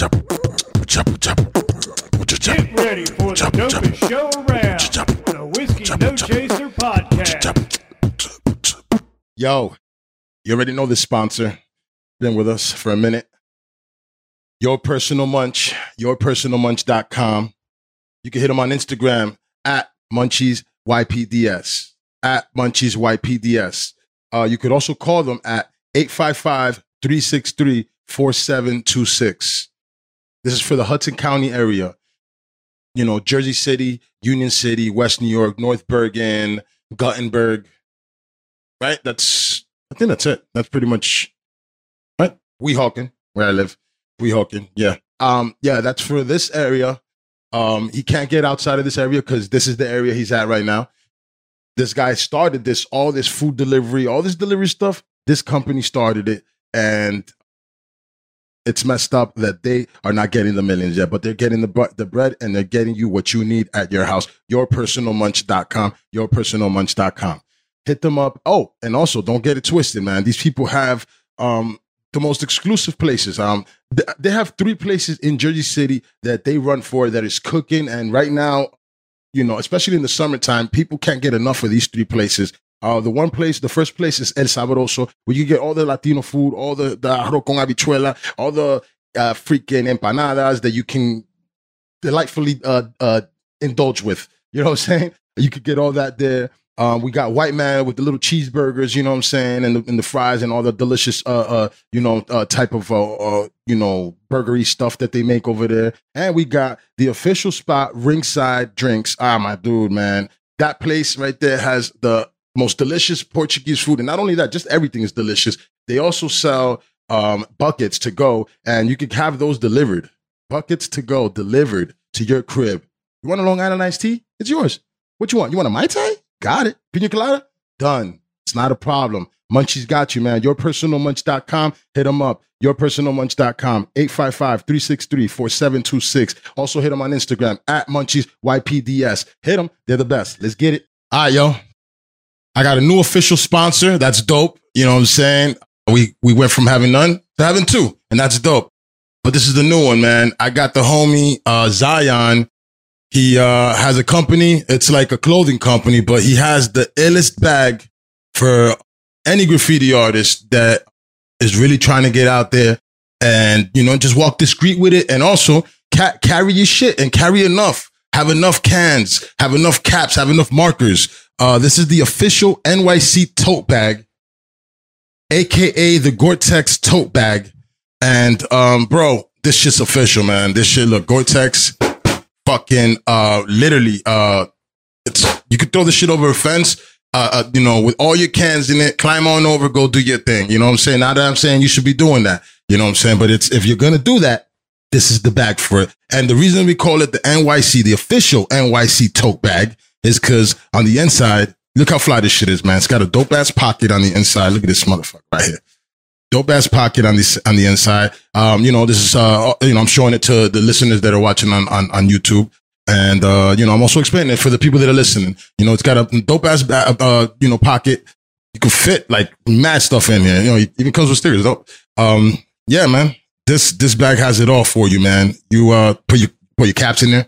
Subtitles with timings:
[0.00, 0.08] Get
[2.72, 4.80] ready for the dopest show around.
[5.26, 7.82] The Whiskey No Chaser Podcast.
[9.36, 9.76] Yo,
[10.42, 11.58] you already know this sponsor.
[12.18, 13.28] Been with us for a minute.
[14.58, 17.52] Your Personal Munch, yourpersonalmunch.com.
[18.24, 19.36] You can hit them on Instagram
[19.66, 21.92] at MunchiesYPDS,
[22.22, 23.92] at MunchiesYPDS.
[24.32, 29.69] Uh, you could also call them at 855 363 4726.
[30.44, 31.96] This is for the Hudson County area.
[32.94, 36.62] You know, Jersey City, Union City, West New York, North Bergen,
[36.96, 37.68] Guttenberg.
[38.80, 38.98] Right?
[39.04, 40.44] That's, I think that's it.
[40.54, 41.34] That's pretty much,
[42.18, 42.36] right?
[42.62, 43.76] Weehawken, where I live.
[44.20, 44.96] Weehawken, yeah.
[45.20, 47.00] Um, yeah, that's for this area.
[47.52, 50.48] Um, he can't get outside of this area because this is the area he's at
[50.48, 50.88] right now.
[51.76, 55.02] This guy started this, all this food delivery, all this delivery stuff.
[55.26, 57.30] This company started it, and
[58.66, 61.92] it's messed up that they are not getting the millions yet, but they're getting the
[61.96, 64.28] the bread and they're getting you what you need at your house.
[64.52, 67.40] Yourpersonalmunch.com, yourpersonalmunch.com.
[67.86, 68.40] Hit them up.
[68.44, 70.24] Oh, and also don't get it twisted, man.
[70.24, 71.06] These people have
[71.38, 71.78] um
[72.12, 73.38] the most exclusive places.
[73.38, 73.64] Um,
[73.96, 77.88] th- they have three places in Jersey City that they run for that is cooking,
[77.88, 78.68] and right now,
[79.32, 82.52] you know, especially in the summertime, people can't get enough of these three places.
[82.82, 85.84] Uh, the one place, the first place is El Sabroso, where you get all the
[85.84, 88.82] Latino food, all the, the arroz con habichuela, all the
[89.16, 91.24] uh, freaking empanadas that you can
[92.00, 93.20] delightfully uh, uh,
[93.60, 94.28] indulge with.
[94.52, 95.12] You know what I'm saying?
[95.36, 96.50] You could get all that there.
[96.78, 99.76] Um, we got White Mana with the little cheeseburgers, you know what I'm saying, and
[99.76, 102.90] the, and the fries and all the delicious, uh, uh, you know, uh, type of,
[102.90, 105.92] uh, uh, you know, burgery stuff that they make over there.
[106.14, 109.14] And we got the official spot, Ringside Drinks.
[109.20, 114.06] Ah, my dude, man, that place right there has the most delicious Portuguese food, and
[114.06, 115.56] not only that, just everything is delicious.
[115.86, 120.10] They also sell um, buckets to go, and you can have those delivered.
[120.48, 122.84] Buckets to go delivered to your crib.
[123.22, 124.24] You want a Long Island iced tea?
[124.38, 124.80] It's yours.
[125.18, 125.52] What you want?
[125.52, 126.14] You want a Mai Tai?
[126.40, 126.76] Got it.
[126.92, 127.46] Pina colada?
[127.78, 128.20] Done.
[128.44, 129.28] It's not a problem.
[129.52, 130.40] Munchies got you, man.
[130.40, 131.74] Yourpersonalmunch.com.
[131.94, 132.42] Hit them up.
[132.64, 133.88] Yourpersonalmunch.com.
[133.96, 136.36] 855-363-4726.
[136.56, 139.26] Also hit them on Instagram at MunchiesYPDS.
[139.42, 139.70] Hit them.
[139.86, 140.42] They're the best.
[140.42, 140.86] Let's get it.
[141.12, 141.54] All right, yo.
[142.54, 143.98] I got a new official sponsor.
[143.98, 144.58] That's dope.
[144.74, 145.56] You know what I'm saying?
[145.90, 148.70] We we went from having none to having two, and that's dope.
[149.22, 150.32] But this is the new one, man.
[150.40, 152.48] I got the homie uh, Zion.
[153.10, 154.62] He uh, has a company.
[154.68, 157.88] It's like a clothing company, but he has the illest bag
[158.34, 158.76] for
[159.26, 160.84] any graffiti artist that
[161.40, 162.78] is really trying to get out there
[163.20, 167.00] and you know just walk the street with it, and also ca- carry your shit
[167.00, 167.90] and carry enough.
[168.12, 169.24] Have enough cans.
[169.38, 170.16] Have enough caps.
[170.16, 171.19] Have enough markers.
[171.40, 174.04] Uh, this is the official NYC tote bag,
[175.32, 177.50] aka the Gore-Tex tote bag.
[178.02, 180.52] And um, bro, this shit's official, man.
[180.52, 181.78] This shit look Gore-Tex,
[182.44, 184.02] fucking uh, literally.
[184.04, 184.46] Uh,
[185.06, 186.76] it's you could throw the shit over a fence.
[187.14, 190.00] Uh, uh, you know, with all your cans in it, climb on over, go do
[190.00, 190.48] your thing.
[190.50, 191.00] You know what I'm saying?
[191.00, 192.42] Now that I'm saying you should be doing that.
[192.68, 193.18] You know what I'm saying?
[193.18, 194.50] But it's if you're gonna do that,
[194.92, 195.96] this is the bag for it.
[196.12, 200.54] And the reason we call it the NYC, the official NYC tote bag, is because
[200.74, 202.76] on the inside, look how fly this shit is, man.
[202.76, 204.50] It's got a dope ass pocket on the inside.
[204.52, 205.58] Look at this motherfucker right here.
[206.30, 208.12] Dope ass pocket on the on the inside.
[208.34, 211.12] Um, you know, this is uh, you know, I'm showing it to the listeners that
[211.12, 212.50] are watching on on, on YouTube.
[212.88, 215.36] And uh, you know, I'm also explaining it for the people that are listening.
[215.58, 218.04] You know, it's got a dope ass ba- uh, you know, pocket.
[218.54, 220.40] You can fit like mad stuff in here.
[220.40, 221.44] You know, it even comes with stickers.
[221.44, 221.68] Dope.
[221.96, 223.14] Um, yeah, man.
[223.46, 225.34] This this bag has it all for you, man.
[225.50, 227.26] You uh put your put your caps in there,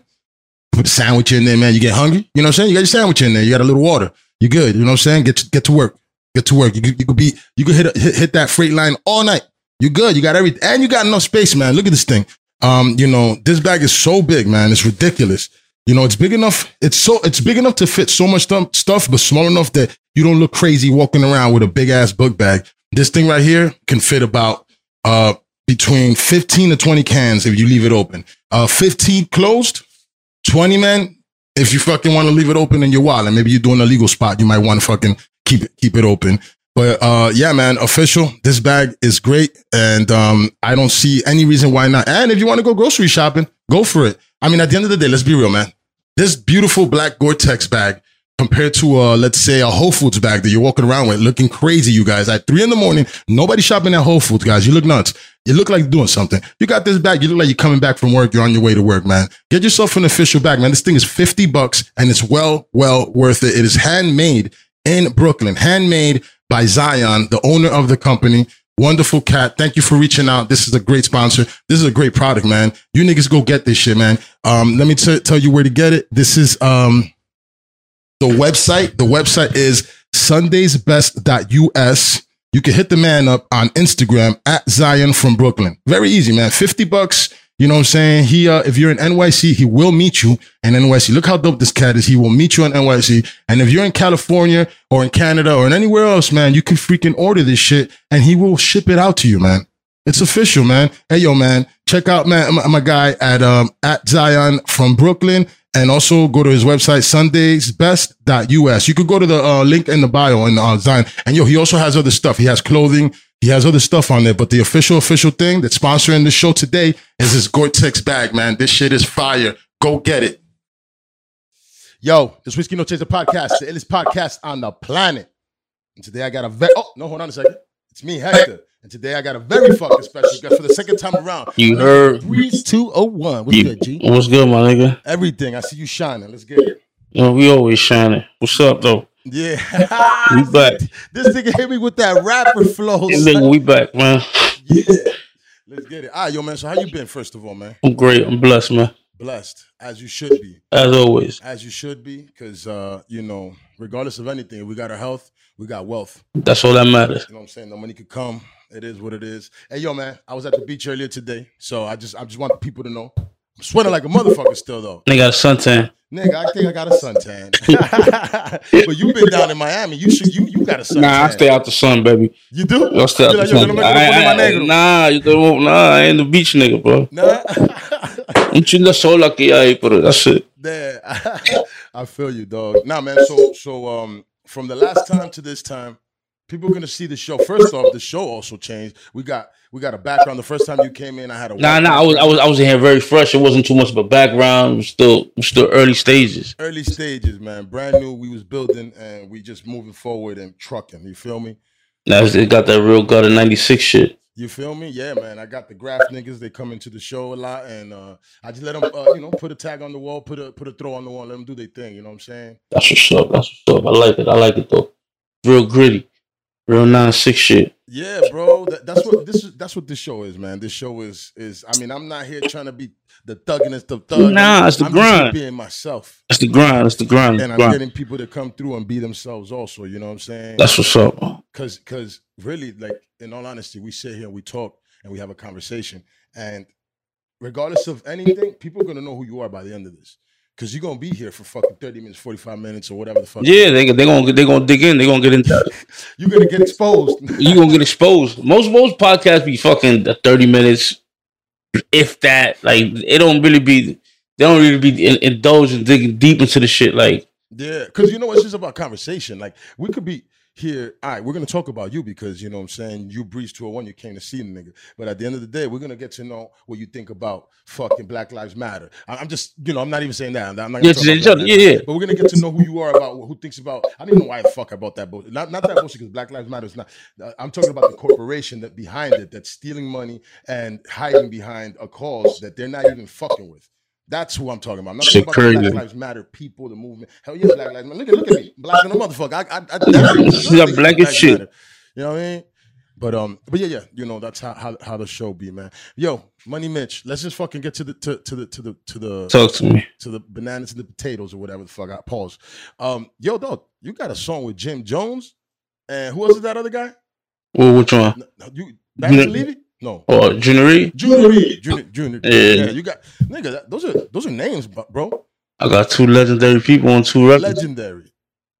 [0.73, 1.73] put a sandwich in there, man.
[1.73, 2.69] You get hungry, you know what I'm saying?
[2.69, 4.11] You got your sandwich in there, you got a little water.
[4.39, 5.23] You good, you know what I'm saying?
[5.23, 5.97] Get to, get to work.
[6.35, 6.75] Get to work.
[6.75, 9.43] You could, you could be you could hit, hit hit that freight line all night.
[9.79, 10.15] You good.
[10.15, 10.61] You got everything.
[10.63, 11.75] And you got enough space, man.
[11.75, 12.25] Look at this thing.
[12.61, 14.71] Um, you know, this bag is so big, man.
[14.71, 15.49] It's ridiculous.
[15.85, 16.73] You know, it's big enough.
[16.81, 19.95] It's so it's big enough to fit so much stuff, stuff, but small enough that
[20.15, 22.65] you don't look crazy walking around with a big ass book bag.
[22.93, 24.65] This thing right here can fit about
[25.03, 25.33] uh
[25.67, 28.23] between 15 to 20 cans if you leave it open.
[28.51, 29.83] Uh 15 closed,
[30.47, 31.15] 20 man.
[31.55, 33.85] If you fucking want to leave it open in your wallet, maybe you're doing a
[33.85, 36.39] legal spot, you might want to fucking keep it keep it open.
[36.75, 38.31] But uh yeah, man, official.
[38.43, 39.57] This bag is great.
[39.73, 42.07] And um I don't see any reason why not.
[42.07, 44.17] And if you want to go grocery shopping, go for it.
[44.41, 45.71] I mean, at the end of the day, let's be real, man.
[46.17, 48.01] This beautiful black Gore-Tex bag
[48.37, 51.49] compared to uh let's say a Whole Foods bag that you're walking around with looking
[51.49, 52.29] crazy, you guys.
[52.29, 54.65] At three in the morning, nobody shopping at Whole Foods, guys.
[54.67, 55.13] You look nuts.
[55.45, 56.41] You look like doing something.
[56.59, 57.21] You got this bag.
[57.21, 58.33] You look like you're coming back from work.
[58.33, 59.27] You're on your way to work, man.
[59.49, 60.69] Get yourself an official bag, man.
[60.71, 63.57] This thing is 50 bucks and it's well, well worth it.
[63.57, 64.53] It is handmade
[64.85, 68.47] in Brooklyn, handmade by Zion, the owner of the company.
[68.77, 69.55] Wonderful cat.
[69.57, 70.49] Thank you for reaching out.
[70.49, 71.43] This is a great sponsor.
[71.69, 72.73] This is a great product, man.
[72.93, 74.17] You niggas go get this shit, man.
[74.43, 76.07] Um, let me t- tell you where to get it.
[76.09, 77.13] This is um
[78.27, 78.97] the website.
[78.97, 82.21] The website is sundaysbest.us.
[82.53, 85.77] You can hit the man up on Instagram at Zion from Brooklyn.
[85.87, 86.51] Very easy, man.
[86.51, 87.33] 50 bucks.
[87.59, 88.23] You know what I'm saying?
[88.25, 91.13] He, uh, if you're in NYC, he will meet you in NYC.
[91.13, 92.07] Look how dope this cat is.
[92.07, 93.29] He will meet you in NYC.
[93.47, 96.77] And if you're in California or in Canada or in anywhere else, man, you can
[96.77, 99.67] freaking order this shit and he will ship it out to you, man.
[100.05, 100.91] It's official, man.
[101.09, 105.47] Hey, yo, man, check out, man, my, my guy at, um, at Zion from Brooklyn
[105.75, 108.87] and also go to his website, sundaysbest.us.
[108.87, 111.05] You could go to the uh, link in the bio in uh, Zion.
[111.25, 112.37] And yo, he also has other stuff.
[112.37, 113.13] He has clothing.
[113.41, 116.53] He has other stuff on there, but the official, official thing that's sponsoring the show
[116.53, 118.55] today is his Gore-Tex bag, man.
[118.55, 119.55] This shit is fire.
[119.81, 120.41] Go get it.
[121.99, 125.29] Yo, this Whiskey No Chaser podcast, the illest podcast on the planet.
[125.95, 127.57] And today I got a very, oh, no, hold on a second.
[127.91, 128.61] It's me, Hector.
[128.83, 131.53] And today I got a very fucking special guest for the second time around.
[131.55, 133.45] You heard Breez 201.
[133.45, 133.99] What's you, good, G?
[134.03, 134.99] What's good, my nigga?
[135.05, 135.55] Everything.
[135.55, 136.29] I see you shining.
[136.29, 136.83] Let's get it.
[137.11, 138.25] You know, we always shining.
[138.39, 139.07] What's up, though?
[139.23, 139.55] Yeah.
[140.35, 140.81] We back.
[141.13, 143.07] this nigga hit me with that rapper flow.
[143.07, 144.19] Hey, nigga, we back, man.
[144.65, 144.83] Yeah.
[145.65, 146.11] Let's get it.
[146.13, 146.57] All right, yo, man.
[146.57, 147.77] So how you been, first of all, man?
[147.85, 148.27] I'm great.
[148.27, 148.93] I'm blessed, man.
[149.17, 150.59] Blessed, as you should be.
[150.73, 151.39] As always.
[151.39, 155.31] As you should be, because, uh, you know, regardless of anything, we got our health,
[155.57, 156.21] we got wealth.
[156.35, 157.25] That's all that matters.
[157.29, 157.69] You know what I'm saying?
[157.69, 158.41] No money could come.
[158.73, 159.51] It is what it is.
[159.69, 162.39] Hey, yo, man, I was at the beach earlier today, so I just I just
[162.39, 163.13] want people to know.
[163.17, 165.03] I'm sweating like a motherfucker still, though.
[165.05, 165.91] Nigga got a suntan.
[166.11, 167.51] Nigga, I think I got a suntan.
[168.87, 169.95] but you've been down in Miami.
[169.97, 171.01] You should you you got a suntan.
[171.01, 172.33] Nah, I stay out the sun, baby.
[172.51, 172.99] You do?
[172.99, 173.67] I stay out the like, sun.
[173.67, 177.07] no me I- I- Nah, you don't, nah, I ain't the beach nigga, bro.
[177.11, 177.43] Nah.
[178.53, 180.47] Un chin de sol aquí ahí, pero that's it.
[180.59, 180.99] There.
[181.93, 182.85] I feel you, dog.
[182.85, 183.17] Nah, man.
[183.27, 185.97] So, so um, from the last time to this time,
[186.47, 187.37] people are gonna see the show.
[187.37, 188.97] First off, the show also changed.
[189.13, 190.39] We got we got a background.
[190.39, 192.39] The first time you came in, I had a Nah, nah, I was, I was,
[192.39, 193.33] I was in here very fresh.
[193.33, 194.73] It wasn't too much of a background.
[194.73, 196.55] It was still, it was still early stages.
[196.59, 197.65] early stages, man.
[197.65, 198.13] Brand new.
[198.13, 201.05] We was building, and we just moving forward and trucking.
[201.05, 201.57] You feel me?
[202.05, 204.19] Now it got that real gutter '96 shit.
[204.35, 204.89] You feel me?
[204.89, 205.37] Yeah, man.
[205.37, 206.39] I got the graph niggas.
[206.39, 209.21] They come into the show a lot, and uh, I just let them, uh, you
[209.21, 211.25] know, put a tag on the wall, put a put a throw on the wall,
[211.25, 211.95] let them do their thing.
[211.95, 212.57] You know what I'm saying?
[212.71, 213.31] That's what's up.
[213.31, 213.85] That's what's up.
[213.85, 214.27] I like it.
[214.27, 214.91] I like it though.
[215.45, 216.09] Real gritty,
[216.67, 217.75] real nine six shit.
[217.87, 218.65] Yeah, bro.
[218.65, 219.55] That, that's what this is.
[219.57, 220.59] That's what this show is, man.
[220.59, 221.63] This show is is.
[221.67, 222.91] I mean, I'm not here trying to be
[223.25, 224.33] the thuggingest of thugs.
[224.33, 225.33] Nah, it's the I'm just grind.
[225.33, 226.85] being myself, That's the grind.
[226.85, 227.39] That's the grind.
[227.41, 227.73] and I'm grind.
[227.73, 229.51] getting people to come through and be themselves.
[229.51, 230.57] Also, you know what I'm saying?
[230.57, 231.43] That's what's up.
[231.51, 235.19] because because really like in all honesty we sit here and we talk and we
[235.19, 236.03] have a conversation
[236.35, 236.65] and
[237.39, 239.95] regardless of anything people are going to know who you are by the end of
[239.95, 240.17] this
[240.55, 243.25] because you're going to be here for fucking 30 minutes 45 minutes or whatever the
[243.25, 244.97] fuck Yeah, they they gonna they gonna dig in.
[244.97, 245.71] They gonna get into.
[246.17, 248.43] you're going to get exposed you're gonna get exposed.
[248.43, 251.01] Most most podcasts be fucking thirty minutes,
[251.91, 252.63] if that.
[252.63, 253.99] Like it don't really be.
[254.37, 256.95] They don't really be in, indulged and digging deep into the shit.
[256.95, 260.23] Like yeah because you know it's just about conversation like we could be
[260.55, 263.09] here all right we're going to talk about you because you know what i'm saying
[263.09, 265.47] you breezed 201 you came to see the nigga but at the end of the
[265.47, 268.89] day we're going to get to know what you think about fucking black lives matter
[269.07, 271.03] I- i'm just you know i'm not even saying that i'm not gonna Yeah, talk
[271.03, 271.77] about each Yeah, yeah.
[271.85, 273.85] But we're gonna get to know who you are about who thinks about.
[273.99, 275.33] I don't even know why the fuck about that bullshit.
[275.33, 276.89] Not not that bullshit because Black Lives Matter is not.
[277.23, 281.77] uh, I'm talking about the corporation that behind it that's stealing money and hiding behind
[281.79, 283.67] a cause that they're not even fucking with.
[284.07, 284.91] That's who I'm talking about.
[284.91, 285.61] I'm not Shit talking about.
[285.61, 287.09] Black Lives Matter people, the movement.
[287.23, 287.99] Hell yeah, Black Lives Matter.
[287.99, 289.33] Look at look at me, black and a motherfucker.
[289.33, 291.39] I, I, I You got black as shit.
[291.39, 291.51] Matter.
[291.95, 292.43] You know what I mean?
[292.95, 295.71] But um, but yeah, yeah, you know that's how how, how the show be, man.
[295.95, 298.99] Yo, Money Mitch, let's just fucking get to the to, to the to the to
[298.99, 299.85] the talk to me.
[299.99, 301.89] to the bananas and the potatoes or whatever the fuck.
[301.89, 302.37] I pause.
[302.79, 305.33] Um, yo, dog, you got a song with Jim Jones,
[305.89, 306.93] and who else is that other guy?
[307.55, 308.23] Well, which one?
[308.53, 309.57] You Baxter Junior- Levy?
[309.83, 310.93] No, Oh, Junior Reid?
[310.95, 311.61] Junior Reid.
[311.61, 312.19] Junior, Junior.
[312.23, 312.65] Yeah.
[312.65, 313.51] Yeah, you got nigga.
[313.51, 315.25] That, those are those are names, bro.
[315.59, 317.43] I got two legendary people on two records.
[317.55, 318.05] Legendary.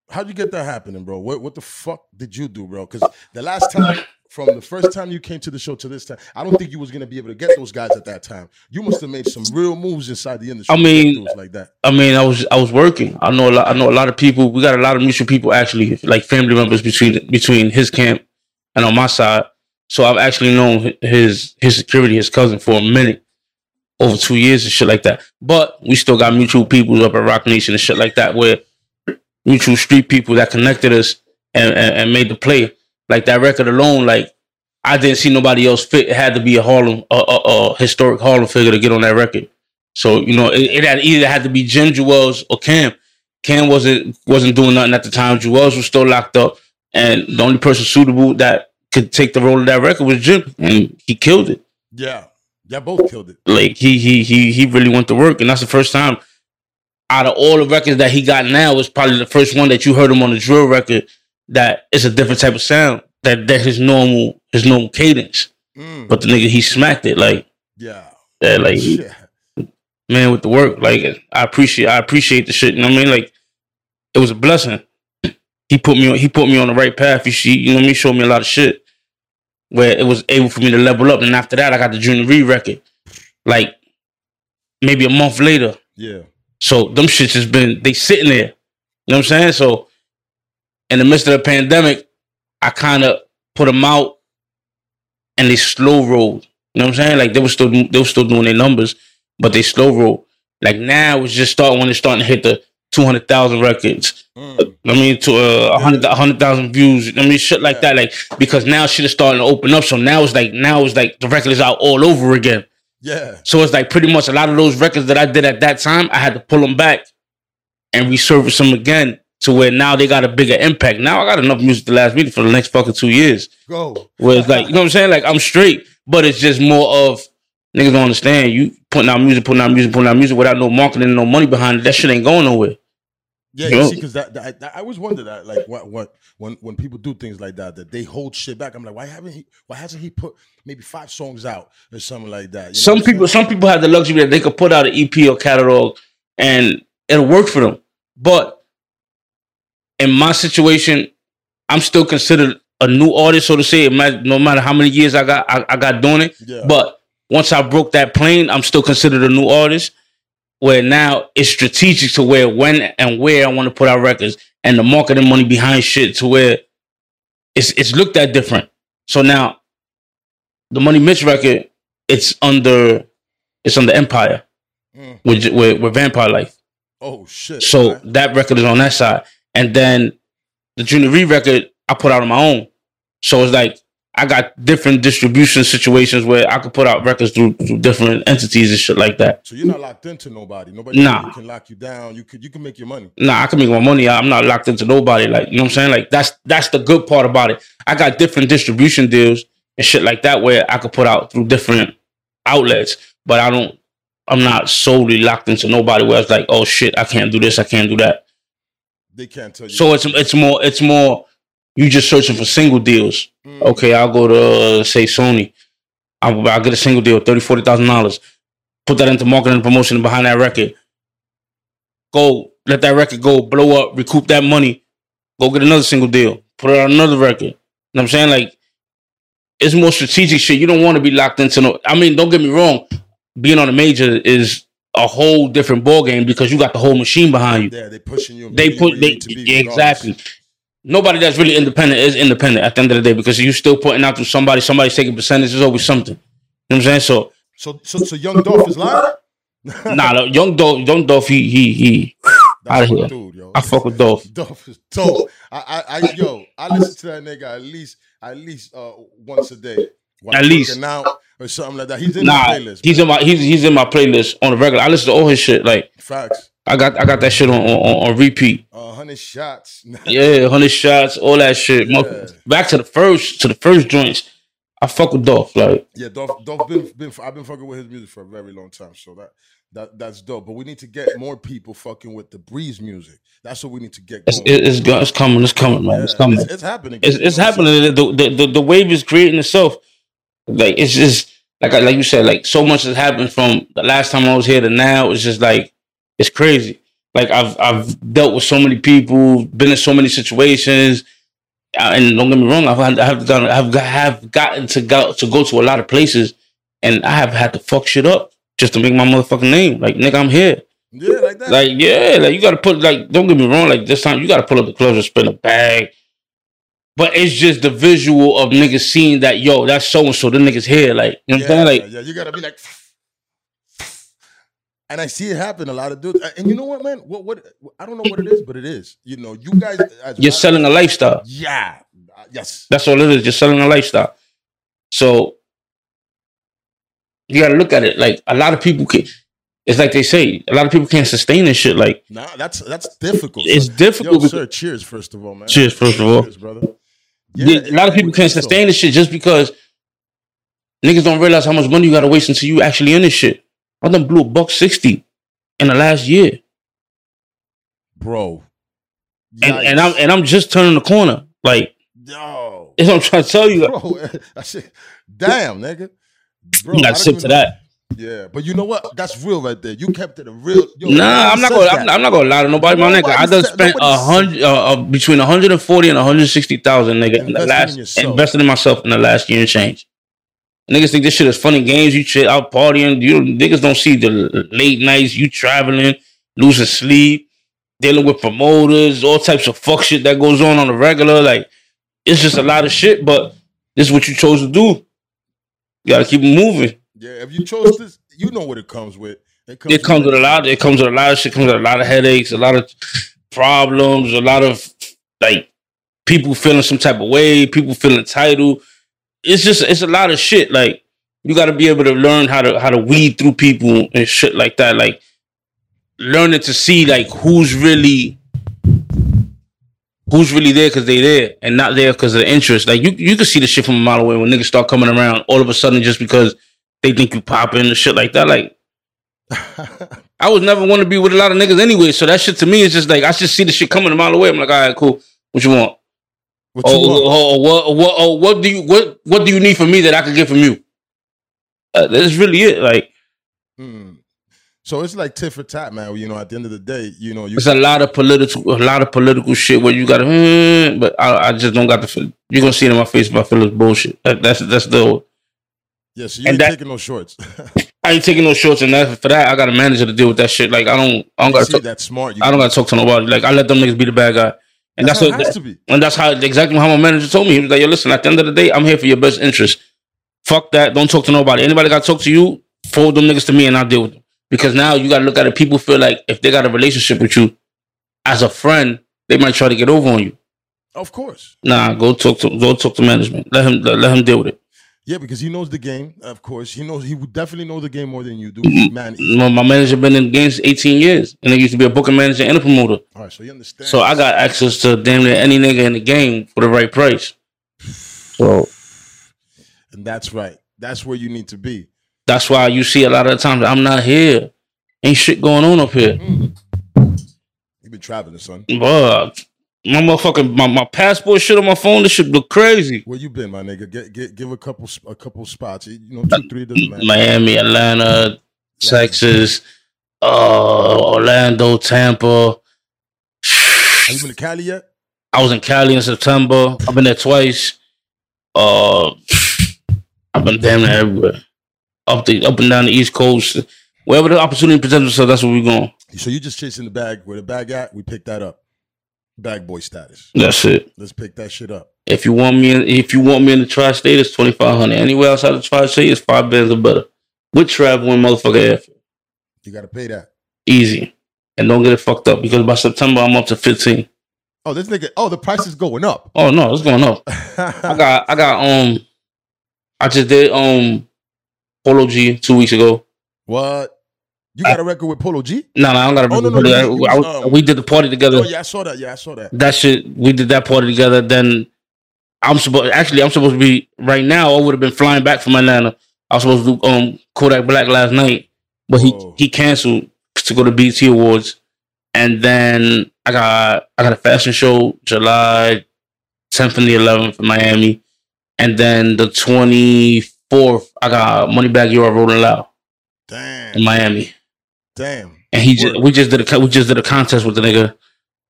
[0.10, 1.20] How'd you get that happening, bro?
[1.20, 2.86] What what the fuck did you do, bro?
[2.86, 3.98] Because the last time,
[4.30, 6.72] from the first time you came to the show to this time, I don't think
[6.72, 8.50] you was gonna be able to get those guys at that time.
[8.70, 10.76] You must have made some real moves inside the industry.
[10.76, 11.70] I mean- like that.
[11.86, 13.18] I mean, I was I was working.
[13.22, 13.68] I know a lot.
[13.70, 14.52] I know a lot of people.
[14.52, 18.22] We got a lot of mutual people actually, like family members between between his camp
[18.76, 19.46] and on my side.
[19.90, 23.24] So I've actually known his his security, his cousin, for a minute,
[24.00, 25.22] over two years and shit like that.
[25.42, 28.60] But we still got mutual people up at Roc Nation and shit like that, where
[29.46, 31.16] mutual street people that connected us
[31.54, 32.76] and, and, and made the play.
[33.10, 34.34] Like that record alone, like
[34.84, 36.10] I didn't see nobody else fit.
[36.10, 39.02] It had to be a Harlem, a, a, a historic Harlem figure to get on
[39.02, 39.50] that record.
[39.94, 42.94] So you know, it, it had either had to be Jim Juelz or Cam.
[43.44, 45.40] Cam wasn't wasn't doing nothing at the time.
[45.40, 46.58] Juelz was still locked up,
[46.94, 50.54] and the only person suitable that could take the role of that record was Jim,
[50.58, 51.66] and he killed it.
[51.92, 52.26] Yeah.
[52.68, 53.38] Y'all both killed it.
[53.46, 56.18] Like he he he he really went to work, and that's the first time
[57.10, 59.86] out of all the records that he got now was probably the first one that
[59.86, 61.08] you heard him on the drill record
[61.50, 65.50] that is a different type of sound that that his normal his normal cadence.
[65.78, 66.08] Mm.
[66.08, 67.46] But the nigga he smacked it like
[67.78, 68.06] yeah.
[68.42, 69.14] that, like Yeah.
[70.10, 70.80] man with the work.
[70.80, 72.76] Like I appreciate I appreciate the shit.
[72.76, 73.10] You know what I mean?
[73.10, 73.34] Like
[74.14, 74.82] it was a blessing.
[75.70, 77.26] He put me on he put me on the right path.
[77.26, 78.83] He she you know what I mean, showed me a lot of shit.
[79.70, 81.22] Where it was able for me to level up.
[81.22, 82.82] And after that I got the Junior Reid record.
[83.46, 83.76] Like
[84.82, 85.76] maybe a month later.
[85.96, 86.24] Yeah.
[86.60, 88.54] So them shits has been they sitting there.
[89.08, 89.54] You know what I'm saying?
[89.54, 89.88] So
[90.90, 92.08] in the midst of the pandemic,
[92.62, 93.20] I kind of
[93.56, 94.20] put them out
[95.38, 96.48] and they slow rolled.
[96.74, 97.18] You know what I'm saying?
[97.18, 98.96] Like they were still they were still doing their numbers,
[99.40, 100.28] but they slow roll.
[100.62, 104.26] Like now it's just starting when it's starting to hit the two hundred thousand records.
[104.38, 104.76] Mm.
[104.86, 107.18] I mean to uh, a hundred hundred thousand views.
[107.18, 107.96] I mean shit like that.
[107.96, 109.84] Like because now shit is starting to open up.
[109.84, 112.66] So now it's like now it's like the record is out all over again.
[113.02, 113.40] Yeah.
[113.44, 115.80] So it's like pretty much a lot of those records that I did at that
[115.80, 117.06] time, I had to pull them back
[117.92, 121.00] and resurface them again to where now they got a bigger impact.
[121.00, 123.50] Now I got enough music to last me for the next fucking two years.
[123.68, 124.10] Go.
[124.18, 125.10] Where it's like, you know what I'm saying?
[125.10, 127.22] Like I'm straight, but it's just more of
[127.76, 128.54] niggas don't understand.
[128.54, 131.26] You putting out music, putting out music, putting out music without no marketing and no
[131.26, 131.84] money behind it.
[131.84, 132.76] That shit ain't going nowhere.
[133.56, 136.76] Yeah, You see, because that, that, I always wonder that, like, what, what, when, when
[136.76, 138.74] people do things like that, that they hold shit back.
[138.74, 139.46] I'm like, why haven't he?
[139.68, 140.34] Why hasn't he put
[140.66, 142.62] maybe five songs out or something like that?
[142.62, 144.94] You know some people, some people have the luxury that they could put out an
[144.96, 145.98] EP or catalog
[146.38, 147.80] and it'll work for them.
[148.18, 148.64] But
[150.00, 151.12] in my situation,
[151.70, 153.88] I'm still considered a new artist, so to say.
[153.90, 156.36] No matter how many years I got, I, I got doing it.
[156.46, 156.64] Yeah.
[156.68, 159.92] But once I broke that plane, I'm still considered a new artist.
[160.64, 164.38] Where now it's strategic to where, when, and where I want to put our records,
[164.64, 166.60] and the marketing money behind shit to where
[167.54, 168.70] it's it's looked at different.
[169.10, 169.58] So now,
[170.72, 171.70] the Money Mitch record,
[172.08, 173.04] it's under
[173.66, 174.44] it's under Empire
[174.96, 175.20] Mm.
[175.26, 176.56] with with, with Vampire Life.
[177.02, 177.62] oh shit.
[177.64, 178.14] So Alright.
[178.14, 180.14] that record is on that side, and then
[180.78, 182.68] the Junior Reid record I put out on my own.
[183.22, 183.78] So it's like
[184.16, 188.70] I got different distribution situations where I could put out records through, through different entities
[188.70, 189.46] and shit like that.
[189.48, 190.72] so you're not locked into nobody.
[190.72, 191.32] Nobody Nah.
[191.32, 192.16] can lock you down.
[192.16, 193.10] You could you can make your money.
[193.18, 194.08] Nah, I can make my money.
[194.08, 195.26] I'm not locked into nobody.
[195.28, 195.92] Like you know what I'm saying.
[195.92, 197.64] Like that's that's the good part about it.
[197.88, 199.46] I got different distribution deals
[199.78, 201.96] and shit like that where I could put out through different
[202.46, 203.80] outlets, but I don't.
[204.28, 207.60] I'm not solely locked into nobody where it's like, oh shit, I can't do this,
[207.60, 208.26] I can't do that.
[209.16, 209.74] They can't tell you.
[209.74, 211.26] So it's it's more it's more
[211.76, 213.30] you just searching for single deals.
[213.46, 213.62] Mm.
[213.62, 215.54] Okay, I'll go to uh, say Sony.
[216.22, 218.20] I'll, I'll get a single deal, thirty, forty thousand dollars.
[218.86, 220.74] Put that into marketing and promotion behind that record.
[222.14, 224.84] Go let that record go, blow up, recoup that money.
[225.40, 226.44] Go get another single deal.
[226.58, 227.42] Put it on another record.
[227.42, 227.56] You know
[227.94, 228.30] what I'm saying?
[228.30, 228.58] Like
[229.60, 230.60] it's more strategic shit.
[230.60, 231.80] You don't want to be locked into no.
[231.86, 232.88] I mean, don't get me wrong.
[233.40, 234.66] Being on a major is
[234.96, 238.00] a whole different ball game because you got the whole machine behind you Yeah, they
[238.00, 238.50] pushing you.
[238.52, 240.16] they put you they to be yeah, exactly.
[240.84, 243.78] Nobody that's really independent is independent at the end of the day because you're still
[243.78, 244.60] putting out to somebody.
[244.62, 245.52] Somebody's taking percentage.
[245.52, 246.16] There's always something.
[246.16, 246.20] You
[246.70, 247.00] know what I'm saying?
[247.02, 249.14] So So so so Young Dolph is lying.
[249.86, 252.16] nah, the young Dolph, young Dolph, he he he.
[252.70, 253.08] Outta my here.
[253.08, 253.52] dude, yo.
[253.56, 254.24] I fuck with Dolph.
[254.34, 255.30] Dolph is dope.
[255.52, 259.52] I, I, I, yo, I listen to that nigga at least, at least uh, once
[259.52, 259.90] a day.
[260.22, 260.80] While At least.
[260.80, 261.04] now
[261.40, 262.00] or something like that.
[262.00, 262.82] He's in Nah, the playlist.
[262.86, 264.84] he's in my he's he's in my playlist on the regular.
[264.84, 265.64] I listen to all his shit.
[265.66, 266.50] Like Facts.
[266.66, 268.66] I got I got that shit on on, on repeat.
[268.72, 269.86] Uh, hundred shots.
[270.06, 271.90] Yeah, hundred shots, all that shit.
[271.90, 272.28] Yeah.
[272.48, 274.30] Back to the first to the first joints.
[274.82, 275.56] I fuck with Dolph.
[275.56, 278.54] Like Yeah, Dolph, Dolph been, been I've been fucking with his music for a very
[278.54, 279.32] long time, so that
[279.74, 280.46] that that's dope.
[280.46, 283.20] But we need to get more people fucking with the Breez music.
[283.44, 284.66] That's what we need to get it's going.
[284.66, 285.44] it's, it's coming.
[285.44, 286.02] It's coming, man.
[286.04, 286.40] It's coming.
[286.40, 287.00] It's, it's happening.
[287.04, 287.84] it's, it's know what I'm saying?
[287.84, 288.16] happening.
[288.18, 289.76] The, the the the wave is creating itself.
[290.48, 294.12] Like it's just like like you said, like so much has happened from the last
[294.12, 295.12] time I was here to now.
[295.12, 295.73] It's just like
[296.18, 296.80] it's crazy.
[297.14, 301.04] Like I've I've dealt with so many people, been in so many situations,
[301.78, 305.30] uh, and don't get me wrong, I've I've done I've have gotten to go to
[305.30, 306.34] go to a lot of places,
[306.82, 309.80] and I have had to fuck shit up just to make my motherfucking name.
[309.80, 310.64] Like nigga, I'm here.
[310.92, 311.50] Yeah, like that.
[311.52, 314.28] Like, yeah, like you gotta put like don't get me wrong, like this time you
[314.28, 315.90] gotta pull up the clubs and spin a bag.
[316.96, 320.38] But it's just the visual of niggas seeing that, yo, that's so and so, the
[320.38, 320.94] niggas here.
[320.94, 321.84] Like, you know what I'm saying?
[321.84, 322.60] Like, yeah, you gotta be like.
[324.94, 325.70] And I see it happen.
[325.70, 327.00] A lot of dudes, and you know what, man?
[327.00, 327.44] What what
[327.80, 328.98] I don't know what it is, but it is.
[329.04, 329.80] You know, you guys.
[330.20, 331.24] You're selling a lifestyle.
[331.26, 331.80] Yeah.
[332.16, 332.68] Uh, Yes.
[332.70, 333.26] That's all it is.
[333.26, 334.14] You're selling a lifestyle.
[334.92, 335.38] So
[337.28, 337.98] you gotta look at it.
[337.98, 339.06] Like a lot of people can
[339.66, 341.76] it's like they say, a lot of people can't sustain this shit.
[341.76, 343.48] Like Nah, that's that's difficult.
[343.48, 345.48] it's difficult Yo, sir, cheers, first of all, man.
[345.48, 346.22] Cheers, first of all.
[346.22, 346.68] Cheers, brother.
[347.34, 348.42] Yeah, a lot of people can't so.
[348.42, 349.52] sustain this shit just because
[350.86, 353.43] niggas don't realize how much money you gotta waste until you actually in this shit.
[353.84, 355.04] I done blew a buck sixty
[355.60, 356.40] in the last year,
[357.98, 358.44] bro.
[359.42, 361.26] and, and I'm and I'm just turning the corner.
[361.44, 361.76] Like
[362.06, 363.68] yo, that's what I'm trying to tell you.
[363.68, 363.98] bro.
[364.36, 364.72] I said,
[365.16, 365.90] damn, nigga.
[366.64, 367.60] Bro, you got sip to that.
[367.96, 368.96] Yeah, but you know what?
[368.96, 369.74] That's real right there.
[369.74, 370.66] You kept it a real.
[370.78, 371.68] Yo, Nah, I'm not gonna.
[371.68, 373.16] I'm not, I'm not gonna lie to nobody, my nigga.
[373.16, 377.42] I done spent a hundred, uh, uh, between 140 and 160 thousand, nigga, in the
[377.44, 378.12] in last yourself.
[378.12, 379.88] invested in myself in the last year and change.
[380.72, 381.94] Niggas think this shit is funny games.
[381.94, 383.02] You shit out partying.
[383.02, 383.40] You mm.
[383.40, 385.16] niggas don't see the late nights.
[385.16, 385.96] You traveling,
[386.38, 387.30] losing sleep,
[387.82, 391.22] dealing with promoters, all types of fuck shit that goes on on the regular.
[391.22, 391.50] Like
[392.06, 393.04] it's just a lot of shit.
[393.04, 393.36] But
[393.76, 394.86] this is what you chose to do.
[395.84, 396.80] You gotta keep moving.
[396.98, 399.18] Yeah, if you chose this, you know what it comes with.
[399.46, 400.48] It comes, It comes with a lot.
[400.48, 401.34] It comes with a lot of shit.
[401.34, 402.72] Comes with a lot of headaches, a lot of
[403.30, 404.74] problems, a lot of
[405.20, 405.52] like
[406.06, 408.62] people feeling some type of way, people feeling entitled.
[409.24, 410.52] It's just it's a lot of shit.
[410.52, 410.84] Like
[411.24, 414.08] you got to be able to learn how to how to weed through people and
[414.08, 414.76] shit like that.
[414.76, 415.02] Like
[416.00, 418.20] learning to see like who's really
[420.12, 422.68] who's really there because they there and not there because of the interest.
[422.68, 424.90] Like you you can see the shit from a mile away when niggas start coming
[424.90, 426.36] around all of a sudden just because
[426.82, 428.28] they think you popping and shit like that.
[428.28, 428.58] Like
[430.20, 431.92] I was never want to be with a lot of niggas anyway.
[431.92, 433.96] So that shit to me is just like I just see the shit coming a
[433.96, 434.30] mile away.
[434.30, 435.02] I'm like, all right, cool.
[435.32, 435.78] What you want?
[436.54, 439.58] What Oh, oh, oh, what, what, oh, what do you what what do you need
[439.58, 440.64] from me that I could get from you?
[441.74, 442.60] Uh, that's really it.
[442.60, 442.90] Like
[443.58, 443.92] Hmm.
[444.66, 445.96] So it's like tit for tat, man.
[445.98, 447.92] You know, at the end of the day, you know, you it's a lot of
[447.94, 451.54] political a lot of political shit where you got to, hmm, but I, I just
[451.54, 451.88] don't got the.
[451.88, 452.12] feel.
[452.30, 454.02] You're gonna see it in my face if I feel it's bullshit.
[454.04, 455.04] That, that's that's the.
[455.96, 457.18] yeah, so you and ain't that- taking no shorts.
[457.86, 459.28] I ain't taking no shorts and that for that.
[459.28, 460.50] I got a manager to deal with that shit.
[460.50, 462.16] Like I don't I don't got to that smart.
[462.22, 463.06] I don't got to talk to nobody.
[463.08, 464.34] Like I let them niggas be the bad guy,
[464.78, 465.58] and That's, that's, how what has to be.
[465.68, 467.34] And that's how exactly how my manager told me.
[467.34, 467.92] He was like, "Yo, listen.
[467.92, 469.60] At the end of the day, I'm here for your best interest.
[470.26, 470.74] Fuck that.
[470.74, 471.44] Don't talk to nobody.
[471.44, 472.42] Anybody got to talk to you?
[472.68, 474.04] Forward them niggas to me, and I'll deal with them.
[474.30, 475.36] Because now you got to look at it.
[475.36, 477.38] People feel like if they got a relationship with you
[478.06, 480.18] as a friend, they might try to get over on you.
[480.74, 481.38] Of course.
[481.44, 483.32] Nah, go talk to go talk to management.
[483.32, 484.42] Let him let, let him deal with it.
[484.86, 485.94] Yeah, because he knows the game.
[486.02, 486.84] Of course, he knows.
[486.84, 488.74] He would definitely know the game more than you do, Mm-hmm.
[488.74, 488.96] man.
[489.18, 491.96] My, my manager been in games 18 years, and he used to be a booking
[491.96, 492.84] manager and a promoter.
[492.96, 493.70] All right, so you understand.
[493.70, 496.70] So I got access to damn near any nigga in the game for the right
[496.72, 497.14] price.
[497.60, 498.48] So
[499.72, 500.38] and that's right.
[500.60, 501.68] That's where you need to be.
[502.06, 504.32] That's why you see a lot of times I'm not here.
[504.84, 505.94] Ain't shit going on up here.
[506.02, 508.44] You've been traveling, son.
[508.60, 509.24] But
[509.66, 512.84] my motherfucking my, my passport shit on my phone, this shit look crazy.
[512.86, 513.70] Where you been, my nigga?
[513.70, 515.68] Get, get give a couple a couple spots.
[515.68, 516.86] You know, two, three doesn't matter.
[516.86, 518.20] Miami, Atlanta,
[518.60, 519.42] Texas,
[520.02, 522.40] uh, Orlando, Tampa.
[523.24, 524.70] Have you been to Cali yet?
[525.14, 526.58] I was in Cali in September.
[526.68, 527.60] I've been there twice.
[528.36, 528.94] Uh,
[530.14, 531.22] I've been damn near everywhere.
[531.88, 533.40] Up the up and down the East Coast.
[533.86, 535.72] Wherever the opportunity presents itself, that's where we're going.
[535.96, 537.02] So you just chasing the bag.
[537.06, 537.74] Where the bag at?
[537.74, 538.43] We pick that up.
[539.18, 540.12] Bag boy status.
[540.16, 540.72] That's it.
[540.78, 541.70] Let's pick that shit up.
[541.86, 544.58] If you want me, in, if you want me in the tri-state, it's twenty five
[544.58, 544.76] hundred.
[544.80, 546.86] Anywhere outside the tri-state, it's five bands or better.
[547.34, 548.70] With travel and motherfucker airfare,
[549.44, 550.12] You got to pay that.
[550.48, 550.96] easy.
[551.38, 553.90] And don't get it fucked up because by September I'm up to fifteen.
[554.46, 554.90] Oh, this nigga.
[554.98, 556.12] Oh, the price is going up.
[556.16, 557.04] Oh no, it's going up.
[557.08, 558.86] I got, I got, um,
[559.80, 560.88] I just did um,
[561.66, 562.86] Polo G two weeks ago.
[563.26, 563.72] what?
[564.36, 565.46] You got a record with Polo G?
[565.56, 566.16] No, no, I don't got to.
[566.16, 568.18] Oh, no, no, no, you- you I- um, we did the party together.
[568.18, 568.80] Oh yeah, I saw that.
[568.80, 569.30] Yeah, I saw that.
[569.32, 571.02] That shit, we did that party together.
[571.02, 571.46] Then
[572.22, 574.34] I'm supposed, actually, I'm supposed to be right now.
[574.34, 575.76] I would have been flying back from Atlanta.
[576.10, 578.30] I was supposed to do um Kodak Black last night,
[578.68, 579.14] but he Whoa.
[579.18, 581.40] he canceled to go to BET Awards,
[581.94, 585.64] and then I got I got a fashion show July
[586.34, 587.82] 10th and the 11th in Miami,
[588.40, 592.48] and then the 24th I got Moneybagg Yo Rolling Loud
[593.08, 593.58] Damn.
[593.58, 594.14] in Miami.
[594.76, 595.18] Damn.
[595.32, 597.76] And he just, we just did a we just did a contest with the nigga.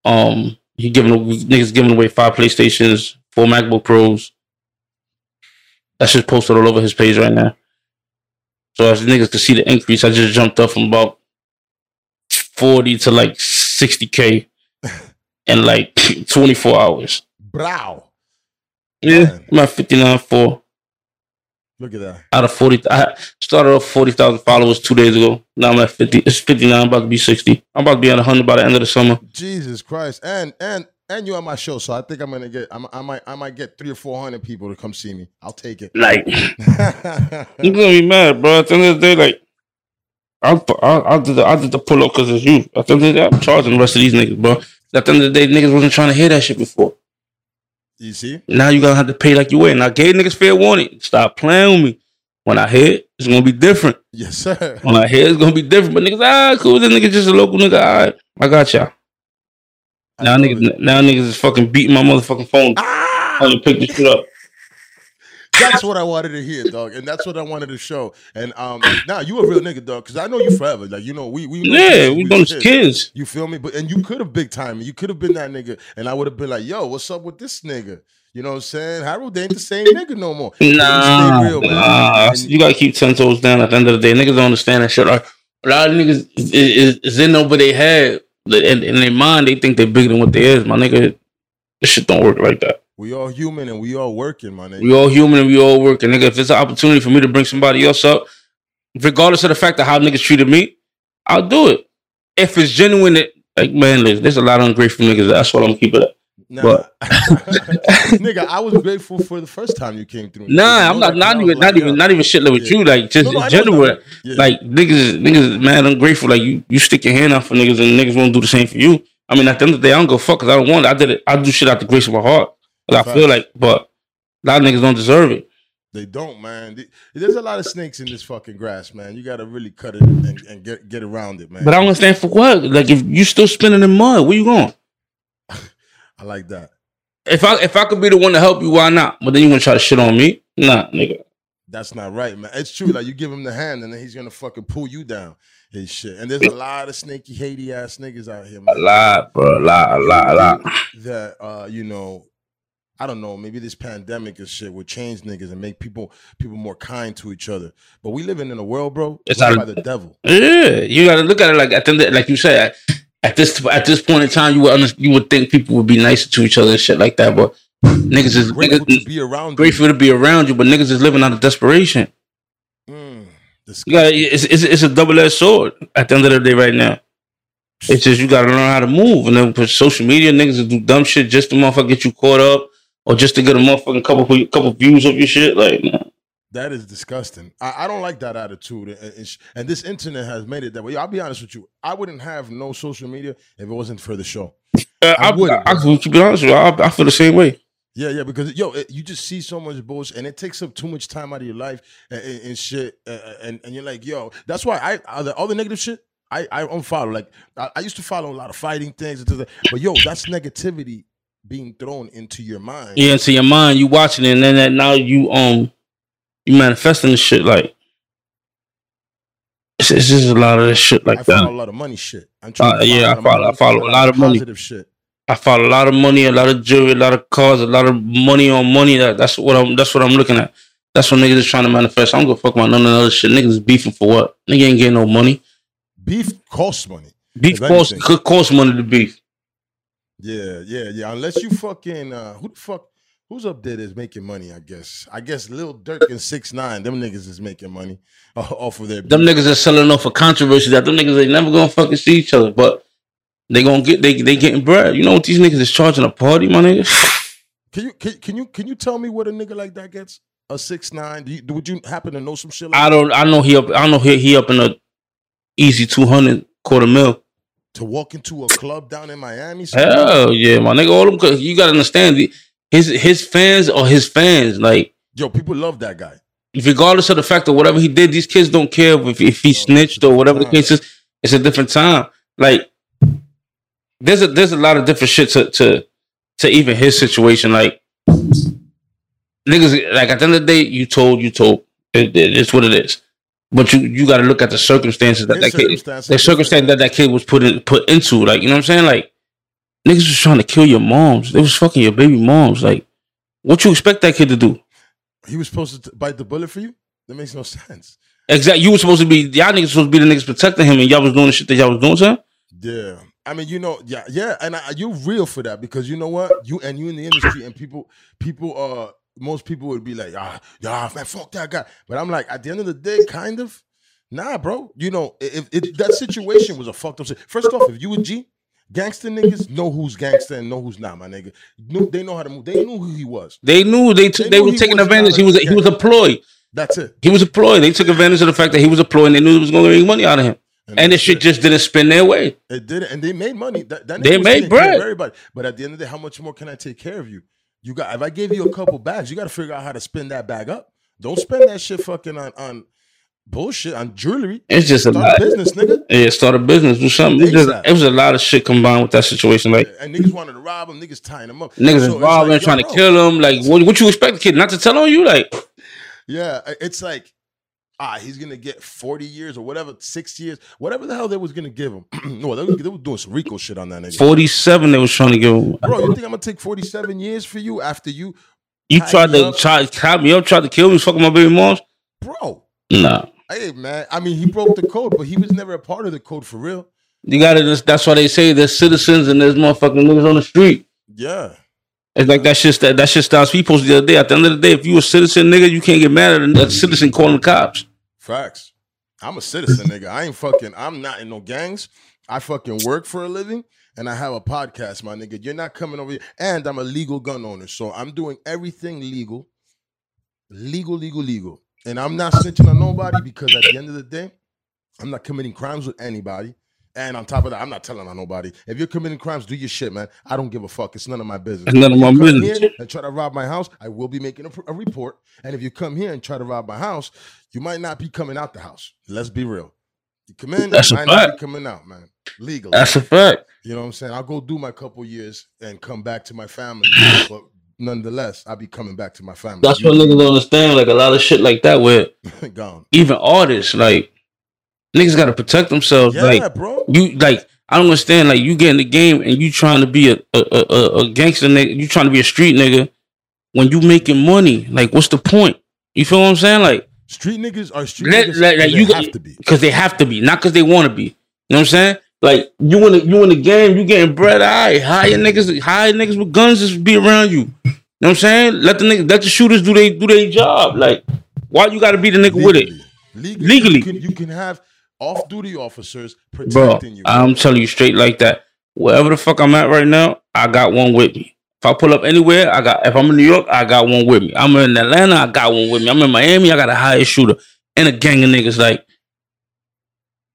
[0.06, 4.32] Um, he giving niggas giving away five PlayStations, four MacBook Pros.
[6.00, 7.56] That's just posted all over his page right now.
[8.74, 11.20] So as niggas can see the increase, I just jumped up from about
[12.32, 14.50] forty to like sixty k
[15.46, 15.96] in like
[16.28, 17.22] twenty four hours.
[17.40, 18.04] Brow.
[19.02, 19.46] Yeah, Man.
[19.52, 20.63] I'm at fifty nine four
[21.84, 22.24] Look at that.
[22.32, 22.82] out of forty.
[22.90, 25.44] I started off forty thousand followers two days ago.
[25.58, 26.20] Now I'm at fifty.
[26.20, 26.84] It's fifty nine.
[26.84, 27.62] I'm About to be sixty.
[27.76, 29.20] I'm about to be at hundred by the end of the summer.
[29.34, 30.22] Jesus Christ.
[30.24, 32.70] And and and you are on my show, so I think I'm gonna get.
[32.72, 35.28] I'm, I might I might get three or four hundred people to come see me.
[35.42, 35.92] I'll take it.
[35.94, 36.26] Like,
[37.62, 38.60] you're gonna be mad, bro.
[38.60, 39.42] At the end of the day, like,
[40.42, 42.60] I I, I did the I did the pull up because it's you.
[42.78, 44.62] At the end of the day, I'm charging the rest of these niggas, bro.
[44.94, 46.96] At the end of the day, niggas wasn't trying to hear that shit before.
[48.00, 48.42] You see?
[48.48, 49.66] Now you gonna have to pay like you.
[49.66, 51.00] And I gave niggas fair warning.
[51.02, 52.00] Stop playing with me.
[52.46, 53.98] When I hit, it's gonna be different.
[54.12, 54.80] Yes, sir.
[54.84, 55.94] When I hit, it's gonna be different.
[55.94, 56.80] But niggas, ah, cool.
[56.80, 57.80] This nigga just a local nigga.
[57.82, 58.92] All right, I got y'all.
[60.20, 60.80] I Now niggas, it.
[60.80, 62.74] now niggas is fucking beating my motherfucking phone.
[62.78, 63.36] Ah!
[63.40, 64.26] Trying to pick this shit up.
[65.60, 68.14] That's what I wanted to hear, dog, and that's what I wanted to show.
[68.36, 70.88] And um, now you a real nigga, dog, because I know you forever.
[70.88, 72.64] Like you know, we we Yeah, we was done kids.
[72.64, 73.12] kids.
[73.14, 73.58] You feel me?
[73.58, 74.82] But and you could have big time.
[74.82, 77.22] You could have been that nigga, and I would have been like, "Yo, what's up
[77.22, 78.02] with this nigga?"
[78.34, 79.04] You know what I'm saying?
[79.04, 80.52] Harold ain't the same nigga no more.
[80.60, 82.30] You Nah, real, nah.
[82.32, 83.62] And- You gotta keep ten toes down.
[83.62, 85.06] At the end of the day, niggas don't understand that shit.
[85.06, 85.24] Like,
[85.64, 89.48] a lot of niggas is, is, is in over their head, in, in their mind.
[89.48, 90.66] They think they're bigger than what they is.
[90.66, 91.16] My nigga,
[91.80, 92.83] this shit don't work like that.
[92.98, 94.82] We all human and we all working, my nigga.
[94.82, 97.28] We all human and we all working, nigga, if it's an opportunity for me to
[97.28, 98.26] bring somebody else up,
[99.02, 100.78] regardless of the fact of how niggas treated me,
[101.26, 101.88] I'll do it.
[102.38, 105.30] If it's genuine, it, like man, there's a lot of ungrateful niggas.
[105.30, 106.18] That's what I'm keeping it.
[106.50, 106.62] Nah.
[106.62, 106.96] But-
[108.20, 110.48] nigga, I was grateful for the first time you came through.
[110.50, 112.78] Nah, I'm not not even like, not even not even shit with Yeah.
[112.78, 112.84] you.
[112.84, 113.98] Like just No, no, in general.
[114.24, 114.36] Yeah.
[114.38, 116.30] Like niggas, niggas, man, ungrateful.
[116.30, 118.68] Like you, you stick your hand out for niggas, and niggas won't do the same
[118.68, 119.04] for you.
[119.30, 120.70] I mean, at the end of the day, I don't go fuck because I don't
[120.70, 120.90] want it.
[120.90, 121.24] I did it.
[121.26, 122.50] I do shit out the grace of my heart.
[122.92, 123.90] I feel like, but
[124.46, 125.50] a lot of niggas don't deserve it.
[125.94, 126.84] They don't, man.
[127.14, 129.16] There's a lot of snakes in this fucking grass, man.
[129.16, 131.64] You got to really cut it and, and get get around it, man.
[131.64, 132.64] But I don't understand for what.
[132.64, 134.74] Like if you still spinning in mud, where you going?
[135.50, 136.72] I like that.
[137.28, 139.20] If I if I could be the one to help you, why not?
[139.22, 140.44] But then you gonna try to shit on me?
[140.58, 141.24] Nah, nigga.
[141.68, 142.52] That's not right, man.
[142.56, 142.88] It's true.
[142.88, 145.36] Like you give him the hand, and then he's gonna fucking pull you down
[145.74, 146.18] and shit.
[146.18, 148.76] And there's a lot of snaky, hatey ass niggas out here, Man.
[148.76, 149.58] A lot, bro.
[149.58, 150.62] A lot, a lot, a lot.
[151.00, 152.26] That uh, you know,
[153.00, 153.36] I don't know.
[153.38, 157.32] Maybe this pandemic and shit will change niggas and make people people more kind to
[157.34, 157.72] each other.
[158.04, 159.20] But we living in a world, bro.
[159.26, 160.18] It's not- by the devil.
[160.24, 162.76] Yeah, you got to look at it like at the like you said.
[163.24, 165.88] At this at this point in time, you would under, you would think people would
[165.88, 167.36] be nicer to each other and shit like that.
[167.36, 169.56] But niggas is Grateful niggas, to be around.
[169.56, 172.12] grateful to be around you, but niggas is living out of desperation.
[172.88, 172.94] You.
[172.94, 173.26] Mm,
[173.88, 176.54] You got it's, it's it's a double edged sword at the end of the day.
[176.54, 177.00] Right now,
[177.90, 180.60] it's just you got to learn how to move, and then with social media, niggas
[180.60, 182.70] will do dumb shit just to motherfucker get you caught up,
[183.06, 185.58] or just to get a motherfucking couple couple views of your shit.
[185.58, 186.04] Like, nah.
[186.52, 187.52] That is disgusting.
[187.60, 190.84] I, I don't like that attitude, and, and, and this internet has made it that
[190.84, 190.96] way.
[190.96, 191.68] I'll be honest with you.
[191.82, 194.54] I wouldn't have no social media if it wasn't for the show.
[195.02, 197.34] Uh, I, would, I, I, to be honest with you, I, I feel the same
[197.36, 197.60] way.
[197.96, 200.76] Yeah, yeah, because yo, it, you just see so much bullshit, and it takes up
[200.76, 204.06] too much time out of your life and, and, shit, uh, and and you're like,
[204.06, 206.04] yo, that's why I all the, all the negative shit.
[206.32, 207.14] I I unfollow.
[207.14, 209.80] Like I, I used to follow a lot of fighting things, and things like- but
[209.80, 211.06] yo, that's negativity
[211.48, 212.98] being thrown into your mind.
[212.98, 215.72] Yeah, into your mind, you watching it, and then that now you um
[216.46, 217.76] you manifesting the shit like
[219.80, 221.44] it's, it's just a lot of this shit like I that.
[221.46, 222.30] a lot of money shit.
[222.42, 224.34] I'm Uh, trying to yeah, I follow- I follow a lot of money.
[224.36, 224.88] positive shit.
[225.28, 227.66] I follow a lot of money, a lot of jewelry, a lot of cars, a
[227.66, 228.98] lot of money on money.
[228.98, 230.54] That that's what I'm that's what I'm looking at.
[230.94, 232.14] That's what niggas is trying to manifest.
[232.14, 233.32] I don't give a fuck about none of that other shit.
[233.32, 234.38] Niggas beefing for what?
[234.48, 235.42] Nigga ain't getting no money.
[236.04, 237.08] Beef costs money.
[237.40, 239.20] Beef costs could cost money to beef.
[240.24, 241.12] Yeah, yeah, yeah.
[241.12, 242.86] Unless you fucking uh who the fuck
[243.28, 245.06] who's up there that's making money, I guess.
[245.12, 248.00] I guess Lil Durk and six nine, them niggas is making money
[248.36, 251.52] off of their Them niggas are selling off for controversy that them niggas ain't never
[251.52, 252.86] gonna fucking see each other, but
[253.50, 254.96] they gonna get they they getting bread.
[254.96, 257.30] You know what these niggas is charging a party, my nigga?
[257.74, 260.22] Can you can, can you can you tell me what a nigga like that gets?
[260.50, 261.24] A six nine?
[261.24, 263.58] Do you, would you happen to know some shit like I don't I know he
[263.58, 264.76] up I know he he up in a
[265.58, 267.23] easy two hundred quarter mil.
[267.74, 269.66] To walk into a club down in Miami?
[269.66, 269.90] something?
[269.90, 270.90] Hell yeah, my nigga.
[270.92, 272.32] All them cause you gotta understand the,
[272.72, 274.60] his his fans are his fans.
[274.60, 276.20] Like Yo, people love that guy.
[276.56, 279.54] regardless of the fact of whatever he did, these kids don't care if if he
[279.54, 280.82] snitched or whatever the case is.
[281.24, 282.08] It's a different time.
[282.38, 282.70] Like
[284.00, 285.86] there's a there's a lot of different shit to to
[286.40, 287.52] to even his situation.
[287.52, 287.82] Like
[289.48, 291.64] niggas, like at the end of the day, you told you told.
[291.94, 293.02] It, it- it's what it is.
[293.54, 296.80] But you you got to look at the circumstances that that kid, the circumstance that
[296.80, 298.26] that kid was put in, put into.
[298.26, 298.86] Like you know what I'm saying?
[298.86, 299.14] Like
[299.88, 301.32] niggas was trying to kill your moms.
[301.32, 302.64] They was fucking your baby moms.
[302.64, 302.88] Like
[303.44, 304.60] what you expect that kid to do?
[305.28, 306.74] He was supposed to bite the bullet for you?
[307.08, 307.98] That makes no sense.
[308.28, 308.64] Exactly.
[308.64, 310.90] You were supposed to be y'all niggas supposed to be the niggas protecting him, and
[310.90, 312.18] y'all was doing the shit that y'all was doing to him.
[312.60, 313.00] Yeah.
[313.26, 316.10] I mean, you know, yeah, yeah, and I, you're real for that because you know
[316.10, 317.90] what, you and you in the industry, and people,
[318.20, 321.66] people, uh, most people would be like, ah, yeah, man, fuck that guy.
[321.88, 323.62] But I'm like, at the end of the day, kind of,
[324.12, 324.72] nah, bro.
[324.76, 327.98] You know, if, if that situation was a fucked up, first off, if you a
[327.98, 328.28] G,
[328.72, 331.32] gangster niggas know who's gangster and know who's not, my nigga.
[331.58, 332.46] They know how to move.
[332.46, 333.40] They knew who he was.
[333.44, 335.16] They knew they took They they, knew were taking advantage.
[335.16, 336.20] He was a- he was a ploy.
[336.56, 336.96] That's it.
[337.02, 337.60] He was a ploy.
[337.60, 339.40] They took advantage of the fact that he was a ploy, and they knew it
[339.40, 340.36] was going to make money out of him.
[340.68, 342.38] And this that's shit just didn't spin their way.
[342.50, 343.64] It did it, and they made money.
[343.64, 344.82] That, that They made taking care of bread.
[344.82, 347.00] Everybody, but at the end of the day, how much more can I take care
[347.00, 347.24] of you?
[347.64, 349.72] You got if I gave you a couple bags, you got to figure out how
[349.72, 350.72] to spin that bag up.
[351.00, 352.66] Don't spend that shit fucking on on
[353.26, 354.44] bullshit on jewelry.
[354.50, 355.18] It's just a lot.
[355.18, 355.84] a business, nigga.
[355.90, 357.26] Yeah, start a business, do something.
[357.26, 359.52] It, just, it was a lot of shit combined with that situation.
[359.52, 360.82] Like And niggas wanted to rob him.
[360.82, 361.56] Niggas tying him up.
[361.56, 363.20] niggas So robbing, like, trying to kill him.
[363.20, 365.06] Like what, what you expect the kid not to tell on you?
[365.06, 365.34] Like
[366.08, 367.14] Yeah, it's like,
[367.84, 371.32] ah, he's gonna get forty years or whatever, six years, whatever the hell they was
[371.34, 371.86] gonna give him.
[372.22, 373.98] no, they they was doing some RICO shit on that nigga.
[373.98, 375.54] forty seven, they was trying to give him.
[375.62, 378.16] Bro, you think I'm gonna take forty seven years for you after you,
[378.70, 379.38] You tried to up?
[379.38, 381.62] try tie me up, tried to kill me, fucking my baby moms.
[382.02, 382.44] bro?
[382.72, 385.86] Nah, Hey man, I mean he broke the code, but he was never a part
[385.86, 386.68] of the code for real.
[387.04, 387.56] you got to.
[387.66, 390.68] That's why they say there's citizens and there's motherfucking niggas on the street.
[390.96, 391.36] Yeah,
[391.96, 392.60] It's like that shit.
[392.60, 393.98] That, that shit stops people the other day.
[393.98, 396.22] At the end of the day, if you a citizen, nigga, you can't get mad
[396.22, 397.66] at a citizen calling the cops.
[398.04, 398.52] Facts.
[399.02, 399.88] I'm a citizen, nigga.
[399.88, 400.54] I ain't fucking.
[400.56, 401.70] I'm not in no gangs.
[402.08, 403.44] I fucking work for a living,
[403.78, 405.24] and I have a podcast, my nigga.
[405.24, 408.82] You're not coming over here, and I'm a legal gun owner, so I'm doing everything
[408.82, 409.30] legal,
[410.30, 413.84] legal, legal, legal, and I'm not snitching on nobody because at the end of the
[413.84, 414.12] day,
[414.82, 416.36] I'm not committing crimes with anybody.
[416.76, 418.32] And on top of that, I'm not telling on nobody.
[418.48, 419.88] If you're committing crimes, do your shit, man.
[420.06, 420.76] I don't give a fuck.
[420.76, 421.54] It's none of my business.
[421.54, 422.52] It's none of my you business.
[422.58, 424.98] and try to rob my house, I will be making a, a report.
[425.24, 426.90] And if you come here and try to rob my house,
[427.32, 428.74] you might not be coming out the house.
[428.88, 429.54] Let's be real.
[430.08, 431.90] You come in, That's you might not be coming out, man.
[432.20, 432.52] Legally.
[432.52, 433.26] That's a fact.
[433.46, 433.94] you know what I'm saying?
[433.94, 436.68] I'll go do my couple years and come back to my family.
[437.10, 437.22] but
[437.60, 439.42] nonetheless, I'll be coming back to my family.
[439.44, 440.58] That's what niggas don't understand.
[440.58, 441.88] Like a lot of shit like that, where
[442.34, 442.66] gone.
[442.72, 443.93] even artists, like
[444.76, 445.96] niggas, got to protect themselves.
[445.96, 446.66] Yeah, like bro.
[446.68, 448.10] you, like I don't understand.
[448.10, 450.90] Like you get in the game and you trying to be a a, a, a-
[450.90, 451.56] gangster nigga.
[451.56, 452.70] You trying to be a street nigga
[453.34, 454.46] when you making money.
[454.46, 455.38] Like what's the point?
[455.76, 456.42] You feel what I'm saying?
[456.42, 458.20] Like Street niggas are street Let- niggas.
[458.20, 459.16] let- like, you have to be.
[459.18, 460.84] because they have to be, not because they want to be.
[460.84, 460.90] You
[461.32, 461.78] know what I'm saying?
[462.02, 464.22] Like you in the you in the game, you getting bread.
[464.22, 467.20] All right, hire niggas, hire niggas with guns just be around you.
[467.20, 468.34] You know what I'm saying?
[468.42, 470.58] Let the niggas, let the shooters do they do their job.
[470.58, 470.84] Like
[471.30, 472.50] why you got to be the nigga with it,
[472.94, 473.26] Legally.
[473.28, 473.56] Legally.
[473.58, 474.42] You can, you can have
[474.84, 476.26] off duty officers bro?
[476.26, 476.84] protecting you.
[476.86, 478.26] I'm telling you straight like that.
[478.56, 481.16] Wherever the fuck I'm at right now, I got one with me.
[481.42, 482.66] If I pull up anywhere, I got.
[482.68, 484.14] If I'm in New York, I got one with me.
[484.16, 485.70] I'm in Atlanta, I got one with me.
[485.70, 487.16] I'm in Miami, I got a hire shooter
[487.56, 488.38] and a gang of niggas.
[488.38, 488.66] Like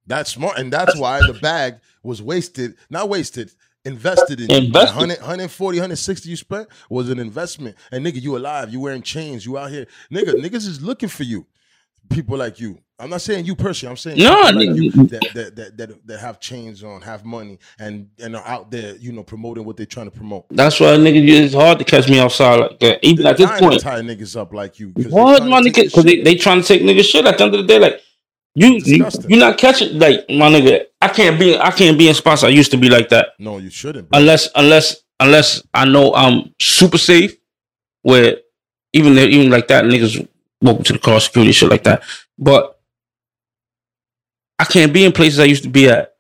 [0.07, 2.77] That's smart, and that's why the bag was wasted.
[2.89, 3.51] Not wasted,
[3.85, 4.51] invested in.
[4.51, 4.97] Invested.
[4.97, 7.77] 100, 140, 160 you spent was an investment.
[7.91, 8.73] And nigga, you alive.
[8.73, 9.45] You wearing chains.
[9.45, 10.35] You out here, nigga.
[10.35, 11.47] Niggas is looking for you.
[12.09, 12.79] People like you.
[13.01, 13.91] I'm not saying you personally.
[13.93, 17.59] I'm saying No, like you that, that, that, that, that have chains on, have money,
[17.79, 20.47] and and are out there, you know, promoting what they're trying to promote.
[20.51, 23.05] that's why nigga, it's hard to catch me outside like that.
[23.05, 24.89] Even They're at this point, tie niggas up like you.
[24.89, 25.85] What my nigga?
[25.85, 27.25] Because they, they trying to take nigga shit.
[27.25, 28.01] At the end of the day, like
[28.57, 30.87] you, you you're not catching like my nigga.
[31.01, 33.59] I can't be I can't be in spots I used to be like that No,
[33.59, 34.09] you shouldn't.
[34.09, 34.19] Bro.
[34.19, 37.37] unless unless unless I know I'm super safe.
[38.03, 38.39] Where
[38.93, 40.27] even even like that niggas
[40.61, 42.03] walk to the car security shit like that.
[42.39, 42.78] But
[44.59, 46.15] I can't be in places I used to be at,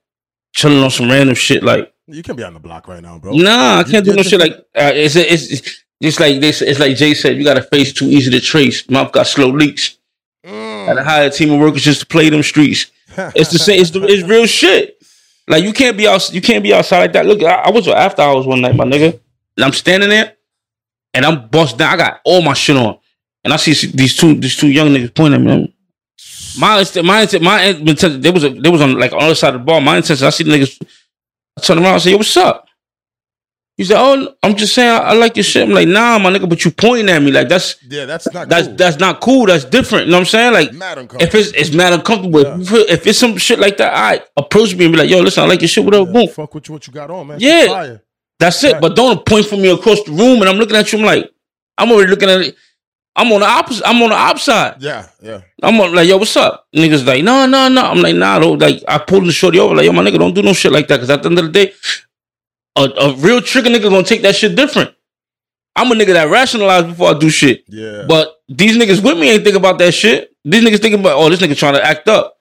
[0.52, 3.32] chilling on some random shit like You can't be on the block right now, bro.
[3.32, 6.62] Nah, I can't do You- no shit like uh, it's, it's it's just like this.
[6.62, 8.88] It's like Jay said, you got a face too easy to trace.
[8.88, 9.98] Mouth got slow leaks.
[10.46, 10.86] Mm.
[10.86, 12.90] Got to hire a team of workers just to play them streets.
[13.34, 13.80] It's the same.
[13.80, 15.02] It's the, it's real shit.
[15.48, 16.32] Like you can't be out.
[16.32, 17.26] You can't be outside like that.
[17.26, 19.18] Look, I, I was after hours one night, my nigga,
[19.56, 20.34] and I'm standing there,
[21.14, 21.94] and I'm bust down.
[21.94, 22.98] I got all my shit on,
[23.42, 25.74] and I see these two these two young niggas pointing at me.
[26.58, 29.34] My my intent, my intent, there was a there was on like on the other
[29.34, 29.80] side of the bar.
[29.80, 30.80] My intention, I see the niggas.
[31.56, 32.66] I turn around and say, "Yo, what's up?"
[33.76, 36.30] He said, "Oh, I'm just saying, I, I like your shit." I'm like, "Nah, my
[36.32, 38.76] nigga, but you pointing at me like that's yeah, that's not that's cool.
[38.76, 39.46] that's not cool.
[39.46, 40.52] That's different." You know what I'm saying?
[40.52, 42.56] Like, mad if it's it's mad uncomfortable, Yeah.
[42.88, 45.46] if, it's some shit like that, I approach me and be like, "Yo, listen, I
[45.46, 45.84] like your shit.
[45.84, 47.38] Whatever, Yeah, boom." fuck with you, what you got on, man.
[47.40, 47.98] Yeah.
[48.40, 48.72] That's it.
[48.72, 48.80] Yeah.
[48.80, 50.98] But don't point for me across the room, and I'm looking at you.
[50.98, 51.30] I'm like,
[51.76, 52.56] I'm already looking at it.
[53.18, 53.82] I'm on the opposite.
[53.86, 54.76] I'm on the outside.
[54.80, 55.40] Yeah, yeah.
[55.62, 56.66] I'm on, like, yo, what's up?
[56.74, 57.82] Niggas like, no, no, no.
[57.82, 58.58] I'm like, nah, don't.
[58.58, 60.86] Like, I pulled the shorty over, like, yo, my nigga, don't do no shit like
[60.88, 60.96] that.
[60.96, 61.72] Because at the end of the day,
[62.76, 64.94] a, a real trigger nigga gonna take that shit different.
[65.74, 67.64] I'm a nigga that rationalize before I do shit.
[67.68, 68.04] Yeah.
[68.08, 70.30] But these niggas with me ain't think about that shit.
[70.44, 72.38] These niggas thinking about, oh, this nigga trying to act up.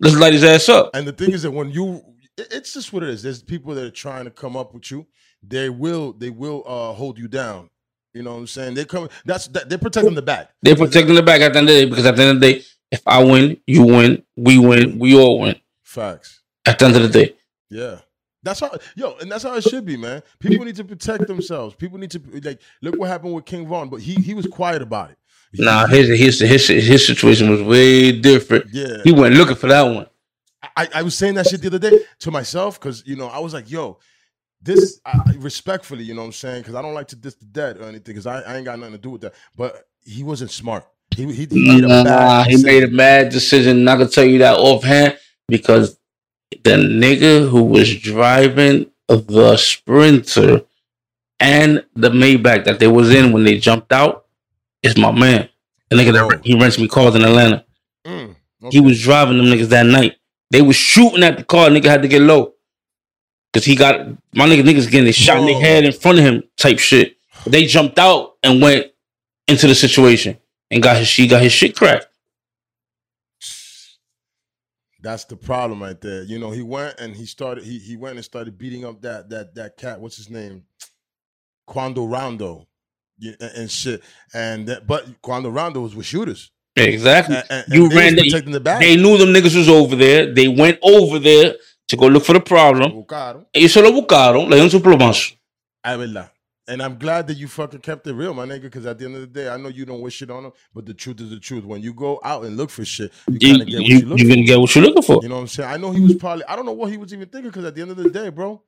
[0.00, 0.90] Let's light his ass up.
[0.94, 2.02] and the thing is that when you
[2.38, 3.22] it's just what it is.
[3.22, 5.06] There's people that are trying to come up with you.
[5.42, 7.70] They will they will uh hold you down.
[8.14, 8.74] You know what I'm saying?
[8.74, 10.50] They come that's that, they're protecting the back.
[10.62, 12.40] They're protecting the back at the end of the day because at the end of
[12.40, 15.56] the day, if I win, you win, we win, we all win.
[15.82, 16.40] Facts.
[16.66, 17.34] At the end of the day.
[17.70, 17.98] Yeah.
[18.42, 20.22] That's how yo, and that's how it should be, man.
[20.38, 21.74] People need to protect themselves.
[21.74, 24.80] People need to like look what happened with King Von, but he he was quiet
[24.80, 25.18] about it.
[25.52, 28.66] He- Nah, his his his his situation was way different.
[28.72, 28.98] yeah.
[29.04, 30.06] He went looking for that one.
[30.76, 33.38] I, I was saying that shit the other day to myself because you know I
[33.40, 33.98] was like, yo,
[34.62, 36.62] this I, respectfully, you know what I'm saying?
[36.62, 38.14] Because I don't like to diss the dead or anything.
[38.14, 39.34] Because I, I ain't got nothing to do with that.
[39.56, 40.84] But he wasn't smart.
[41.16, 42.46] He he, he made a bad.
[42.48, 42.96] he made a decision.
[42.96, 43.84] bad decision.
[43.84, 45.18] Not gonna tell you that offhand
[45.48, 45.98] because
[46.64, 50.62] the nigga who was driving the Sprinter
[51.40, 54.26] and the Maybach that they was in when they jumped out
[54.82, 55.48] is my man.
[55.90, 56.28] The nigga Oh.
[56.30, 57.64] that he rents me cars in Atlanta.
[58.06, 58.34] Mm,
[58.70, 60.16] He was driving them niggas that night.
[60.50, 61.68] They was shooting at the car.
[61.70, 62.54] Nigga had to get low.
[63.54, 65.60] Cause he got my nigga niggas getting shot in their Whoa.
[65.60, 67.16] head in front of him type shit.
[67.46, 68.86] They jumped out and went
[69.46, 70.36] into the situation
[70.70, 72.06] and got his she got his shit cracked.
[75.00, 76.24] That's the problem right there.
[76.24, 77.64] You know, he went and he started.
[77.64, 80.00] He he went and started beating up that that that cat.
[80.00, 80.64] What's his name?
[81.66, 82.66] Quando Rondo,
[83.56, 84.02] and, shit.
[84.34, 86.50] And that, but Quando Rondo was with shooters.
[86.76, 87.36] Exactly.
[87.36, 88.76] And, and- You and ran was the-.
[88.80, 90.32] They knew them niggas was over there.
[90.32, 91.54] They went over there
[91.88, 92.92] to go look for the problem.
[92.92, 93.46] Buscaron.
[93.54, 95.34] Ellos se lo buscaron, le dieron su plomazo.
[95.86, 96.30] Will lie.
[96.68, 99.14] And I'm glad that you fucking kept it real, my nigga, because at the end
[99.14, 101.30] of the day, I know you don't wish it on them, but the truth is
[101.30, 101.64] the truth.
[101.64, 103.96] When you go out and look for shit, you You, kind of get what you,
[103.96, 104.28] you look you for.
[104.28, 105.20] gonna get what you're looking for.
[105.22, 105.70] You know what I'm saying?
[105.70, 107.74] I know he was probably, I don't know what he was even thinking, because at
[107.74, 108.62] the end of the day, bro,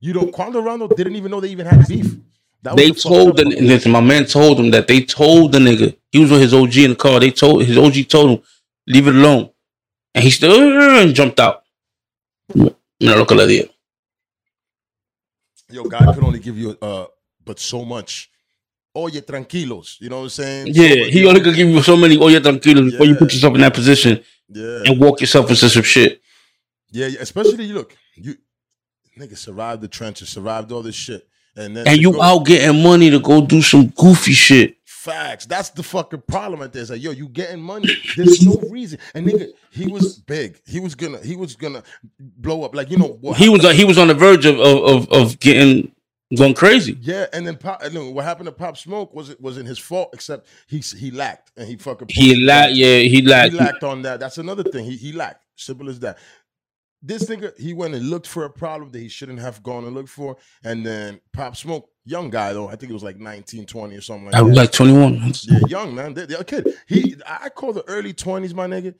[0.00, 2.16] you know, Quando Rondo didn't even know they even had beef.
[2.62, 3.60] That was They the fucked told up the part.
[3.62, 6.76] listen, my man told him that they told the nigga he was with his OG
[6.76, 7.20] in the car.
[7.20, 8.44] They told his OG told him
[8.86, 9.50] leave it alone,
[10.14, 10.52] and he still
[11.00, 11.62] and jumped out.
[12.54, 13.64] Mira lo que le dio.
[15.70, 17.06] Yo, God could only give you, uh,
[17.44, 18.28] but so much.
[18.94, 19.96] Oye, tranquilos.
[20.00, 20.66] You know what I'm saying?
[20.68, 23.54] Yeah, much- he only could give you so many oye tranquilos before you put yourself
[23.54, 24.82] in that position Yeah.
[24.86, 26.20] and walk yourself into some shit.
[26.92, 28.36] Yeah, yeah, especially you look, you
[29.18, 32.82] nigga survived the trenches, survived all this shit, and then And you go- out getting
[32.82, 34.76] money to go do some goofy shit.
[35.06, 35.46] Facts.
[35.46, 36.82] That's the fucking problem there.
[36.82, 37.88] It's like, yo, you getting money.
[38.16, 38.98] There's no reason.
[39.14, 40.60] And nigga, he was big.
[40.66, 41.82] He was gonna, he was gonna
[42.18, 42.74] blow up.
[42.74, 45.38] Like you know, what He was happened- he was on the verge of of of,
[45.40, 45.92] getting
[46.36, 46.98] going crazy.
[47.00, 49.78] Yeah, and then Pop, and then what happened to Pop Smoke was it wasn't his
[49.78, 53.52] fault, except he he lacked and he fucking He lacked, yeah, he lacked.
[53.52, 53.72] he lacked.
[53.74, 54.20] lacked on that.
[54.20, 54.84] That's another thing.
[54.84, 55.44] He he lacked.
[55.56, 56.18] Simple as that.
[57.02, 59.94] This nigga, he went and looked for a problem that he shouldn't have gone and
[59.94, 60.36] looked for.
[60.64, 64.00] And then Pop Smoke, young guy though, I think it was like 19, 20 or
[64.00, 64.44] something like I that.
[64.46, 65.32] was like twenty one.
[65.42, 66.14] yeah, young man.
[66.14, 66.68] They, they're a kid.
[66.86, 68.94] He I call the early 20s, my nigga.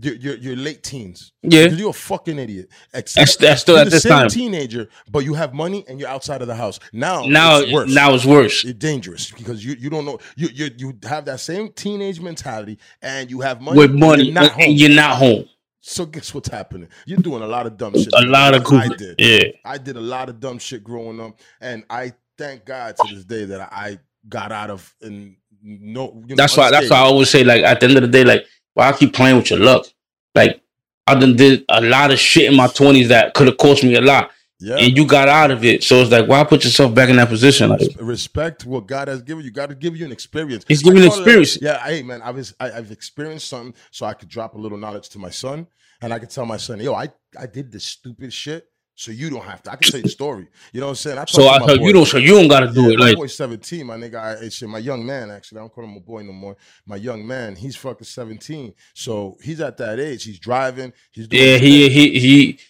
[0.00, 1.32] Your, your, your late teens.
[1.42, 2.68] Yeah, You're a fucking idiot.
[2.94, 4.28] Except that's still you're at the this same time.
[4.28, 6.78] teenager, but you have money and you're outside of the house.
[6.92, 7.92] Now, Now it's worse.
[7.92, 8.64] now it's worse.
[8.64, 12.78] It's dangerous because you you don't know you you you have that same teenage mentality
[13.02, 14.62] and you have money With money, you're not home.
[14.62, 15.46] and you're not home.
[15.80, 16.88] So guess what's happening?
[17.06, 18.08] You're doing a lot of dumb shit.
[18.12, 18.96] A lot of I goofy.
[18.98, 19.14] did.
[19.18, 23.14] Yeah, I did a lot of dumb shit growing up, and I thank God to
[23.14, 23.98] this day that I
[24.28, 26.22] got out of and no.
[26.26, 26.70] You know, that's why.
[26.70, 28.92] That's why I always say like at the end of the day, like why I
[28.92, 29.86] keep playing with your luck.
[30.34, 30.62] Like
[31.06, 33.94] I done did a lot of shit in my twenties that could have cost me
[33.96, 34.76] a lot, Yeah.
[34.76, 35.82] and you got out of it.
[35.82, 37.70] So it's like why put yourself back in that position?
[37.70, 39.50] Like Respect what God has given you.
[39.50, 40.64] God to give you an experience.
[40.68, 41.58] He's giving you call it- experience.
[41.60, 45.08] yeah, hey man, I've I, I've experienced something, so I could drop a little knowledge
[45.10, 45.66] to my son,
[46.02, 49.30] and I could tell my son, "Yo, I I did this stupid shit, so you
[49.30, 50.48] don't have to." I can tell you the story.
[50.72, 51.18] You know what I'm saying?
[51.18, 51.74] I so I boy.
[51.74, 52.98] you don't so you don't got to do Yeah, it.
[52.98, 54.16] my Like boy's 17, my nigga.
[54.16, 55.58] I, it's my young man, actually.
[55.58, 56.56] I don't call him a boy no more.
[56.84, 58.74] My young man, he's fucking 17.
[58.94, 60.24] So he's at that age.
[60.24, 60.92] He's driving.
[61.12, 61.92] He's doing yeah, he thing.
[61.92, 62.60] he he.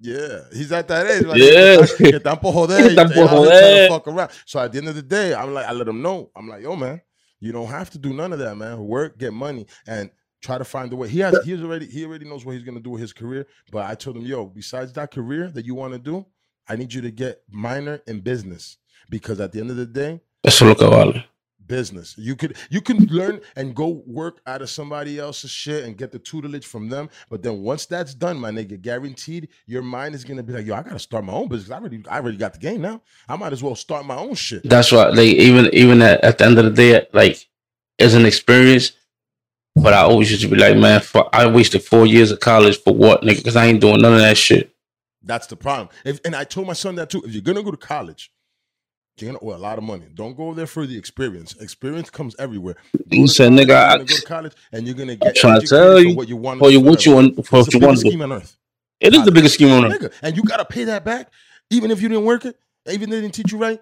[0.00, 1.24] Yeah, he's at that age.
[1.24, 1.86] Like, Yeah.
[1.96, 2.82] Que están por joder.
[2.82, 3.86] Que están y por out here trying joder.
[3.86, 4.30] to fuck around.
[4.44, 6.30] So at the end of the day, I'm like, I let him know.
[6.36, 7.00] I'm like, yo, man,
[7.40, 8.84] you don't have to do none of that, man.
[8.84, 10.10] Work, get money, and
[10.44, 11.08] try to find a way.
[11.08, 13.46] He has, he's already, he already knows what he's gonna do with his career.
[13.72, 16.26] But I told him, yo, besides that career that you want to do,
[16.68, 18.76] I need you to get minor in business
[19.08, 21.24] because at the end of the day, Eso lo que vale.
[21.66, 22.14] business.
[22.18, 26.12] You could you can learn and go work out of somebody else's shit and get
[26.12, 27.08] the tutelage from them.
[27.30, 30.74] But then once that's done, my nigga, guaranteed your mind is gonna be like, yo,
[30.74, 31.70] I gotta start my own business.
[31.70, 33.00] I already I already got the game now.
[33.28, 34.68] I might as well start my own shit.
[34.68, 37.48] That's why, like, even even at, at the end of the day, like,
[37.98, 38.92] it's an experience.
[39.76, 42.80] But I always used to be like, man, for, I wasted four years of college
[42.82, 43.38] for what, nigga?
[43.38, 44.74] Because I ain't doing none of that shit.
[45.22, 45.88] That's the problem.
[46.04, 47.22] If, and I told my son that too.
[47.24, 48.30] If you're gonna go to college,
[49.18, 50.06] you're gonna owe a lot of money.
[50.12, 51.54] Don't go there for the experience.
[51.56, 52.76] Experience comes everywhere.
[53.10, 55.98] You said, college, nigga, I- go to college and you're gonna get trying to tell
[55.98, 56.60] you, what you want.
[56.60, 58.56] For you, what you want, for what you want scheme on earth.
[59.00, 60.00] It is the biggest scheme on earth.
[60.00, 60.12] nigga.
[60.22, 61.32] And you gotta pay that back,
[61.70, 62.56] even if you didn't work it,
[62.88, 63.80] even if they didn't teach you right.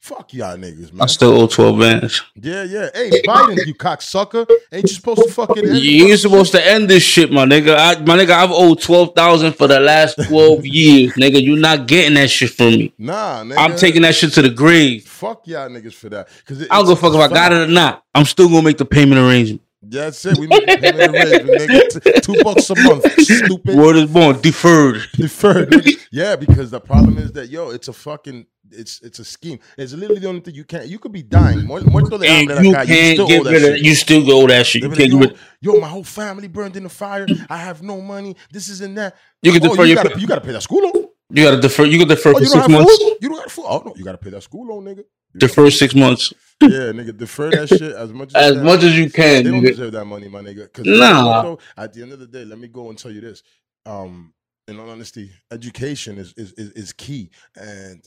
[0.00, 1.02] Fuck y'all niggas, man.
[1.02, 2.22] I still owe 12 bands.
[2.36, 2.88] yeah, yeah.
[2.94, 4.46] Hey, Biden, you cocksucker.
[4.72, 7.74] Ain't you supposed to fucking end You ain't supposed to end this shit, my nigga.
[7.76, 11.42] I, my nigga, I've owed 12000 for the last 12 years, nigga.
[11.42, 12.94] you not getting that shit from me.
[12.96, 13.56] Nah, nigga.
[13.58, 15.04] I'm taking that shit to the grave.
[15.04, 16.28] Fuck y'all niggas for that.
[16.46, 18.04] Cause it, I don't give a fuck if I got it or not.
[18.14, 19.62] I'm still gonna make the payment arrangement.
[19.90, 20.38] Yeah, that's it.
[20.38, 22.22] We make payment arrangement, nigga.
[22.22, 23.04] Two bucks a month.
[23.20, 23.76] Stupid.
[23.76, 25.02] Word is born deferred.
[25.14, 25.70] Deferred.
[25.70, 26.06] nigga.
[26.10, 29.58] Yeah, because the problem is that yo, it's a fucking it's it's a scheme.
[29.76, 30.86] It's literally the only thing you can't.
[30.86, 31.66] You could be dying.
[31.66, 33.78] Muerto de hambre you can't still get rid of.
[33.78, 34.82] You still go that shit.
[34.82, 37.26] You can't like, yo, yo, my whole family burned in the fire.
[37.48, 38.36] I have no money.
[38.50, 39.16] This is and that.
[39.42, 40.02] You can Oh, defer you your.
[40.02, 41.08] gotta, you gotta pay that school loan.
[41.30, 41.84] You gotta defer.
[41.84, 42.98] You can defer Oh, for six months.
[42.98, 43.16] food.
[43.20, 43.64] You don't got food.
[43.68, 45.04] Oh no, you gotta pay that school loan, nigga.
[45.34, 48.64] You Defer six months Yeah, nigga, defer that shit as much as, as you can.
[48.64, 49.44] much as you can.
[49.44, 50.72] They don't deserve that money, my nigga.
[50.72, 51.56] Because Nah.
[51.76, 53.42] at the end of the day, let me go and tell you this.
[53.84, 54.32] Um,
[54.66, 58.02] in all honesty, education is is is, is key, and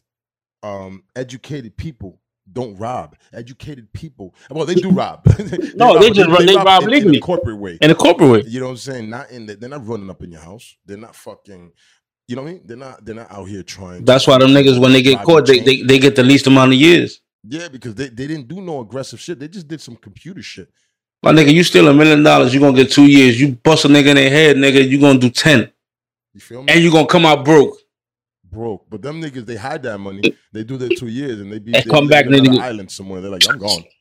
[0.63, 2.19] um, educated people
[2.53, 3.15] don't rob.
[3.33, 5.23] Educated people, well, they do rob.
[5.75, 7.17] No, they just rob- they rob in- in legally.
[7.17, 7.77] a corporate way.
[7.81, 8.43] In a corporate way.
[8.45, 9.09] You know what I'm saying?
[9.09, 10.75] Not in the, they're not running up in your house.
[10.85, 11.71] They're not fucking.
[12.27, 12.61] You know what I mean?
[12.65, 13.05] They're not.
[13.05, 14.05] They're not out here trying.
[14.05, 16.71] That's why them niggas when they get caught, they, they they get the least amount
[16.73, 17.21] of years.
[17.43, 19.39] Yeah, because they, they didn't do no aggressive shit.
[19.39, 20.69] They just did some computer shit.
[21.23, 23.39] My nigga, you steal a million dollars, you're gonna get two years.
[23.39, 25.71] You bust a nigga in their head, nigga, you're gonna do ten,
[26.33, 26.71] You feel me?
[26.73, 27.77] and you're gonna come out broke.
[28.51, 28.89] Broke.
[28.89, 30.21] But them niggas, they hide that money.
[30.53, 32.61] They do their two years and they be And they come back, in another nigga.
[32.61, 33.21] island somewhere.
[33.21, 33.83] They're like, I'm gone.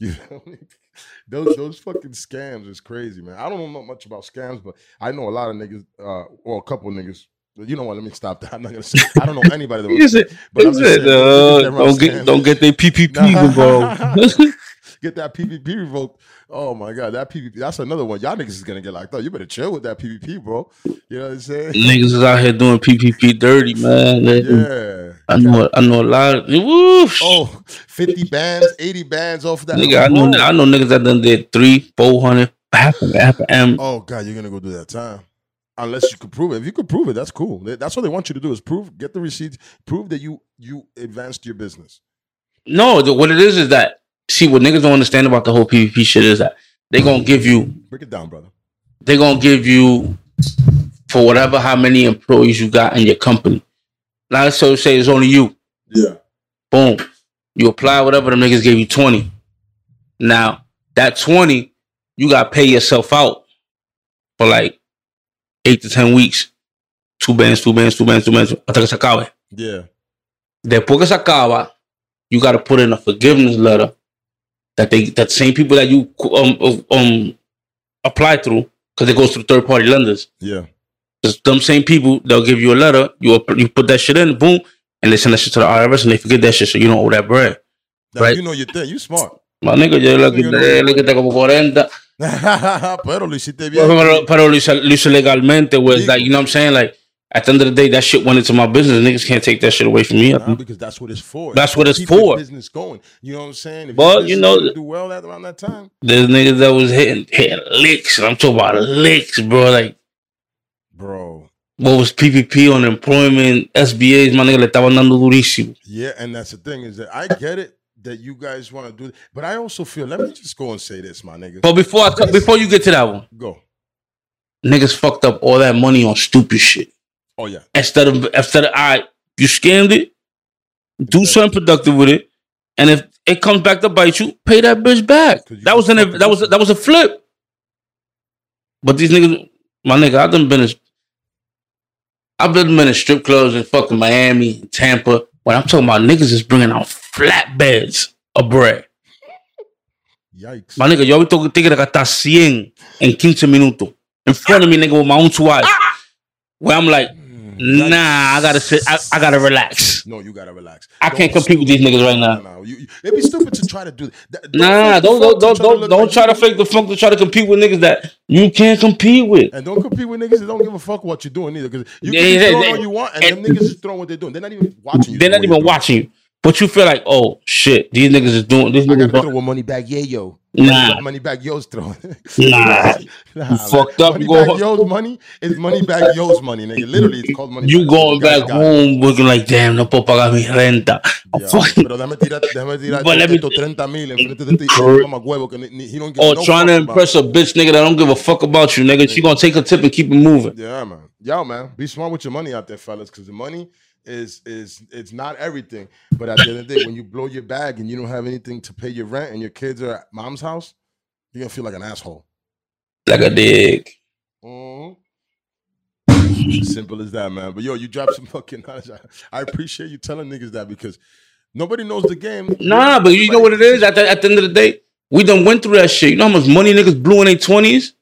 [0.00, 0.14] You
[0.46, 0.56] me?
[1.28, 3.36] Those those fucking scams is crazy, man.
[3.38, 6.58] I don't know much about scams, but I know a lot of niggas, uh, or
[6.58, 7.26] a couple niggas.
[7.56, 7.96] You know what?
[7.96, 8.54] Let me stop that.
[8.54, 8.98] I'm not gonna say.
[9.20, 9.88] I don't know anybody that.
[9.92, 10.12] Was
[10.54, 13.44] but I'm just saying, uh, niggas that run don't get scams- don't get their PPP
[13.44, 14.00] involved.
[15.02, 16.20] Get that PPP revoked.
[16.48, 17.54] Oh my god, that PPP.
[17.56, 18.20] That's another one.
[18.20, 19.22] Y'all niggas is gonna get locked up.
[19.22, 20.70] You better chill with that PPP, bro.
[20.84, 21.72] You know what I'm saying?
[21.72, 24.24] Niggas is out here doing PPP dirty, man.
[24.24, 25.12] Yeah.
[25.28, 26.34] I know, I know a lot.
[26.36, 27.18] Of, woof.
[27.22, 29.76] Oh, 50 bands, 80 bands off that.
[29.76, 30.30] nigga, I know.
[30.38, 33.76] I know niggas that done did three, four hundred, half half M.
[33.78, 35.20] Oh God, you're gonna go do that time.
[35.78, 36.56] Unless you could prove it.
[36.56, 37.60] If you could prove it, that's cool.
[37.60, 40.42] That's what they want you to do is prove, get the receipts, prove that you
[40.58, 42.00] you advanced your business.
[42.66, 43.99] No, the, what it is is that
[44.30, 46.56] see what niggas don't understand about the whole PPP shit is that
[46.90, 48.48] they gonna give you Break it down, brother.
[49.02, 50.16] they gonna give you
[51.08, 53.62] for whatever how many employees you got in your company.
[54.30, 55.56] Now let's so say it's only you.
[55.88, 56.14] Yeah.
[56.70, 56.98] Boom.
[57.56, 59.30] You apply whatever the niggas gave you 20.
[60.20, 60.64] Now,
[60.94, 61.72] that 20,
[62.16, 63.44] you gotta pay yourself out
[64.38, 64.78] for like
[65.64, 66.52] eight to ten weeks.
[67.18, 69.30] Two bands, two bands, two bands, two bands, hasta que se acabe.
[69.50, 69.82] Yeah.
[70.64, 71.70] Después que se acaba,
[72.30, 73.92] you gotta put in a forgiveness letter
[74.76, 77.38] that they that same people that you um um
[78.04, 80.28] apply through, because it goes through third party lenders.
[80.40, 80.66] Yeah.
[81.24, 84.16] Just them same people, they'll give you a letter, you app- you put that shit
[84.16, 84.58] in, boom,
[85.02, 86.86] and they send that shit to the IRS and they forget that shit, so you
[86.88, 87.58] don't owe that bread.
[88.14, 88.36] Now, Right.
[88.36, 88.88] You know your thing.
[88.88, 89.32] You smart.
[89.62, 90.36] My nigga, yo lo no.
[90.36, 91.88] quité, le quité como 40.
[93.04, 93.86] Pero lo hiciste bien.
[93.86, 96.72] Pero, pero lo, hice, lo hice legalmente, was like, you know what I'm saying?
[96.72, 96.94] Like,
[97.32, 98.98] at the end of the day, that shit went into my business.
[99.06, 100.32] Niggas can't take that shit away from me.
[100.32, 101.54] Nah, because that's what it's for.
[101.54, 102.36] That's what it's Keep for.
[102.36, 103.00] Business going.
[103.22, 103.90] You know what I'm saying?
[103.90, 107.26] If But, you know- do well at around that time, There's niggas that was hitting,
[107.30, 108.18] hitting licks.
[108.18, 109.70] I'm talking about licks, bro.
[109.70, 109.96] Like,
[110.92, 111.48] bro.
[111.76, 115.76] what was PPP, unemployment, SBAs, my nigga, le estaban dando durísimo.
[115.84, 118.92] Yeah, and that's the thing is that I get it that you guys want to
[118.92, 120.06] do it, but I also feel.
[120.06, 121.60] Let me just go and say this, my nigga.
[121.60, 123.58] But before I, cut- before you get to that one, Go.
[124.66, 126.92] niggas fucked up all that money on stupid shit.
[127.40, 127.60] Oh yeah.
[127.74, 129.04] instead of instead of I
[129.38, 130.12] you scammed it,
[131.02, 132.28] do something productive with it,
[132.76, 135.46] and if it comes back to bite you, pay that bitch back.
[135.64, 137.24] That was an fucking- that was that was a flip.
[138.82, 139.48] But these niggas,
[139.84, 140.68] my nigga, I done been in,
[142.38, 145.24] I've been in strip clubs in fucking Miami, Tampa.
[145.42, 148.86] When I'm talking about niggas is bringing out flatbeds of bread.
[150.36, 150.76] Yikes.
[150.78, 153.94] My nigga, yo he visto tigre gastar 100 en 15 minutos.
[154.26, 155.64] In front of me, nigga, with my own two eyes.
[155.66, 155.96] Ah!
[156.58, 157.08] Where I'm like,
[157.60, 157.90] Yikes.
[157.90, 160.06] nah, I gotta sit, I, I gotta relax.
[160.06, 160.88] No, you gotta relax.
[161.00, 162.36] I Don't can't compete with these niggas right now.
[162.40, 164.42] No, no, you, you, it'd be stupid to try to do that.
[164.54, 166.96] Nah, fake the don't don't don't don't, don't like try to fake the funk to
[166.96, 169.52] try to compete with niggas that you can't compete with.
[169.54, 171.68] And don't compete with niggas that don't give a fuck what you're doing either.
[171.68, 172.68] Because you Yeah, can yeah, yeah.
[172.70, 174.32] all you want, and, And- them niggas is throwing what they're doing.
[174.32, 175.18] They're not even watching you.
[175.20, 176.10] They're not even watching you,
[176.42, 178.88] but you feel like, oh shit, these niggas is doing this.
[178.88, 180.38] I Niggas gotta throw money back, yeah, yo.
[180.52, 181.00] Nah.
[181.00, 181.94] money back, yo's throwing.
[182.38, 182.94] Nah.
[183.36, 184.14] nah, fucked up.
[184.14, 186.90] Money You go- yo's money is money back, yo's money, nigga.
[186.90, 187.68] Literally, it's called money.
[187.68, 187.88] you back.
[187.88, 191.00] going You back home looking like, damn, no puedo pagar mi renta.
[191.38, 194.56] Yeah, fucking- pero déjame tirar, déjame tirar But let me- estos 30 mil en de
[194.56, 194.66] ti.
[194.66, 197.54] Huevo, que ni- ni- he don't give Or no trying to about impress a bitch
[197.54, 199.08] nigga that don't give a fuck about you, nigga.
[199.08, 200.54] She gonna take a tip and keep it moving.
[200.56, 200.98] Yeah, man.
[201.22, 201.70] Yo, man.
[201.76, 203.68] Be smart with your money out there, fellas, because the money
[204.04, 205.88] is is it's not everything.
[206.18, 208.08] But at the end of the day, when you blow your bag and you don't
[208.08, 210.74] have anything to pay your rent and your kids are at mom's house,
[211.32, 212.24] you're gonna feel like an asshole.
[213.06, 213.88] Like a dig.
[214.44, 214.96] Mhm.
[216.64, 217.52] Simple as that, man.
[217.52, 218.90] But yo, you dropped some fucking knowledge.
[218.90, 220.98] I, I appreciate you telling niggas that because
[221.54, 222.54] nobody knows the game.
[222.60, 223.82] Nah, but you know what it is?
[223.82, 224.80] At the, at the end of the day,
[225.10, 226.10] We done went through that shit.
[226.10, 227.94] You know how much money niggas blew in their twenties?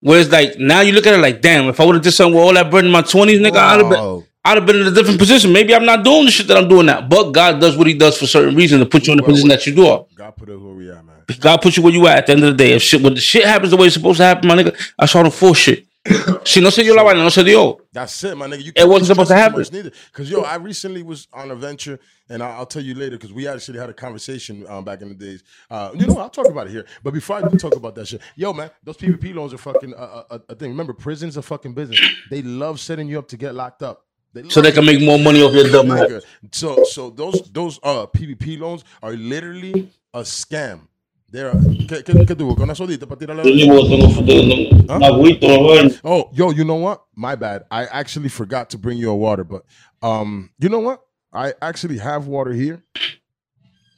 [0.00, 2.34] Whereas like now you look at it like, damn, if I would have did something
[2.34, 4.21] with all that bread in my twenties, nigga, I'd have been.
[4.44, 5.52] I'd have been in a different position.
[5.52, 7.00] Maybe I'm not doing the shit that I'm doing now.
[7.00, 9.30] But God does what he does for certain reasons to put you in the Well,
[9.30, 9.56] position well.
[9.56, 10.06] that you do.
[10.16, 11.16] God put us where we at, man.
[11.38, 12.72] God put you where you at at the end of the day.
[12.72, 15.06] If shit when the shit happens the way it's supposed to happen, my nigga, I
[15.06, 15.86] saw the full shit.
[16.44, 17.78] Si no se dio la vaina, no se dio.
[17.92, 18.64] That's it, my nigga.
[18.64, 19.62] You It wasn't supposed to happen.
[19.62, 23.12] Because yo, I recently was on a venture, and I'll, I'll tell you later.
[23.16, 25.44] Because we actually had a conversation um, back in the days.
[25.70, 26.84] Uh, you know, I'll talk about it here.
[27.04, 29.94] But before I do talk about that shit, yo, man, those PPP loans are fucking
[29.94, 30.70] uh, a, a thing.
[30.70, 32.00] Remember, prisons are fucking business.
[32.28, 34.04] They love setting you up to get locked up.
[34.48, 36.24] So they can make more money off your dumb ass.
[36.52, 40.88] So so those those uh PPP loans are literally a scam.
[41.30, 42.54] They're ¿qué, qué, qué tuvo?
[42.54, 43.42] Con una sodita para tirar la
[46.04, 47.02] Oh, yo, you know what?
[47.14, 47.64] My bad.
[47.70, 49.64] I actually forgot to bring you a water, but
[50.02, 51.00] um, you know what?
[51.32, 52.82] I actually have water here.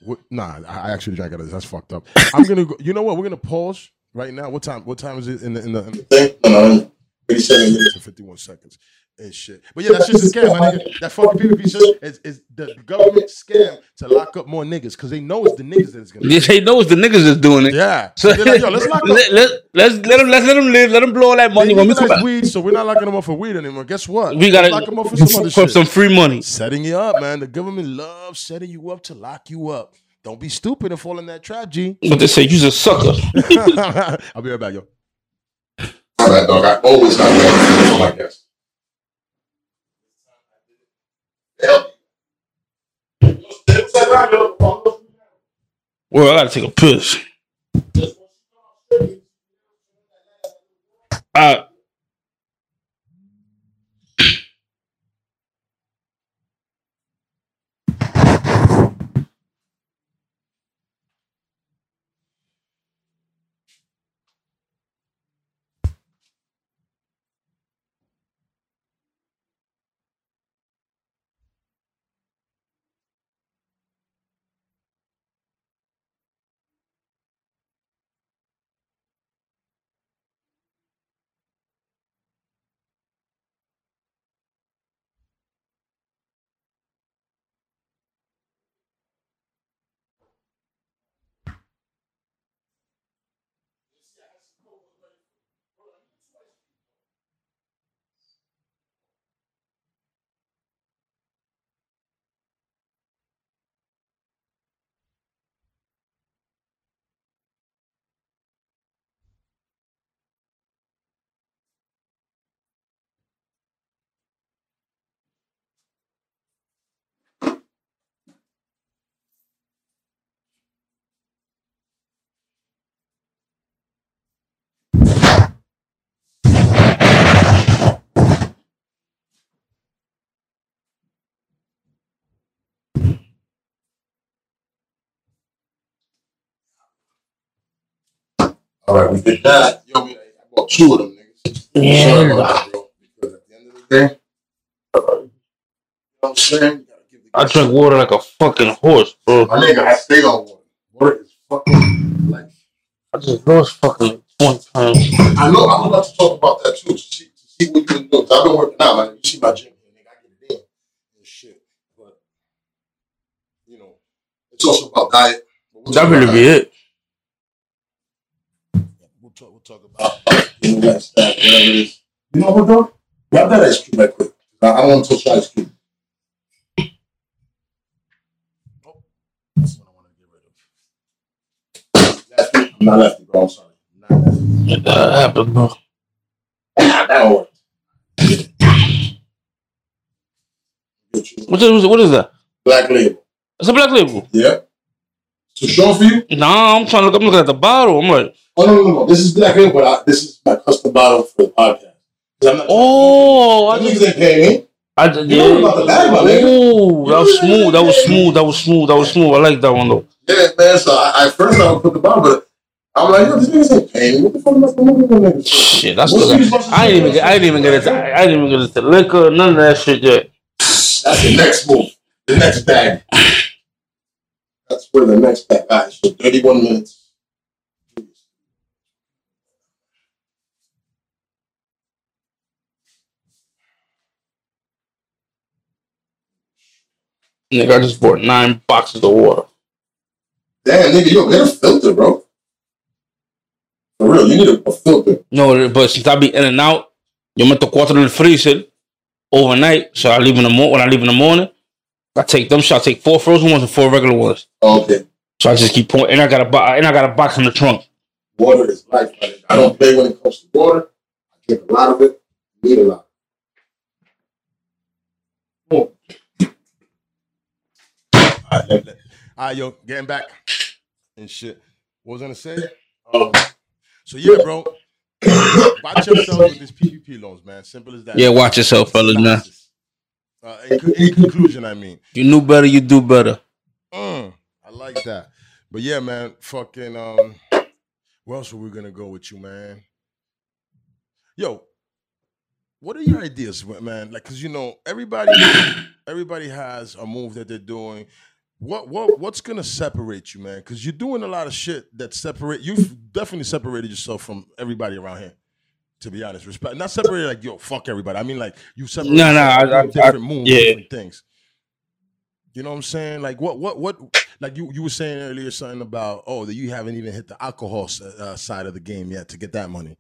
[0.05, 1.53] What, nah, I I actually drank out of this.
[1.53, 2.07] That's fucked up.
[2.35, 2.76] I'm gonna go.
[2.78, 3.16] You know what?
[3.16, 4.49] We're gonna pause right now.
[4.51, 4.85] What time?
[4.85, 6.91] What time is it in the in the, in the
[7.29, 7.37] thing?
[7.37, 8.79] 37 minutes and 51 seconds
[9.18, 9.62] and shit.
[9.75, 10.99] But yeah, that's just a scam, my nigga.
[11.01, 15.11] That fucking PPP shit is, is the government scam to lock up more niggas because
[15.11, 16.29] they know it's the niggas that is gonna.
[16.29, 17.75] They they know it's the niggas that's doing it.
[17.75, 18.11] Yeah.
[18.16, 19.09] So So they're like, yo, let's lock up.
[19.09, 20.91] let, let, let's let them let's let them live.
[20.91, 22.25] Let them blow all that money They when we come back.
[22.25, 23.85] weed, so we're not locking them up for weed anymore.
[23.85, 24.37] Guess what?
[24.37, 25.70] We gotta lock them up for some other for shit.
[25.70, 26.43] some free money.
[26.43, 27.41] Setting you up, man.
[27.41, 29.95] The government loves setting you up to lock you up.
[30.25, 31.99] Don't be stupid and fall in that trap, G.
[32.09, 33.12] But they say you's a sucker.
[34.35, 34.87] I'll be right back, yo.
[36.29, 36.64] Bad, dog.
[36.64, 38.35] I always have that.
[46.11, 47.18] Well, I gotta take a piss.
[51.35, 51.64] Uh,
[138.87, 139.82] All right, we did that.
[139.87, 140.18] Yo, we, I
[140.55, 141.68] bought two of them niggas.
[141.74, 142.05] Yeah.
[142.14, 142.89] Sorry about that, bro.
[143.20, 144.18] Because at the end of the day,
[144.95, 145.30] you know
[146.20, 146.78] what I'm saying?
[146.80, 149.47] You gotta give the I drink water like a fucking horse, bro.
[149.47, 150.62] My nigga, I stay on water.
[150.93, 152.47] Water is fucking like.
[153.14, 154.99] I just lost fucking like twenty pounds.
[155.39, 155.66] I know.
[155.68, 156.93] I'm about to talk about that too.
[156.93, 158.26] To see, to see what you been doing.
[158.26, 159.14] 'Cause I've been working out, man.
[159.16, 160.09] You see my gym nigga.
[160.11, 160.57] I get it in
[161.16, 161.62] and shit.
[161.97, 162.18] But
[163.66, 163.95] you know,
[164.53, 165.47] it's also about diet.
[165.72, 166.72] But we'll That talk really be it.
[169.64, 169.82] Talk.
[169.82, 170.20] About
[170.60, 172.00] you know, that stuff, whatever it is.
[172.34, 172.94] You know what, though?
[173.32, 174.32] Grab that ice cream right quick.
[174.60, 175.72] I, I want to touch ice cream.
[178.86, 179.02] Oh,
[179.56, 180.42] that's what I want to get rid
[182.60, 182.76] of.
[182.80, 183.42] I'm not lefty, bro.
[183.42, 183.72] I'm sorry.
[183.98, 184.82] Not lefty.
[184.82, 185.70] That happened, bro.
[186.76, 187.50] That worked.
[191.48, 192.32] What is what is that?
[192.64, 193.24] Black label.
[193.60, 194.28] It's a black label.
[194.32, 194.58] Yeah.
[195.55, 196.24] So show for you?
[196.30, 197.20] Nah, I'm trying to look.
[197.20, 198.00] I'm looking at the bottle.
[198.00, 199.07] I'm like, Oh no, no, no.
[199.07, 201.92] This is black label, but I, this is my custom bottle for the podcast.
[202.68, 204.66] Oh, I just, niggas ain't paying me.
[204.96, 206.42] I just, You know about the bag, my nigga.
[206.44, 207.72] Ooh, that was smooth.
[207.72, 208.34] That was smooth.
[208.34, 208.88] That was smooth.
[208.88, 209.34] That was smooth.
[209.34, 210.07] I like that one though.
[210.28, 210.78] Yeah, man.
[210.78, 212.48] So I, I first I would put the bottle, but
[212.94, 214.22] I'm like, yo, these niggas ain't paying me.
[214.22, 215.42] What the fuck am I supposed to do?
[215.42, 216.62] Shit, that's What's good.
[216.72, 217.12] I ain't even.
[217.12, 217.88] Get, I didn't even get it.
[217.88, 219.30] I didn't even get it to liquor.
[219.30, 220.30] None of that shit yet.
[220.61, 221.90] That's the next move.
[222.26, 223.02] The next bag.
[224.75, 225.47] That's where the next.
[225.53, 227.12] All right, so 31 minutes.
[237.53, 239.43] Nigga, I just bought nine boxes of water.
[240.64, 242.25] Damn, nigga, yo, get a filter, bro.
[244.01, 245.18] For real, you need a, a filter.
[245.31, 246.91] No, but since I be in and out,
[247.37, 248.64] yo meto cuatro en el freezer
[249.31, 249.97] overnight.
[249.97, 250.72] So I leave in the morning.
[250.72, 251.49] When I leave in the morning,
[252.16, 252.86] I take them shots.
[252.86, 254.46] I take four frozen ones and four regular ones.
[254.62, 255.04] Okay.
[255.40, 256.12] So I just keep pouring.
[256.12, 257.84] And I got a bo- and I got a box in the trunk.
[258.38, 259.10] Water is life.
[259.20, 259.42] my nigga.
[259.50, 260.88] I don't play when it comes to water.
[261.32, 262.22] I drink a lot of it.
[262.62, 263.06] Need a lot.
[265.70, 265.90] All
[268.52, 268.96] right, let- let-
[269.36, 270.24] all right, yo, getting back
[271.16, 271.60] and shit.
[272.04, 272.56] What was I gonna say?
[273.12, 273.32] Um,
[274.04, 274.64] so yeah, bro.
[275.82, 277.64] Watch yourself with these PPP loans, man.
[277.64, 278.16] Simple as that.
[278.18, 279.40] Yeah, watch yourself, fellas, man.
[280.45, 283.40] Uh, in, in conclusion, I mean, You knew better, you do better.
[283.95, 285.28] Mm, I like that.
[285.70, 287.34] But yeah, man, fucking um
[288.24, 289.82] where else were we gonna go with you, man?
[291.36, 291.64] Yo,
[292.80, 294.12] what are your ideas, man?
[294.12, 295.32] Like, cause you know, everybody
[296.07, 298.05] everybody has a move that they're doing.
[298.59, 300.62] What what what's gonna separate you, man?
[300.62, 304.97] Cause you're doing a lot of shit that separate you've definitely separated yourself from everybody
[304.99, 305.34] around here.
[306.05, 308.18] To be honest, respect not separated like yo, fuck everybody.
[308.18, 310.59] I mean like you separate No, no, I- I- different I- moves, yeah.
[310.59, 311.22] different things.
[312.52, 313.22] You know what I'm saying?
[313.22, 313.96] Like what what what
[314.38, 317.42] like you you were saying earlier something about oh that you haven't even hit the
[317.42, 317.88] alcohol
[318.18, 319.96] uh, side of the game yet to get that money.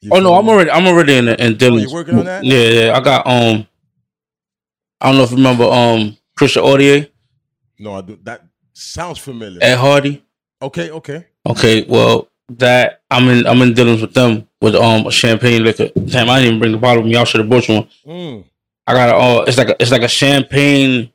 [0.00, 1.84] You Oh no, I'm already I'm already in in Dylan's.
[1.90, 2.44] you working on that?
[2.44, 2.96] Yeah, yeah.
[2.96, 3.66] I got um
[5.00, 7.10] I don't know if you remember um Christian Audigier,
[7.78, 8.18] No, I do.
[8.24, 8.42] That
[8.72, 9.60] sounds familiar.
[9.62, 10.24] Ed Hardy.
[10.60, 11.26] Okay, okay.
[11.46, 15.88] Okay, well that I'm in I'm in dealings with them with um a champagne liquor.
[15.94, 17.16] Damn, I didn't even bring the bottle with me.
[17.16, 17.88] Y'all should have brought you one.
[18.06, 18.44] Mm.
[18.86, 21.10] I got a uh, it's like a, it's like a champagne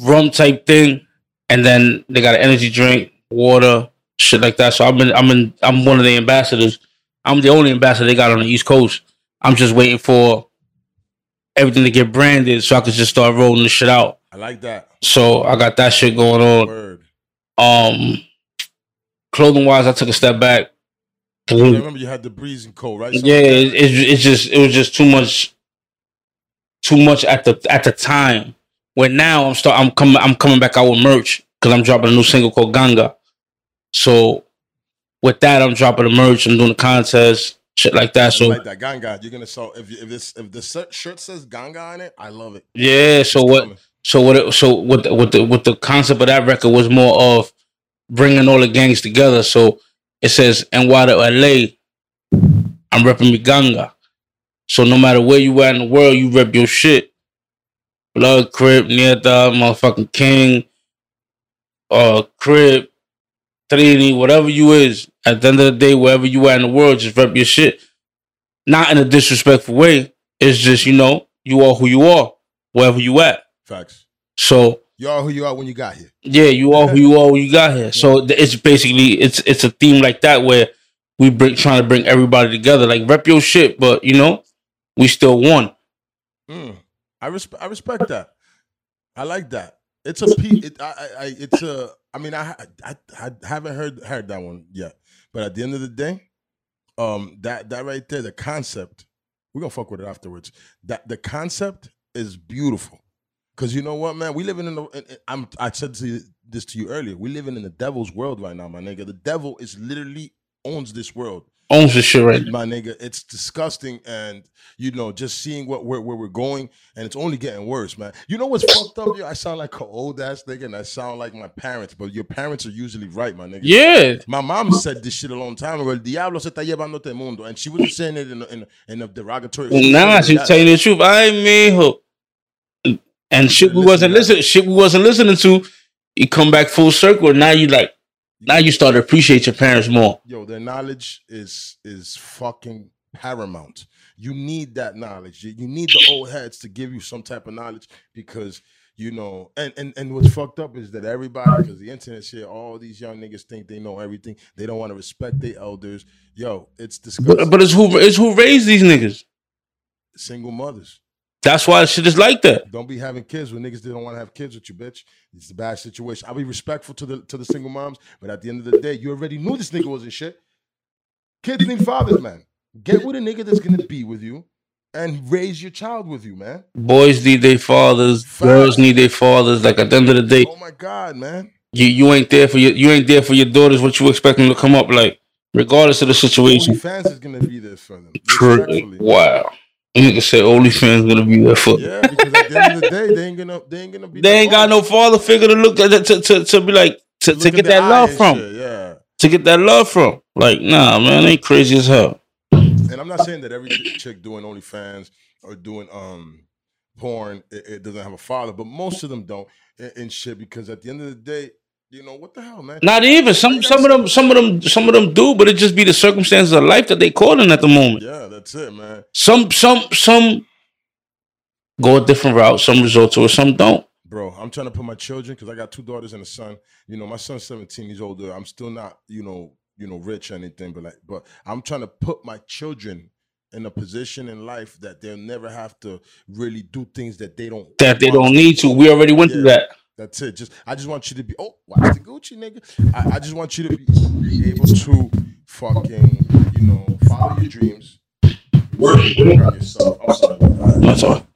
[0.00, 1.06] rum type thing,
[1.48, 3.88] and then they got an energy drink, water,
[4.18, 4.74] shit like that.
[4.74, 6.78] So I'm in I'm in I'm one of the ambassadors.
[7.24, 9.02] I'm the only ambassador they got on the East Coast.
[9.40, 10.48] I'm just waiting for
[11.54, 14.18] everything to get branded so I can just start rolling the shit out.
[14.32, 14.88] I like that.
[15.02, 16.66] So I got that shit going on.
[16.66, 17.02] Word.
[17.58, 18.24] Um,
[19.32, 20.70] clothing wise, I took a step back.
[21.50, 23.12] I remember you had the breeze and cold, right?
[23.12, 23.22] Mm.
[23.24, 25.54] yeah, it, it, it's just it was just too much,
[26.82, 28.54] too much at the at the time.
[28.94, 32.10] Where now I'm start I'm coming I'm coming back out with merch because I'm dropping
[32.10, 33.16] a new single called Ganga.
[33.92, 34.44] So
[35.22, 36.46] with that, I'm dropping the merch.
[36.46, 38.26] I'm doing the contest, shit like that.
[38.26, 39.18] I So like that Ganga.
[39.22, 42.56] You're gonna sell if if this if the shirt says Ganga on it, I love
[42.56, 42.64] it.
[42.74, 43.22] yeah.
[43.22, 43.60] So It's what?
[43.60, 43.78] coming.
[44.04, 44.36] So what?
[44.36, 45.02] It, so what?
[45.04, 47.52] The, what the what the concept of that record was more of
[48.10, 49.42] bringing all the gangs together.
[49.42, 49.80] So
[50.20, 51.66] it says NY to LA.
[52.92, 53.92] I'm repping Miganga.
[54.68, 57.12] So no matter where you at in the world, you rep your shit.
[58.14, 60.64] Blood, Crip, Ñeta, motherfucking King,
[61.90, 62.92] uh, Crip,
[63.70, 65.08] Trini, whatever you is.
[65.24, 67.44] At the end of the day, wherever you at in the world, just rep your
[67.44, 67.80] shit.
[68.66, 70.12] Not in a disrespectful way.
[70.38, 72.32] It's just you know you are who you are,
[72.72, 73.44] wherever you at.
[73.64, 74.06] Facts.
[74.36, 76.12] So You are who you are when you got here.
[76.22, 77.90] yeah, you are who you are when you got here.
[77.90, 80.68] So it's basically it's it's a theme like that where
[81.18, 82.86] we bring trying to bring everybody together.
[82.86, 84.44] Like rep your shit, but you know
[84.96, 85.74] we still won.
[86.48, 86.76] Mm.
[87.20, 87.60] I respect.
[87.64, 88.34] I respect that.
[89.16, 89.78] I like that.
[90.04, 91.90] It's a it, I, I, I, it's a.
[92.14, 94.94] I mean, I, I, I haven't heard heard that one yet.
[95.34, 96.28] But at the end of the day,
[96.96, 99.06] um, that that right there, the concept,
[99.52, 100.52] we're gonna fuck with it afterwards.
[100.84, 103.00] That the concept is beautiful.
[103.56, 105.18] Cause you know what, man, we living in the.
[105.28, 105.46] I'm.
[105.58, 107.16] I said to you- this to you earlier.
[107.16, 109.06] We living in the devil's world right now, my nigga.
[109.06, 110.32] The devil is literally
[110.64, 112.44] owns this world Owns the shit right.
[112.48, 112.94] my nigga.
[113.00, 114.44] It's disgusting, and
[114.76, 118.12] you know, just seeing what where, where we're going, and it's only getting worse, man.
[118.28, 119.16] You know what's fucked up?
[119.16, 119.24] Yo?
[119.24, 122.24] I sound like an old ass nigga, and I sound like my parents, but your
[122.24, 123.60] parents are usually right, my nigga.
[123.62, 125.90] Yeah, My mom said this shit a long time ago.
[125.90, 128.62] El diablo se está llevando este mundo, and she wasn't saying it in a, in
[128.64, 129.70] a, in a derogatory.
[129.92, 130.98] nah, she's telling the truth.
[131.00, 131.92] I mean her.
[133.32, 134.42] And shit we wasn't listening.
[134.42, 135.64] Shit we wasn't listening to.
[136.14, 137.32] You come back full circle.
[137.32, 137.92] Now you like.
[138.40, 140.20] Now you start to appreciate your parents more.
[140.26, 143.86] yo, their knowledge is is fucking paramount.
[144.16, 145.42] You need that knowledge.
[145.44, 148.60] You, you need the old heads to give you some type of knowledge because
[148.96, 149.50] you know.
[149.56, 153.00] And and and what's fucked up is that everybody, because the internet shit, all these
[153.00, 154.36] young niggas think they know everything.
[154.56, 156.04] They don't want to respect their elders.
[156.34, 157.36] Yo, it's disgusting.
[157.36, 159.24] But, but it's who it's who raised these niggas.
[160.16, 161.00] Single mothers.
[161.42, 162.70] That's why shit is like that.
[162.70, 165.02] Don't be having kids when niggas don't want to have kids with you, bitch.
[165.36, 166.28] It's a bad situation.
[166.28, 168.80] I'll be respectful to the to the single moms, but at the end of the
[168.80, 170.38] day, you already knew this nigga wasn't shit.
[171.42, 172.44] Kids need fathers, man.
[172.82, 174.44] Get with a nigga that's gonna be with you
[174.94, 176.62] and raise your child with you, man.
[176.76, 178.24] Boys need their fathers.
[178.38, 179.64] Girls need their fathers.
[179.64, 181.50] Like at the end of the day, Oh my god, man.
[181.72, 183.82] you you ain't there for your you ain't there for your daughters.
[183.82, 185.20] What you expect them to come up like,
[185.54, 186.74] regardless of the situation.
[186.74, 188.98] OnlyFans is gonna be there for them.
[189.00, 189.50] Wow.
[189.94, 191.78] Nigga said OnlyFans gonna be there for.
[191.78, 194.20] Yeah, because at the end of the day, they ain't gonna they ain't gonna be.
[194.22, 197.34] They ain't got no father figure to look at to to, to be like to,
[197.34, 198.38] to get that love from.
[198.38, 198.94] shit, Yeah.
[199.18, 200.20] To get that love from.
[200.34, 202.20] Like, nah, man, they crazy as hell.
[202.50, 205.10] And I'm not saying that every chick doing OnlyFans
[205.42, 206.44] or doing um
[206.96, 209.46] porn it, it doesn't have a father, but most of them don't
[209.78, 211.50] and, and shit because at the end of the day,
[211.92, 212.80] you know what the hell, man.
[212.82, 215.56] Not even some some of them some of them some of them do, but it
[215.56, 218.02] just be the circumstances of life that they calling at the moment.
[218.02, 219.04] Yeah, that's it, man.
[219.12, 220.46] Some some some
[221.80, 223.86] go a different route, some resort to it, some don't.
[224.06, 226.58] Bro, I'm trying to put my children because I got two daughters and a son.
[226.86, 228.30] You know, my son's 17, he's older.
[228.30, 231.80] I'm still not, you know, you know, rich or anything, but like, but I'm trying
[231.80, 233.10] to put my children
[233.54, 237.48] in a position in life that they'll never have to really do things that they
[237.48, 238.70] don't That they don't need to.
[238.70, 239.70] We already went through that.
[240.02, 240.32] That's it.
[240.32, 242.60] Just I just want you to be oh watch the Gucci nigga.
[242.92, 243.84] I, I just want you to be,
[244.28, 245.10] be able to
[245.46, 246.26] fucking
[246.58, 248.00] you know follow your dreams,
[248.78, 249.98] work, work on yourself.
[250.06, 251.04] I'm sorry, that.
[251.04, 251.26] All.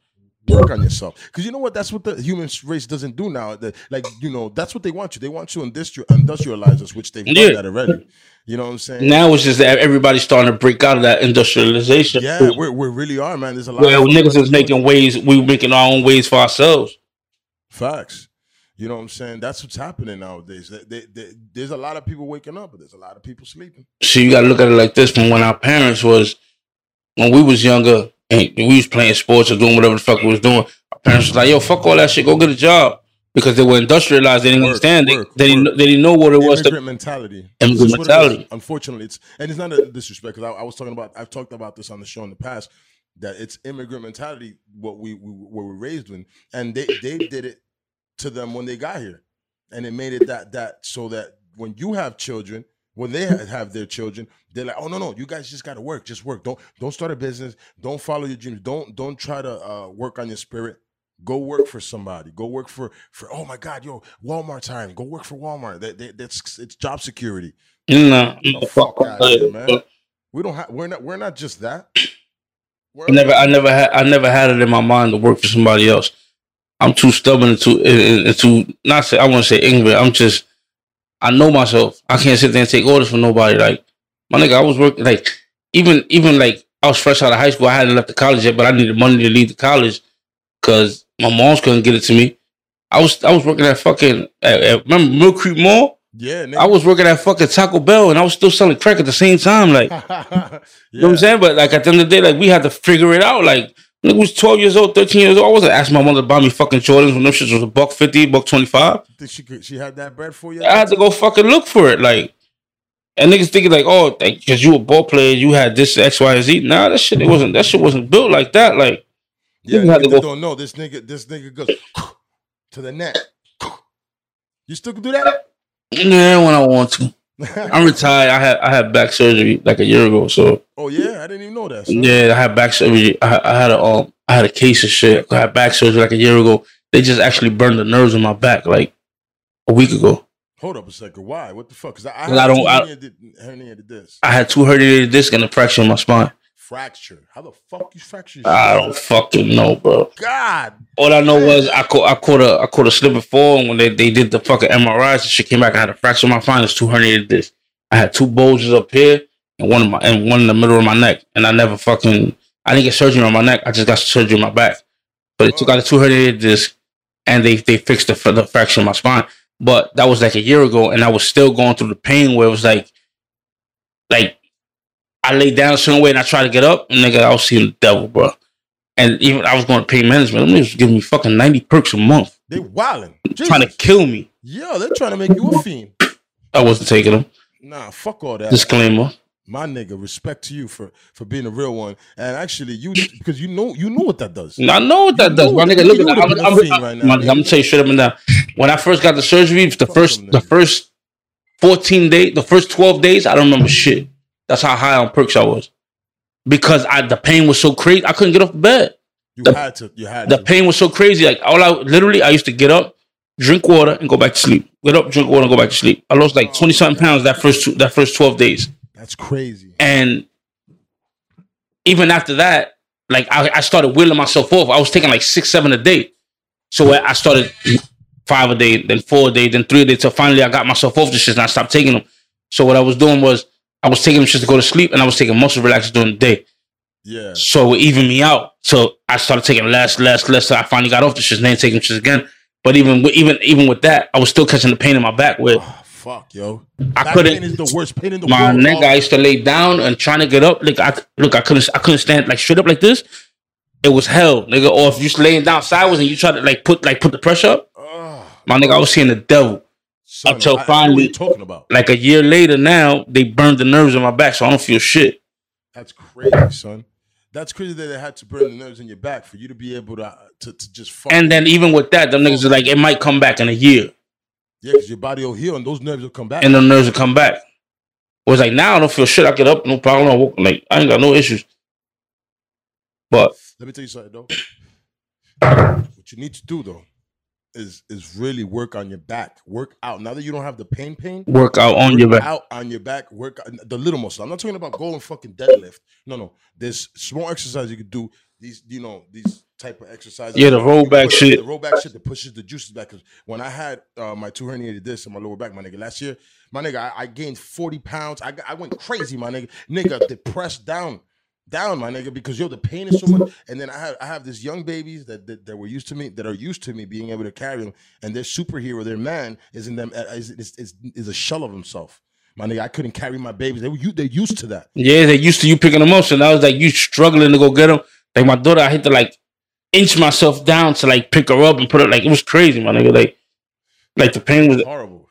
[0.48, 3.54] work on yourself because you know what that's what the human race doesn't do now.
[3.54, 5.20] The, like you know that's what they want you.
[5.20, 7.34] They want you industri- industrialize us, which they've Yeah.
[7.52, 8.08] done that already.
[8.46, 9.08] You know what I'm saying?
[9.08, 12.24] Now it's just that everybody's starting to break out of that industrialization.
[12.24, 13.54] yeah, we we really are, man.
[13.54, 13.82] There's a lot.
[13.82, 15.16] Well, of niggas is making ways.
[15.16, 16.96] We making our own ways for ourselves.
[17.70, 18.25] facts.
[18.78, 19.40] You know what I'm saying?
[19.40, 20.68] That's what's happening nowadays.
[20.68, 23.22] They, they, they, there's a lot of people waking up, but there's a lot of
[23.22, 23.86] people sleeping.
[24.02, 26.36] So you got to look at it like this: from when our parents was,
[27.14, 30.28] when we was younger and we was playing sports or doing whatever the fuck we
[30.28, 32.26] was doing, our parents was like, "Yo, fuck all that shit.
[32.26, 33.00] Go get a job."
[33.34, 35.08] Because they were industrialized, they didn't Work, understand.
[35.08, 35.64] They, work, they didn't.
[35.66, 35.76] work.
[35.76, 36.60] They didn't know what it was.
[36.60, 37.50] immigrant To, mentality.
[37.60, 38.48] Immigrant what it mentality.
[38.50, 41.52] Unfortunately, it's and it's not a disrespect because I, I was talking about I've talked
[41.52, 42.70] about this on the show in the past
[43.18, 46.24] that it's immigrant mentality what we, we what we're raised with,
[46.54, 47.60] and they they did it
[48.18, 49.22] to them when they got here,
[49.72, 52.64] and it made it that that so that when you have children.
[52.94, 55.82] When they have their children, they're like, "Oh no, no, you guys just got to
[55.82, 56.06] work.
[56.06, 56.42] Just work.
[56.42, 57.54] Don't don't start a business.
[57.78, 58.60] Don't follow your dreams.
[58.62, 60.78] Don't don't try to uh, work on your spirit.
[61.24, 62.30] Go work for somebody.
[62.34, 63.30] Go work for for.
[63.32, 64.94] Oh my God, yo, Walmart time.
[64.94, 65.80] Go work for Walmart.
[65.80, 67.52] That, that that's it's job security.
[68.66, 69.82] fuck here, man.
[70.32, 70.70] We don't have.
[70.70, 71.02] We're not.
[71.02, 71.88] We're not just that.
[72.94, 75.38] We're I never, I never had, I never had it in my mind to work
[75.40, 76.12] for somebody else.
[76.80, 79.96] I'm too stubborn and too, and, and too not say I want to say ignorant.
[80.00, 80.44] I'm just,
[81.20, 82.00] I know myself.
[82.08, 83.58] I can't sit there and take orders from nobody.
[83.58, 83.84] Like
[84.30, 85.26] my nigga, I was working like
[85.72, 87.68] even, even like I was fresh out of high school.
[87.68, 90.02] I hadn't left the college yet, but I needed money to leave the college
[90.60, 92.38] because my moms couldn't get it to me.
[92.90, 95.98] I was, I was working at fucking, at, at, remember Mill Creek Mall?
[96.18, 96.56] Yeah, nigga.
[96.56, 99.12] I was working at fucking Taco Bell and I was still selling crack at the
[99.12, 99.72] same time.
[99.72, 99.90] Like.
[99.90, 100.58] yeah.
[100.92, 101.40] You know what I'm saying?
[101.40, 103.44] But like at the end of the day, like we had to figure it out.
[103.44, 103.76] Like
[104.06, 105.46] nigga was 12 years old, 13 years old.
[105.46, 107.66] I wasn't asking my mother to buy me fucking Jordans when them shits was a
[107.66, 109.06] buck 50, buck 25.
[109.18, 110.64] Think she she had that bread for you?
[110.64, 112.00] I had to go fucking look for it.
[112.00, 112.34] Like,
[113.16, 116.34] and niggas thinking like, oh, because you a ball player, you had this X, Y,
[116.34, 116.60] and Z.
[116.60, 117.54] Nah, that shit it wasn't.
[117.54, 118.76] That shit wasn't built like that.
[118.76, 119.06] Like,
[119.62, 121.06] Yeah, You had to go- don't know this nigga.
[121.06, 121.68] This nigga goes
[122.72, 123.16] to the net.
[124.68, 125.46] You still can do that?
[125.92, 127.14] yeah, when I want to.
[127.56, 128.30] I'm retired.
[128.30, 130.28] I had I had back surgery like a year ago.
[130.28, 131.86] So oh yeah, I didn't even know that.
[131.86, 132.02] son.
[132.02, 133.20] yeah, I had back surgery.
[133.20, 135.30] I, I had a um, I had a case of shit.
[135.32, 136.64] I had back surgery like a year ago.
[136.92, 138.94] They just actually burned the nerves in my back like
[139.68, 140.24] a week ago.
[140.60, 141.24] Hold up a second.
[141.26, 141.52] Why?
[141.52, 141.94] What the fuck?
[141.94, 143.12] Because I, I, I had don't- I- herniated,
[143.44, 144.18] herniated disc.
[144.22, 146.30] I had two herniated discs and a fracture in my spine.
[146.68, 147.22] Fracture.
[147.32, 148.40] How the fuck you fracture?
[148.44, 150.10] I don't fucking know, bro.
[150.16, 150.72] God.
[150.96, 153.60] All I know was I caught I caught a I caught a slip and fall,
[153.60, 155.76] and when they, they did the fucking MRIs, the shit came back.
[155.76, 156.64] I had a fracture in my spine.
[156.64, 157.54] It's two herniated discs.
[157.92, 159.20] I had two bulges up here
[159.60, 161.76] and one in my and one in the middle of my neck, and I never
[161.76, 163.62] fucking I didn't get surgery on my neck.
[163.64, 164.78] I just got surgery on my back.
[165.38, 166.74] But it took out the two herniated discs,
[167.26, 169.24] and they they fixed the the fracture in my spine.
[169.60, 172.34] But that was like a year ago, and I was still going through the pain
[172.34, 172.90] where it was like,
[174.10, 174.36] like
[175.26, 177.66] I lay down way and I try to get up, and nigga, I was seeing
[177.66, 178.30] the devil, bro.
[178.96, 180.46] And even I was going to pain management.
[180.46, 183.14] Them niggas was giving me fucking ninety perks a month, They wildin'.
[183.36, 184.30] trying to kill me.
[184.42, 185.90] Yo, they're trying to make you a fiend.
[186.54, 187.26] I wasn't taking them.
[187.60, 188.50] Nah, fuck all that.
[188.50, 189.10] Disclaimer.
[189.48, 191.96] My nigga, respect to you for for being a real one.
[192.16, 194.58] And actually, you because you know you know what that does.
[194.60, 195.84] I know what that You does, my nigga.
[195.84, 196.18] Look at that.
[196.18, 198.12] I'm, I'm, I'm, right now, I'm, gonna tell you straight up and down.
[198.54, 200.92] When I first got the surgery, the Fuck first them the first
[201.58, 204.08] fourteen days, the first twelve days, I don't remember shit.
[204.48, 205.70] That's how high on perks I was.
[206.48, 208.94] Because I the pain was so crazy, I couldn't get off the bed.
[209.34, 209.90] You the- had to.
[209.94, 210.42] You had The to.
[210.44, 211.24] pain was so crazy.
[211.24, 212.96] Like all I literally, I used to get up,
[213.38, 214.70] drink water, and go back to sleep.
[214.84, 216.04] Get up, drink water, and go back to sleep.
[216.08, 219.14] I lost like oh, twenty something pounds that first two, that first twelve days, That's
[219.16, 219.74] crazy.
[219.80, 220.26] and
[221.84, 222.74] even after that,
[223.08, 224.70] like I, I started wheeling myself off.
[224.70, 226.12] I was taking like six, seven a day.
[226.70, 227.52] So I started
[228.26, 230.66] five a day, then four a day, then three a day, till finally I got
[230.66, 232.02] myself off the shit and I stopped taking them.
[232.50, 233.46] So what I was doing was
[233.86, 235.92] I was taking them shit to go to sleep, and I was taking muscle relaxers
[235.92, 236.44] during the day.
[237.04, 237.34] Yeah.
[237.34, 238.54] So it evened me out.
[238.62, 240.48] So I started taking less, less, less.
[240.48, 242.28] So I finally got off the shit and then taking shit again.
[242.64, 245.12] But even with, even even with that, I was still catching the pain in my
[245.12, 245.38] back.
[245.38, 246.66] With Oh, fuck, yo.
[246.96, 248.60] I Back couldn't- pain is the worst pain in the My world.
[248.64, 248.84] neck, dog.
[248.84, 250.64] I used to lay down and trying to get up.
[250.64, 253.04] Like I look, I couldn't, I couldn't stand like straight up like this.
[253.84, 254.68] It was hell, nigga.
[254.68, 257.12] Or if you just laying down sideways and you try to like put like put
[257.12, 259.62] the pressure up, Ugh, my nigga, I was seeing the devil.
[260.06, 261.66] Son, Until I- finally- talking about.
[261.70, 264.60] Like a year later, now they burned the nerves in my back, so I don't
[264.60, 265.20] feel shit.
[265.74, 266.84] That's crazy, son.
[267.32, 269.54] That's crazy that they had to burn the nerves in your back for you to
[269.54, 271.12] be able to uh, to, to just fuck.
[271.12, 273.52] And then even with that, them niggas are like, it might come back in a
[273.52, 273.92] year,
[274.62, 276.44] yeah, because your body will heal and those nerves will come back.
[276.44, 277.42] and the nerves will come back.
[278.24, 279.26] Whereas like now, I don't feel shit.
[279.26, 280.08] I get up, no problem.
[280.08, 281.44] I walk, like I ain't got no issues.
[283.10, 284.26] But Let me tell you something though.
[285.94, 286.82] what you need to do though
[287.56, 289.38] is is really work on your back.
[289.46, 290.00] Work out.
[290.00, 292.22] Now that you don't have the pain pain, work out on your back.
[292.22, 294.22] out on your back, work out the little muscle.
[294.22, 295.80] I'm not talking about go and fucking deadlift.
[296.06, 296.32] No, no.
[296.56, 298.10] There's small exercise you could do.
[298.38, 300.36] These, you know, these type of exercises.
[300.36, 301.38] Yeah, the roll back push- shit.
[301.38, 302.90] The roll back shit that pushes the juices back.
[302.90, 305.78] Cause when I had uh, my two herniated discs in my lower back, my nigga,
[305.78, 306.16] last year,
[306.52, 308.20] my nigga, I, I gained 40 pounds.
[308.20, 309.48] I, I went crazy, my nigga.
[309.70, 311.00] Nigga, depressed down.
[311.48, 313.32] Down, my nigga, because yo, the pain is so much.
[313.48, 315.94] And then I have I have these young babies that, that that were used to
[315.94, 317.72] me, that are used to me being able to carry them,
[318.02, 321.44] and their superhero, their man, is in them uh, is is, is, is a shell
[321.44, 322.02] of himself.
[322.34, 323.62] My nigga, I couldn't carry my babies.
[323.62, 323.92] They were you.
[323.92, 324.70] They're used to that.
[324.74, 327.38] Yeah, they used to you picking them up, so now it's like you struggling to
[327.38, 327.80] go get them.
[328.16, 329.16] Like my daughter, I had to like
[329.72, 332.62] inch myself down to like pick her up and put her like it was crazy,
[332.62, 332.92] my nigga.
[332.92, 333.16] Like,
[333.96, 335.08] like the pain was horrible.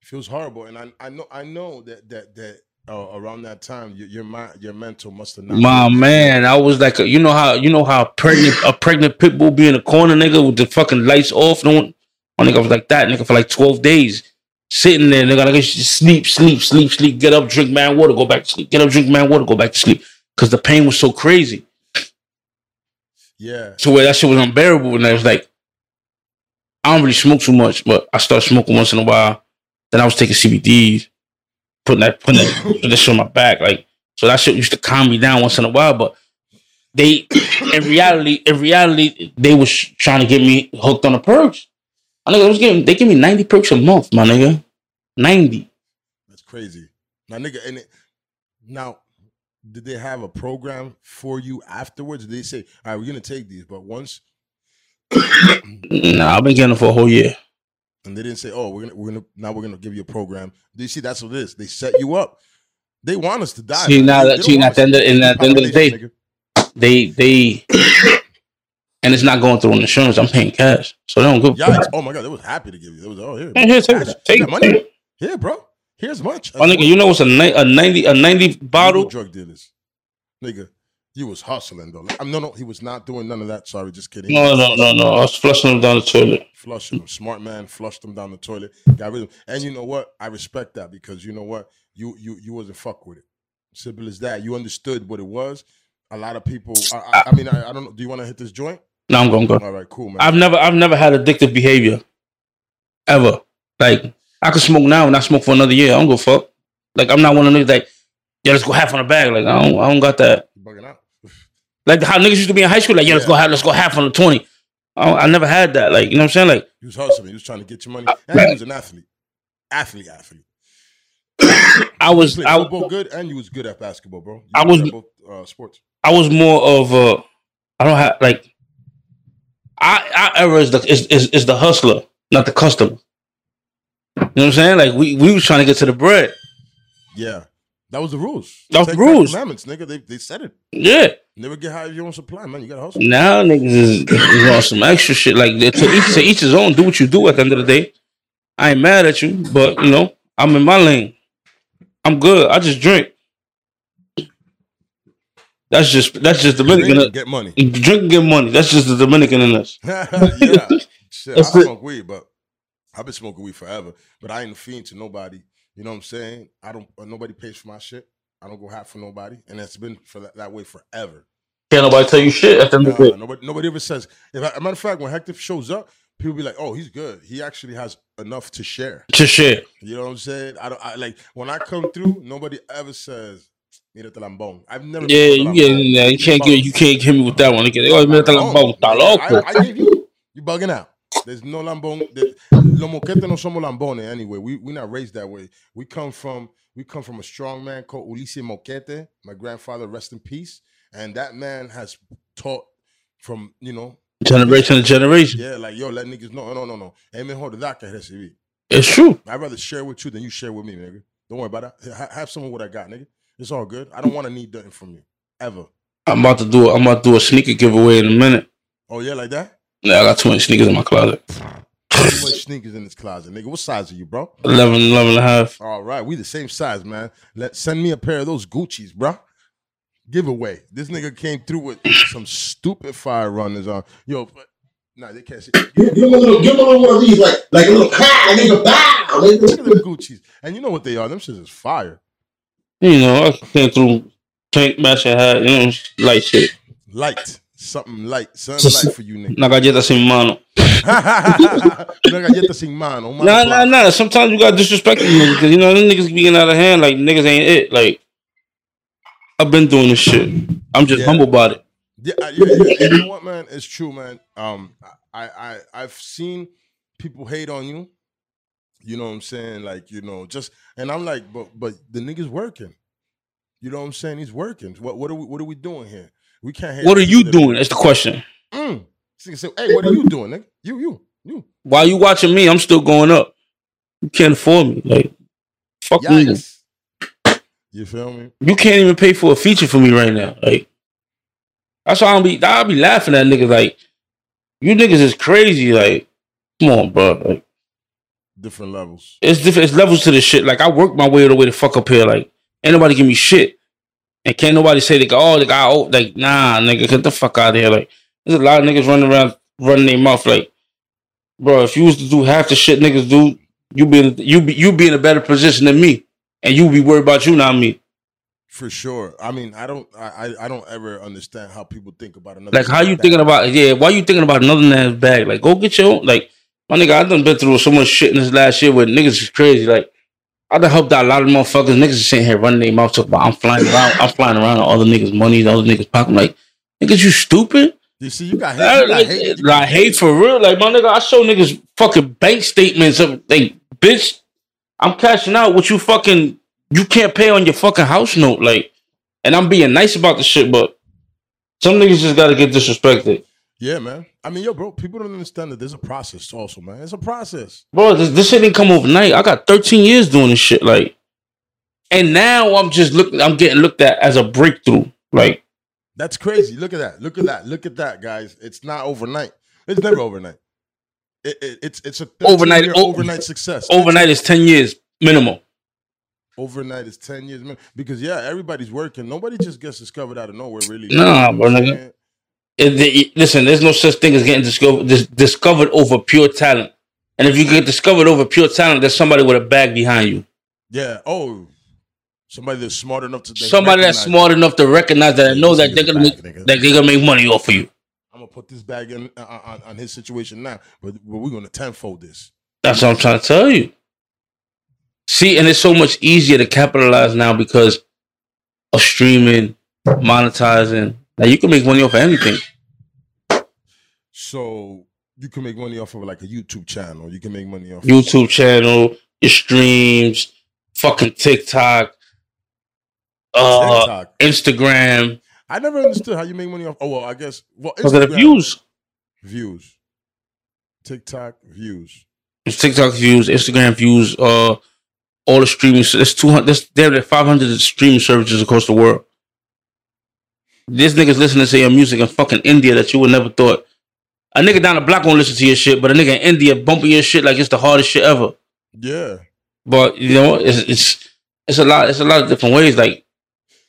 [0.00, 3.60] It feels horrible, and I I know I know that that that uh, around that
[3.62, 5.58] time your your mind your mental must have not.
[5.58, 9.18] My man, I was like, a, you know how you know how pregnant a pregnant
[9.18, 11.64] pit bull be in the corner, nigga, with the fucking lights off.
[11.64, 11.94] No one,
[12.38, 14.22] my nigga was like that, nigga, for like twelve days,
[14.70, 18.44] sitting there, nigga, like sleep, sleep, sleep, sleep, get up, drink man water, go back
[18.44, 20.04] to sleep, get up, drink man water, go back to sleep,
[20.36, 21.66] because the pain was so crazy.
[23.38, 24.94] Yeah, to where that shit was unbearable.
[24.94, 25.48] And I was like,
[26.84, 29.42] I don't really smoke too much, but I started smoking once in a while.
[29.90, 31.08] Then I was taking CBDs,
[31.86, 35.10] putting that putting that, shit on my back, like so that shit used to calm
[35.10, 35.94] me down once in a while.
[35.94, 36.16] But
[36.94, 37.26] they,
[37.74, 41.68] in reality, in reality, they was trying to get me hooked on the perks.
[42.26, 44.62] I nigga was getting they give me ninety perks a month, my nigga,
[45.16, 45.70] ninety.
[46.28, 46.88] that's crazy.
[47.28, 47.88] Now, nigga, and it,
[48.66, 48.98] now
[49.68, 52.26] did they have a program for you afterwards?
[52.26, 54.20] Did they say, all right, we're gonna take these, but once,
[55.90, 57.36] Nah, I've been getting them for a whole year.
[58.06, 60.04] And they didn't say, oh, we're gonna we're gonna now we're gonna give you a
[60.04, 60.52] program.
[60.74, 61.00] Do you see?
[61.00, 61.54] That's what it is.
[61.54, 62.38] They set you up.
[63.02, 63.86] They want us to die.
[63.86, 65.38] See, now They- that- they see, don't now want at the end of- and at
[65.38, 66.10] the end of the day- nigga.
[66.74, 67.64] They they,
[69.02, 70.18] and it's not going through an insurance.
[70.18, 71.52] I'm paying cash, so they don't go.
[71.54, 71.86] Yikes.
[71.92, 73.00] Oh my god, they was happy to give you.
[73.00, 73.80] They was oh here, Hey, here,
[74.24, 74.86] take money.
[75.16, 75.64] Here, bro.
[75.98, 76.52] Here's much.
[76.54, 79.08] Oh, nigga, you know what's a ni- a ninety a ninety bottle?
[79.08, 79.70] drug dealers,
[80.44, 80.68] nigga.
[81.16, 82.02] You was hustling though.
[82.02, 82.52] Like, I'm no, no.
[82.52, 83.66] He was not doing none of that.
[83.66, 84.34] Sorry, just kidding.
[84.34, 85.14] No, no, no, no.
[85.14, 86.46] I was flushing them down the toilet.
[86.52, 87.08] Flushing him.
[87.08, 88.72] Smart man flushed him down the toilet.
[88.96, 89.40] Got rid of him.
[89.48, 90.14] And you know what?
[90.20, 91.70] I respect that because you know what?
[91.94, 93.24] You you you wasn't fuck with it.
[93.72, 94.42] Simple as that.
[94.44, 95.64] You understood what it was.
[96.10, 96.74] A lot of people.
[96.92, 97.92] I, I, I mean, I, I don't know.
[97.92, 98.82] Do you want to hit this joint?
[99.08, 99.56] No, I'm gonna go.
[99.56, 100.18] All right, cool, man.
[100.20, 102.02] I've never I've never had addictive behavior,
[103.06, 103.40] ever.
[103.80, 104.12] Like
[104.42, 105.94] I could smoke now and I smoke for another year.
[105.94, 106.50] I don't go fuck.
[106.94, 107.88] Like I'm not one of niggas like,
[108.44, 109.32] yeah, let's go half on the bag.
[109.32, 110.45] Like I don't I don't got that.
[111.86, 112.02] You bugging out.
[112.02, 112.96] Like how niggas used to be in high school.
[112.96, 114.46] Like yeah, let's go half let's go half on the twenty.
[114.96, 115.92] I, I never had that.
[115.92, 116.48] Like you know what I'm saying?
[116.48, 117.28] Like he was hustling.
[117.28, 118.06] he was trying to get your money.
[118.28, 119.04] And you was an athlete.
[119.70, 120.42] Athlete, athlete.
[122.00, 124.36] I was I, football good, and you was good at basketball, bro.
[124.36, 125.80] You I was- both uh, sports.
[126.04, 127.24] I was more of a
[127.80, 128.48] I don't have like
[129.78, 132.98] I our era is the is, is, is the hustler, not the customer.
[134.16, 134.78] You know what I'm saying?
[134.78, 136.32] Like we we was trying to get to the bread.
[137.16, 137.44] Yeah,
[137.90, 138.66] that was the rules.
[138.70, 139.30] That was the rules.
[139.32, 139.86] Commandments, nigga.
[139.86, 140.54] They they said it.
[140.72, 141.08] Yeah.
[141.38, 142.62] Never get high of your own supply, man.
[142.62, 143.02] You gotta hustle.
[143.02, 145.36] Now niggas is, is on some extra shit.
[145.36, 146.72] Like to each to each his own.
[146.72, 147.92] Do what you do at the end of the day.
[148.56, 151.14] I ain't mad at you, but you know I'm in my lane.
[152.04, 152.50] I'm good.
[152.50, 153.08] I just drink.
[155.70, 156.96] That's just that's just Dominican.
[156.96, 157.52] Drink get money.
[157.52, 158.50] Drink and get money.
[158.50, 159.78] That's just the Dominican in us.
[159.84, 160.06] yeah,
[161.10, 161.34] shit.
[161.34, 161.64] I That's it.
[161.64, 162.24] smoke weed, but
[162.94, 163.92] I've been smoking weed forever.
[164.22, 165.42] But I ain't a fiend to nobody.
[165.74, 166.48] You know what I'm saying?
[166.62, 166.88] I don't.
[166.98, 168.08] Nobody pays for my shit.
[168.42, 171.26] I don't go half for nobody, and it's been for that, that way forever.
[171.70, 173.16] Can't nobody tell you shit at the end of the day.
[173.16, 174.06] nobody, nobody ever says.
[174.32, 176.88] If I, a matter of fact, when Hector shows up, people be like, "Oh, he's
[176.88, 177.22] good.
[177.24, 179.62] He actually has enough to share." To share.
[179.80, 180.56] You know what I'm saying?
[180.60, 182.22] I don't I, like when I come through.
[182.22, 183.48] Nobody ever says,
[183.94, 185.06] "Mira lambón." I've never.
[185.08, 186.10] Yeah, you get in there.
[186.10, 187.66] You can't get you can't hit me with that one.
[187.66, 187.84] again.
[187.90, 189.36] Oh, mira, Lambón, está loco.
[189.36, 190.08] I, I gave you.
[190.34, 190.90] You bugging out.
[191.24, 192.06] There's no lambón.
[192.14, 194.38] There, los moquetes no somos lambones anyway.
[194.38, 195.48] We we not raised that way.
[195.74, 199.08] We come from we come from a strong man called Ulises Moquete.
[199.24, 200.60] My grandfather, rest in peace.
[200.92, 201.96] And that man has
[202.36, 202.64] taught
[203.18, 205.40] from you know Generation to generation.
[205.40, 206.94] yeah like yo let niggas know no no no.
[207.12, 208.32] Mejor dar que recibir.
[208.70, 209.20] It's true.
[209.26, 211.02] I'd rather share with you than you share with me, nigga.
[211.28, 211.94] Don't worry about that.
[211.94, 213.06] Ha- have some of what I got, nigga.
[213.38, 213.88] It's all good.
[213.92, 215.02] I don't want to need nothing from you
[215.40, 215.66] ever.
[216.06, 216.70] I'm about to do.
[216.70, 218.48] I'm about to do a sneaker giveaway in a minute.
[218.88, 219.58] Oh yeah, like that.
[219.82, 221.22] Yeah, I got too many sneakers in my closet.
[222.10, 223.46] Too much sneakers in this closet, nigga.
[223.46, 224.32] What size are you, bro?
[224.44, 225.60] 11, 11 and a half.
[225.60, 227.10] All right, we the same size, man.
[227.34, 229.18] Let send me a pair of those Gucci's, bro.
[230.10, 230.62] Giveaway.
[230.70, 231.78] This nigga came through with
[232.08, 233.82] some stupid fire runners on.
[234.06, 234.46] Yo, but,
[234.96, 235.50] nah, they can't see.
[235.52, 237.70] Give give him a little, give him a little one of these, like like a
[237.70, 239.18] little clap, nigga, bow.
[239.18, 241.08] Look at them Gucci's, and you know what they are.
[241.08, 242.00] Them shits is fire.
[242.80, 244.10] You know, I came through
[244.52, 245.42] tank matching hat.
[245.42, 246.56] You know, light shit.
[246.92, 249.36] Light, something light, something light for you, nigga.
[249.38, 250.38] Una galleta sin mano.
[252.06, 253.12] Una galleta sin mano.
[253.12, 253.90] mano Nah, nah, nah.
[253.90, 256.56] Sometimes you gotta disrespect them niggas because you know them niggas be getting out of
[256.56, 256.80] hand.
[256.82, 257.72] Like niggas ain't it.
[257.72, 258.00] Like
[259.38, 260.28] I've been doing this shit.
[260.74, 261.06] I'm just Yeah.
[261.06, 261.64] humble about it.
[262.02, 262.88] Yeah, yeah.
[262.90, 263.46] You know what, man?
[263.50, 264.20] It's true, man.
[264.36, 264.74] Um,
[265.12, 266.48] I, I, I've seen
[266.98, 267.88] people hate on you.
[268.80, 269.62] You know what I'm saying?
[269.62, 272.74] Like, you know, just and I'm like, but, but the nigga's working.
[273.60, 274.18] You know what I'm saying?
[274.18, 274.74] He's working.
[274.74, 276.10] What, what are we, what are we doing here?
[276.46, 276.86] We can't.
[276.86, 277.56] What are you doing?
[277.56, 278.22] That's the question.
[278.52, 278.84] Mm.
[279.26, 280.44] Nigga hey, what are you doing, nigga?
[280.62, 281.44] You, you, you.
[281.64, 283.34] While you watching me, I'm still going up.
[284.00, 284.82] You can't afford me.
[284.84, 285.12] Like
[285.82, 286.36] fuck me.
[287.72, 288.30] You feel me?
[288.38, 290.36] You can't even pay for a feature for me right now.
[290.40, 290.68] Like
[291.84, 293.76] that's why I'll be I'll be laughing at niggas like
[294.60, 295.72] you niggas is crazy.
[295.72, 296.06] Like,
[296.60, 297.22] come on, bro.
[297.24, 297.44] Like
[298.38, 299.18] Different levels.
[299.20, 300.44] it's different it's levels to this shit.
[300.44, 302.04] Like I work my way all the way to fuck up here.
[302.06, 302.30] Like
[302.62, 303.55] anybody give me shit.
[304.26, 307.10] And can't nobody say they go, oh the guy oh like nah nigga, get the
[307.10, 307.70] fuck out of here.
[307.70, 307.88] Like
[308.26, 310.52] there's a lot of niggas running around running their mouth like
[311.38, 313.38] bro, if you was to do half the shit niggas do,
[313.74, 316.04] you be in, you be you be in a better position than me.
[316.42, 317.80] And you be worried about you, not me.
[318.46, 319.14] For sure.
[319.20, 322.56] I mean, I don't, I, I- don't ever understand how people think about another.
[322.56, 323.50] Like, how you thinking about?
[323.50, 325.26] Yeah, why you thinking about another man's bag?
[325.26, 326.06] Like, go get your own.
[326.06, 326.30] Like,
[326.68, 329.22] my nigga, I done been through so much shit in this last year with niggas
[329.22, 329.66] is crazy.
[329.66, 329.90] Like,
[330.50, 331.76] I just hope that a lot of motherfuckers.
[331.76, 333.92] Niggas is sitting here running their mouth talking about I'm flying around.
[334.00, 336.10] I'm flying around all the niggas' money, all the niggas' pocket.
[336.10, 336.36] I'm like,
[336.82, 337.74] niggas, you stupid?
[337.98, 338.82] You see, you got hate.
[338.82, 339.38] You got Like, hate.
[339.44, 340.40] like, hate for real.
[340.40, 344.20] Like, my nigga, I show niggas fucking bank statements of, like, bitch,
[344.78, 346.38] I'm cashing out what you fucking,
[346.70, 348.40] you can't pay on your fucking house note.
[348.40, 348.72] Like,
[349.24, 350.78] and I'm being nice about the shit, but
[351.60, 353.24] some niggas just gotta get disrespected.
[353.58, 354.04] Yeah, man.
[354.22, 356.82] I mean, yo, bro, people don't understand that there's a process also, man.
[356.82, 357.64] It's a process.
[357.72, 359.12] Bro, this, this shit didn't come overnight.
[359.12, 360.62] I got 13 years doing this shit.
[360.62, 360.96] Like,
[361.90, 364.84] and now I'm just looking, I'm getting looked at as a breakthrough.
[365.12, 365.42] Like,
[365.96, 366.54] That's crazy.
[366.56, 367.00] Look at that.
[367.00, 367.46] Look at that.
[367.46, 368.36] Look at that, guys.
[368.42, 369.32] It's not overnight.
[369.66, 370.36] It's never overnight.
[371.24, 373.66] It, it, it's it's a Overnight- o- overnight success.
[373.70, 375.40] overnight is 10 years minimum.
[376.38, 377.56] Overnight is ten years, man.
[377.74, 379.08] Because yeah, everybody's working.
[379.08, 380.88] Nobody just gets discovered out of nowhere, really.
[380.94, 381.90] Nah, You know bro,
[382.58, 382.78] what I'm nigga.
[382.78, 382.92] saying?
[382.94, 386.72] It- the- listen, there's no such thing as getting discovered, dis- discovered over pure talent.
[387.18, 390.24] And if you get discovered over pure talent, there's somebody with a bag behind you.
[390.70, 390.98] Yeah.
[391.06, 391.46] Oh,
[392.28, 395.74] somebody that's smart enough to Somebody that's smart enough to recognize that and know that
[395.74, 397.68] they're gonna make, that they're gonna make money off of you.
[398.12, 401.30] I'm gonna put this bag in uh, on, on his situation now, but, but we're
[401.30, 402.32] gonna tenfold this.
[402.62, 403.72] That's what I'm trying to tell you.
[405.08, 407.78] See, and it's so much easier to capitalize now because
[408.72, 410.96] of streaming, monetizing.
[411.18, 412.36] Now you can make money off of anything.
[414.12, 414.86] So
[415.16, 417.10] you can make money off of like a YouTube channel.
[417.12, 420.32] You can make money off YouTube channel, your streams,
[420.74, 421.94] fucking TikTok,
[423.34, 424.18] uh, TikTok.
[424.18, 425.20] Instagram.
[425.48, 426.76] I never understood how you make money off.
[426.80, 428.58] Oh well, I guess well Because of the views.
[429.22, 429.76] views,
[430.84, 432.04] TikTok views.
[432.44, 434.56] It's TikTok views, Instagram views, uh,
[435.26, 435.84] all the streaming.
[435.90, 436.46] There's two hundred.
[436.46, 439.04] There's there are five hundred streaming services across the world.
[440.68, 443.66] This niggas listening to your music in fucking India that you would never thought.
[444.34, 446.56] A nigga down the block won't listen to your shit, but a nigga in India
[446.56, 448.34] bumping your shit like it's the hardest shit ever.
[448.78, 449.18] Yeah,
[449.64, 451.08] But you know, it's it's
[451.46, 451.88] it's a lot.
[451.88, 452.76] It's a lot of different ways.
[452.76, 453.04] Like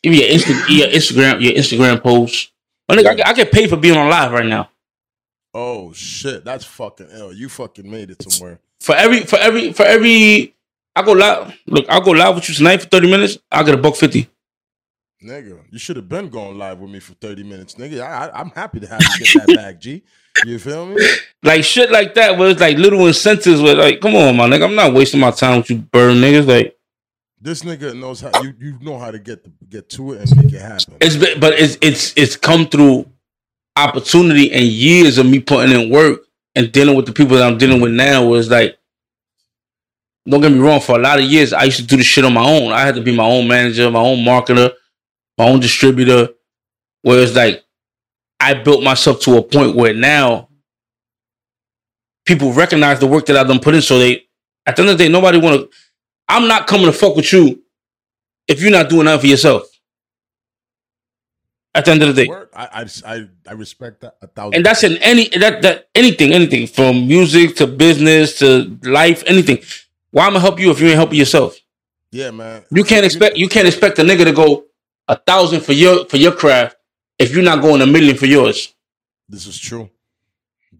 [0.03, 2.51] even your Insta, your Instagram, your Instagram posts.
[2.89, 4.69] My nigga, I, get- I get paid for being on live right now.
[5.53, 7.31] Oh shit, that's fucking ill.
[7.31, 8.59] You fucking made it somewhere.
[8.81, 10.53] For every for every for every
[10.95, 11.57] I go live.
[11.67, 13.37] Look, I'll go live with you tonight for thirty minutes.
[13.51, 14.29] I'll get a buck fifty.
[15.23, 17.73] Nigga, you should have been going live with me for 30 minutes.
[17.75, 20.03] Nigga, I, I'm happy to have you get that back, G.
[20.45, 21.01] You feel me?
[21.41, 23.61] Like shit like that, where it's like little incentives.
[23.61, 26.47] Where like, come on, my nigga, I'm not wasting my time with you burn niggas.
[26.47, 26.77] Like
[27.41, 30.37] This nigga knows how you, you know how to get the, get to it and
[30.43, 30.95] make it happen.
[31.01, 33.09] it's been, but it's it's it's come through
[33.75, 36.21] opportunity and years of me putting in work
[36.55, 38.25] and dealing with the people that I'm dealing with now.
[38.25, 38.77] Was like,
[40.27, 40.79] don't get me wrong.
[40.79, 42.71] For a lot of years, I used to do the shit on my own.
[42.71, 44.73] I had to be my own manager, my own marketer,
[45.37, 46.29] my own distributor.
[47.03, 47.63] Where it's like,
[48.39, 50.49] I built myself to a point where now
[52.25, 54.27] people recognize the work that I've done put in, so they
[54.65, 55.77] At the end of the day, nobody want to.
[56.27, 57.63] I'm not coming to fuck with you
[58.47, 59.63] if you're not doing that for yourself.
[61.73, 64.55] At the end of the day, I, I I respect that a thousand.
[64.55, 69.59] and that's in any that that anything, anything from music to business to life, anything.
[70.11, 71.57] Why am I gonna help you if you ain't helping yourself?
[72.11, 72.63] yeah, man.
[72.71, 74.66] You can't expect you can't expect a nigga to go
[75.07, 76.77] a thousand for your for your craft
[77.19, 78.73] if you're not going a million for yours.
[79.29, 79.89] This is true.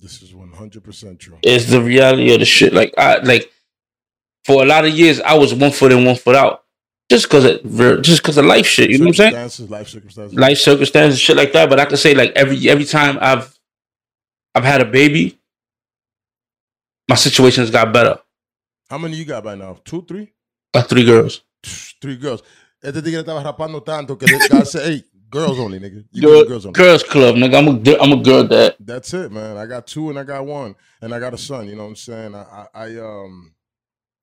[0.01, 1.37] This is one hundred percent true.
[1.43, 2.73] It's the reality of the shit.
[2.73, 3.51] Like I like
[4.45, 6.63] for a lot of years I was one foot in, one foot out.
[7.09, 8.89] Just cause of just cause of life shit.
[8.89, 9.69] You know what I'm saying?
[9.69, 10.37] Life circumstances.
[10.37, 11.69] Life circumstances, shit like that.
[11.69, 13.57] But I can say like every every time I've
[14.53, 15.39] I've had a baby,
[17.09, 18.19] my situation's got better.
[18.89, 19.77] How many you got by now?
[19.83, 20.31] Two, three,
[20.73, 21.41] Got three girls.
[21.63, 22.43] three girls.
[22.81, 26.03] Este tigre estaba rapando tanto que God said, "Hey, girls only, nigga.
[26.11, 27.57] You Girl- girls only." girls club, nigga.
[27.57, 28.75] I'm a I'm a girl dad.
[28.79, 29.57] That's it, man.
[29.57, 31.67] I got two and I got one, and I got a son.
[31.67, 32.35] You know what I'm saying?
[32.35, 33.53] I, I, I um,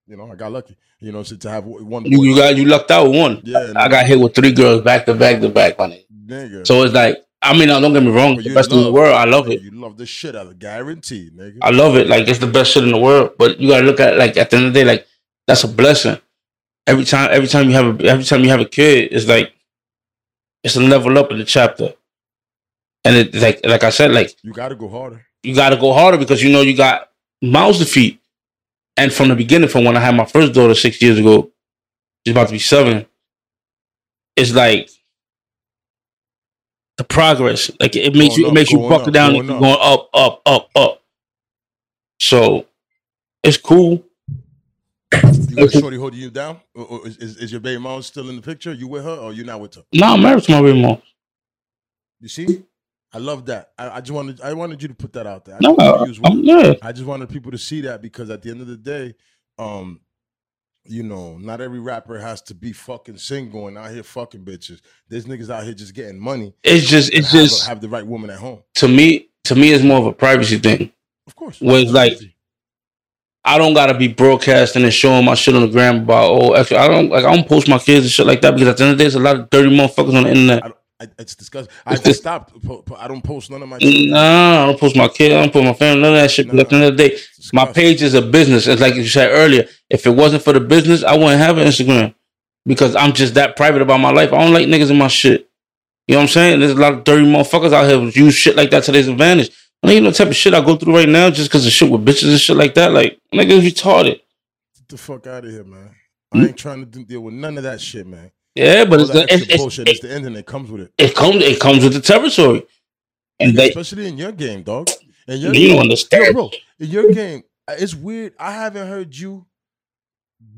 [0.07, 0.77] you know, I got lucky.
[1.01, 2.05] You know, so to have one.
[2.07, 3.41] You, you got you lucked out with one.
[3.45, 6.05] yeah, I got hit with three girls back to back to back, my nigga.
[6.27, 6.67] nigga.
[6.67, 9.15] So it's like, I mean, don't get me wrong, the best in the world.
[9.15, 9.61] I love it.
[9.61, 11.59] You love the shit out of guaranteed, nigga.
[11.61, 12.07] I love it.
[12.07, 13.33] Like it's the best shit in the world.
[13.37, 15.07] But you gotta look at it, like at the end of the day, like
[15.47, 16.19] that's a blessing.
[16.87, 19.55] Every time, every time you have a, every time you have a kid, it's like
[20.63, 21.95] it's a level up in the chapter.
[23.05, 25.25] And it like like I said, like you got to go harder.
[25.43, 27.11] you got to go harder because you know you got
[27.43, 28.19] miles to feed.
[28.97, 31.51] And from the beginning, from when I had my first daughter six years ago,
[32.25, 33.07] she's about to be seven.
[34.37, 34.89] It's like
[36.97, 37.71] the progress.
[37.81, 39.61] Like it makes you, it makes you buckle down, going and up.
[39.61, 41.03] going up, up, up, up.
[42.21, 42.67] So
[43.43, 44.05] it's cool.
[45.23, 46.61] You got Shorty holding you down?
[46.75, 48.73] Or, or is, is, your baby mom still in the picture?
[48.73, 49.85] You with her or you not with her?
[49.93, 51.01] No, I'm married to my baby mom.
[52.21, 52.65] You see?
[53.13, 53.73] I love that.
[53.79, 55.55] I, I just wanted I wanted you to put that out there.
[55.55, 56.19] I No, words.
[56.83, 59.15] I just wanted people to see that because at the end of the day,
[59.57, 60.01] um,
[60.85, 64.81] you know, not every rapper has to be fucking single and out here fucking bitches.
[65.09, 66.55] There's niggas out here just getting money.
[66.65, 68.63] It's just, it's have, just have the right woman at home.
[68.77, 69.29] to me.
[69.45, 70.91] To me, it's more of a privacy thing.
[71.27, 71.61] Of course.
[71.61, 72.19] Well, it's like-
[73.45, 76.79] I don't gotta be broadcasting and showing my shit on the gram about oh actually
[76.79, 78.85] I don't like I don't post my kids and shit like that because at the
[78.85, 80.73] end of the day there's a lot of dirty motherfuckers on the internet.
[81.01, 81.75] I, it's disgusting.
[81.85, 82.55] I just stopped.
[82.97, 84.11] I don't post none of my shit.
[84.11, 86.47] Nah, I don't post my kids, I don't post my family, none of that shit.
[86.47, 87.19] But at the end of the day,
[87.53, 88.67] my page is a business.
[88.67, 89.67] It's like you said earlier.
[89.91, 92.15] If it wasn't for the business, I wouldn't have an Instagram.
[92.65, 94.33] Because I'm just that private about my life.
[94.33, 95.51] I don't like niggas in my shit.
[96.07, 96.61] You know what I'm saying?
[96.61, 99.09] There's a lot of dirty motherfuckers out here who use shit like that to their
[99.09, 99.51] advantage.
[99.85, 101.91] I know the type of shit I go through right now just because of shit
[101.91, 102.93] with bitches and shit like that.
[102.93, 104.21] Like, niggas retarded.
[104.77, 105.95] Get the fuck out of here, man.
[106.33, 106.41] Hmm?
[106.41, 108.31] I ain't trying to deal with none of that shit, man.
[108.55, 109.89] Yeah, but All it's, that the, it's, it's, bullshit.
[109.89, 110.93] It's the internet comes with it.
[110.97, 112.65] it comes it comes with the territory.
[113.41, 114.89] And they especially in your game, dog.
[115.27, 116.35] Your you don't game, understand.
[116.35, 116.51] Bro.
[116.79, 118.35] In your game, uh, it's weird.
[118.39, 119.47] I haven't heard you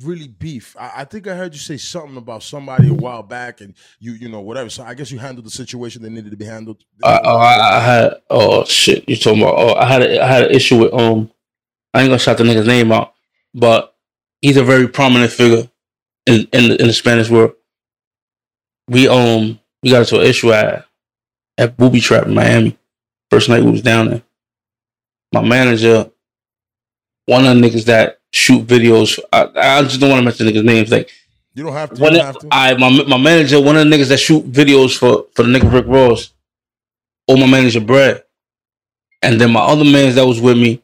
[0.03, 0.77] really beef.
[0.79, 4.13] I, I think I heard you say something about somebody a while back, and you,
[4.13, 4.71] you know, whatever.
[4.71, 6.85] So I guess you handled the situation that needed to be handled.
[7.05, 9.09] I, oh, I, I had oh shit.
[9.09, 9.55] You talking about?
[9.57, 11.31] Oh, I had a, I had an issue with um.
[11.95, 13.15] I ain't gonna shout the nigga's name out,
[13.55, 13.97] but
[14.43, 15.71] he's a very prominent figure
[16.27, 17.53] in in the, in the Spanish world.
[18.89, 20.87] We um we got into an issue at
[21.59, 22.79] at Booby Trap in Miami.
[23.31, 24.23] First night we was down there.
[25.33, 26.11] My manager,
[27.27, 29.19] one of the niggas that shoot videos.
[29.33, 30.91] I, I just don't want to mention niggas' names.
[30.91, 31.11] Like
[31.55, 32.03] you don't have to.
[32.03, 32.49] One have to.
[32.51, 35.73] I my my manager, one of the niggas that shoot videos for for the nigga
[35.73, 36.33] Rick Ross,
[37.29, 38.25] or my manager Brad,
[39.23, 40.83] and then my other mans that was with me,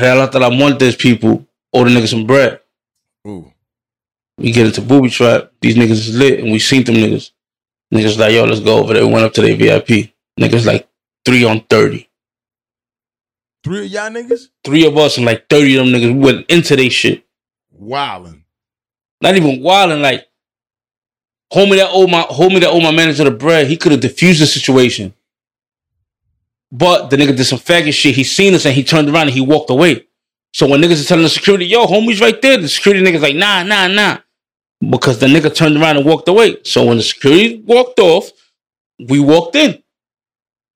[0.00, 2.60] Real hasta la muerte's people, or the niggas from Brad.
[3.26, 3.52] Ooh,
[4.38, 5.52] We get into booby trap.
[5.60, 7.30] These niggas is lit, and we seen them niggas.
[7.92, 9.06] Niggas like yo, let's go over there.
[9.06, 10.12] We went up to their VIP.
[10.38, 10.88] Niggas like
[11.24, 12.07] three on thirty.
[13.64, 16.76] Three of y'all niggas Three of us and like thirty of them niggas went into
[16.76, 17.24] they shit.
[17.70, 18.44] wilding.
[19.20, 20.00] not even wilding.
[20.02, 20.28] Like,
[21.52, 24.40] homie that owe my homie that owe my manager the bread, he could have diffused
[24.42, 25.14] the situation.
[26.70, 28.14] But the nigga did some faggot shit.
[28.14, 30.06] He seen us and he turned around and he walked away.
[30.52, 33.36] So when niggas are telling the security, yo, homie's right there, the security nigga's like,
[33.36, 34.18] nah, nah, nah.
[34.80, 36.58] Because the nigga turned around and walked away.
[36.64, 38.30] So when the security walked off,
[38.98, 39.82] we walked in.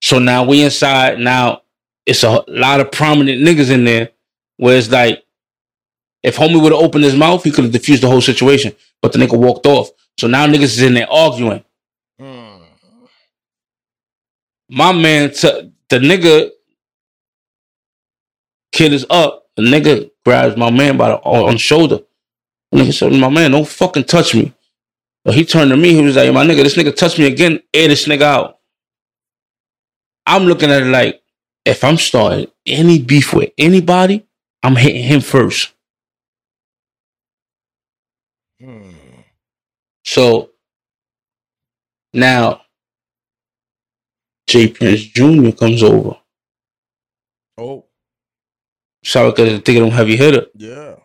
[0.01, 1.19] So now we inside.
[1.19, 1.62] Now
[2.05, 4.09] it's a lot of prominent niggas in there
[4.57, 5.23] where it's like,
[6.21, 8.73] if homie would have opened his mouth, he could have diffused the whole situation.
[9.01, 9.89] But the nigga walked off.
[10.17, 11.63] So now niggas is in there arguing.
[12.19, 12.61] Mm.
[14.69, 16.49] My man, t- the nigga,
[18.71, 19.47] kid is up.
[19.55, 21.99] The nigga grabs my man by the on, on the shoulder.
[22.71, 24.53] The nigga said, "My man, don't fucking touch me."
[25.23, 25.93] But he turned to me.
[25.93, 27.61] He was like, "My nigga, this nigga touched me again.
[27.73, 28.59] Air this nigga out."
[30.25, 31.21] I'm looking at it like,
[31.65, 34.25] if I'm starting any beef with anybody,
[34.61, 35.73] I'm hitting him first.
[38.61, 38.91] Hmm.
[40.05, 40.51] So
[42.13, 42.61] now
[44.47, 45.51] J Prince Jr.
[45.51, 46.17] comes over.
[47.57, 47.85] Oh,
[49.05, 50.47] Sorry, because I think I'm heavy hitter.
[50.55, 50.95] yeah.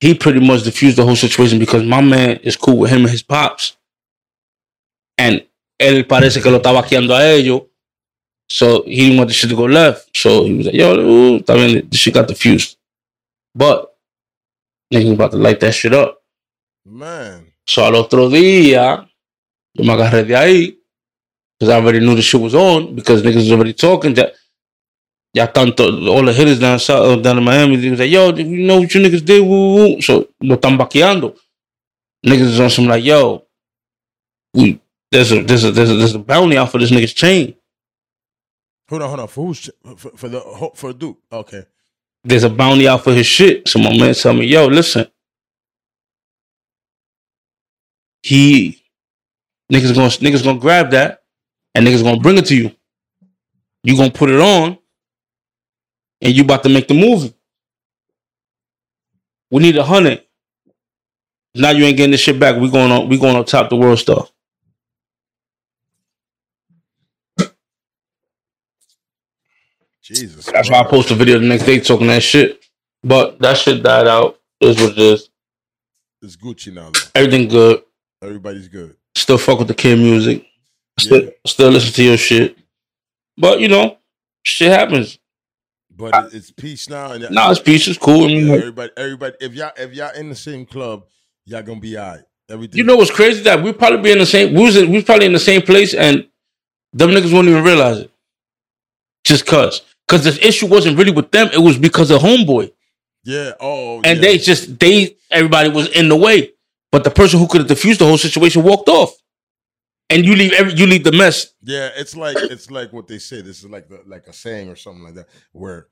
[0.00, 3.10] He pretty much diffused the whole situation because my man is cool with him and
[3.10, 3.76] his pops.
[5.16, 5.46] And
[5.80, 7.62] él parece que lo vaqueando a ellos.
[8.48, 10.16] So he didn't want the shit to go left.
[10.16, 12.76] So he was like, yo, ooh, I mean, the shit got diffused.
[13.54, 13.96] But
[14.92, 16.22] niggas about to light that shit up.
[16.84, 17.52] Man.
[17.66, 19.08] So al otro día,
[19.74, 20.76] yo me agarré de ahí,
[21.58, 24.14] because I already knew the shit was on, because niggas was already talking.
[24.14, 24.26] Ya,
[25.34, 28.32] ya tanto, all the hitters down south, uh, down in Miami, they was like, yo,
[28.32, 29.44] you know what you niggas did?
[29.44, 30.00] Woo, woo.
[30.00, 31.36] So, lo están vaqueando.
[32.24, 33.44] Niggas is on some like, yo,
[34.54, 37.56] we, there's a, there's a, there's a, there's a bounty out for this nigga's chain.
[38.88, 39.28] Hold on, hold on.
[39.28, 41.18] For who's for, for the for Duke?
[41.32, 41.64] Okay.
[42.24, 43.68] There's a bounty out for his shit.
[43.68, 45.06] So my man tell me, yo, listen.
[48.22, 48.82] He,
[49.72, 51.22] niggas gonna, niggas gonna grab that
[51.74, 52.72] and niggas gonna bring it to you.
[53.84, 54.78] You gonna put it on
[56.20, 57.32] and you about to make the movie.
[59.50, 60.24] We need a hundred.
[61.54, 62.60] Now you ain't getting this shit back.
[62.60, 64.32] We going on, we going on top the world stuff.
[70.06, 70.46] Jesus.
[70.46, 72.64] That's why I post a video the next day talking that shit.
[73.02, 74.38] But that shit died out.
[74.60, 75.28] Is what it is.
[76.22, 77.00] It's Gucci now, though.
[77.14, 77.82] Everything good.
[78.22, 78.96] Everybody's good.
[79.14, 80.46] Still fuck with the kid music.
[80.98, 81.30] Still, Yeah.
[81.46, 82.56] still listen to your shit.
[83.36, 83.98] But you know,
[84.44, 85.18] shit happens.
[85.94, 87.12] But it- it's peace now.
[87.12, 87.86] And Nah, it's peace.
[87.86, 88.30] It's cool.
[88.30, 89.36] Yeah, everybody, everybody.
[89.40, 91.04] If y'all if y'all in the same club,
[91.44, 92.22] y'all gonna be alright.
[92.48, 92.78] Everything.
[92.78, 93.42] you know what's crazy?
[93.42, 94.54] That we probably be in the same.
[94.54, 96.26] We was, in- we was probably in the same place, and
[96.92, 98.10] them niggas won't even realize it.
[99.24, 101.48] Just cause, cause the issue wasn't really with them.
[101.52, 102.72] It was because of homeboy,
[103.24, 103.52] Yeah.
[103.60, 103.96] Oh.
[104.04, 104.22] and yeah.
[104.22, 106.52] they just they everybody was in the way.
[106.92, 109.12] But the person who could have diffused the whole situation walked off,
[110.08, 111.52] and you leave every you leave the mess.
[111.62, 113.42] Yeah, it's like it's like what they say.
[113.42, 115.88] This is like the, like a saying or something like that, where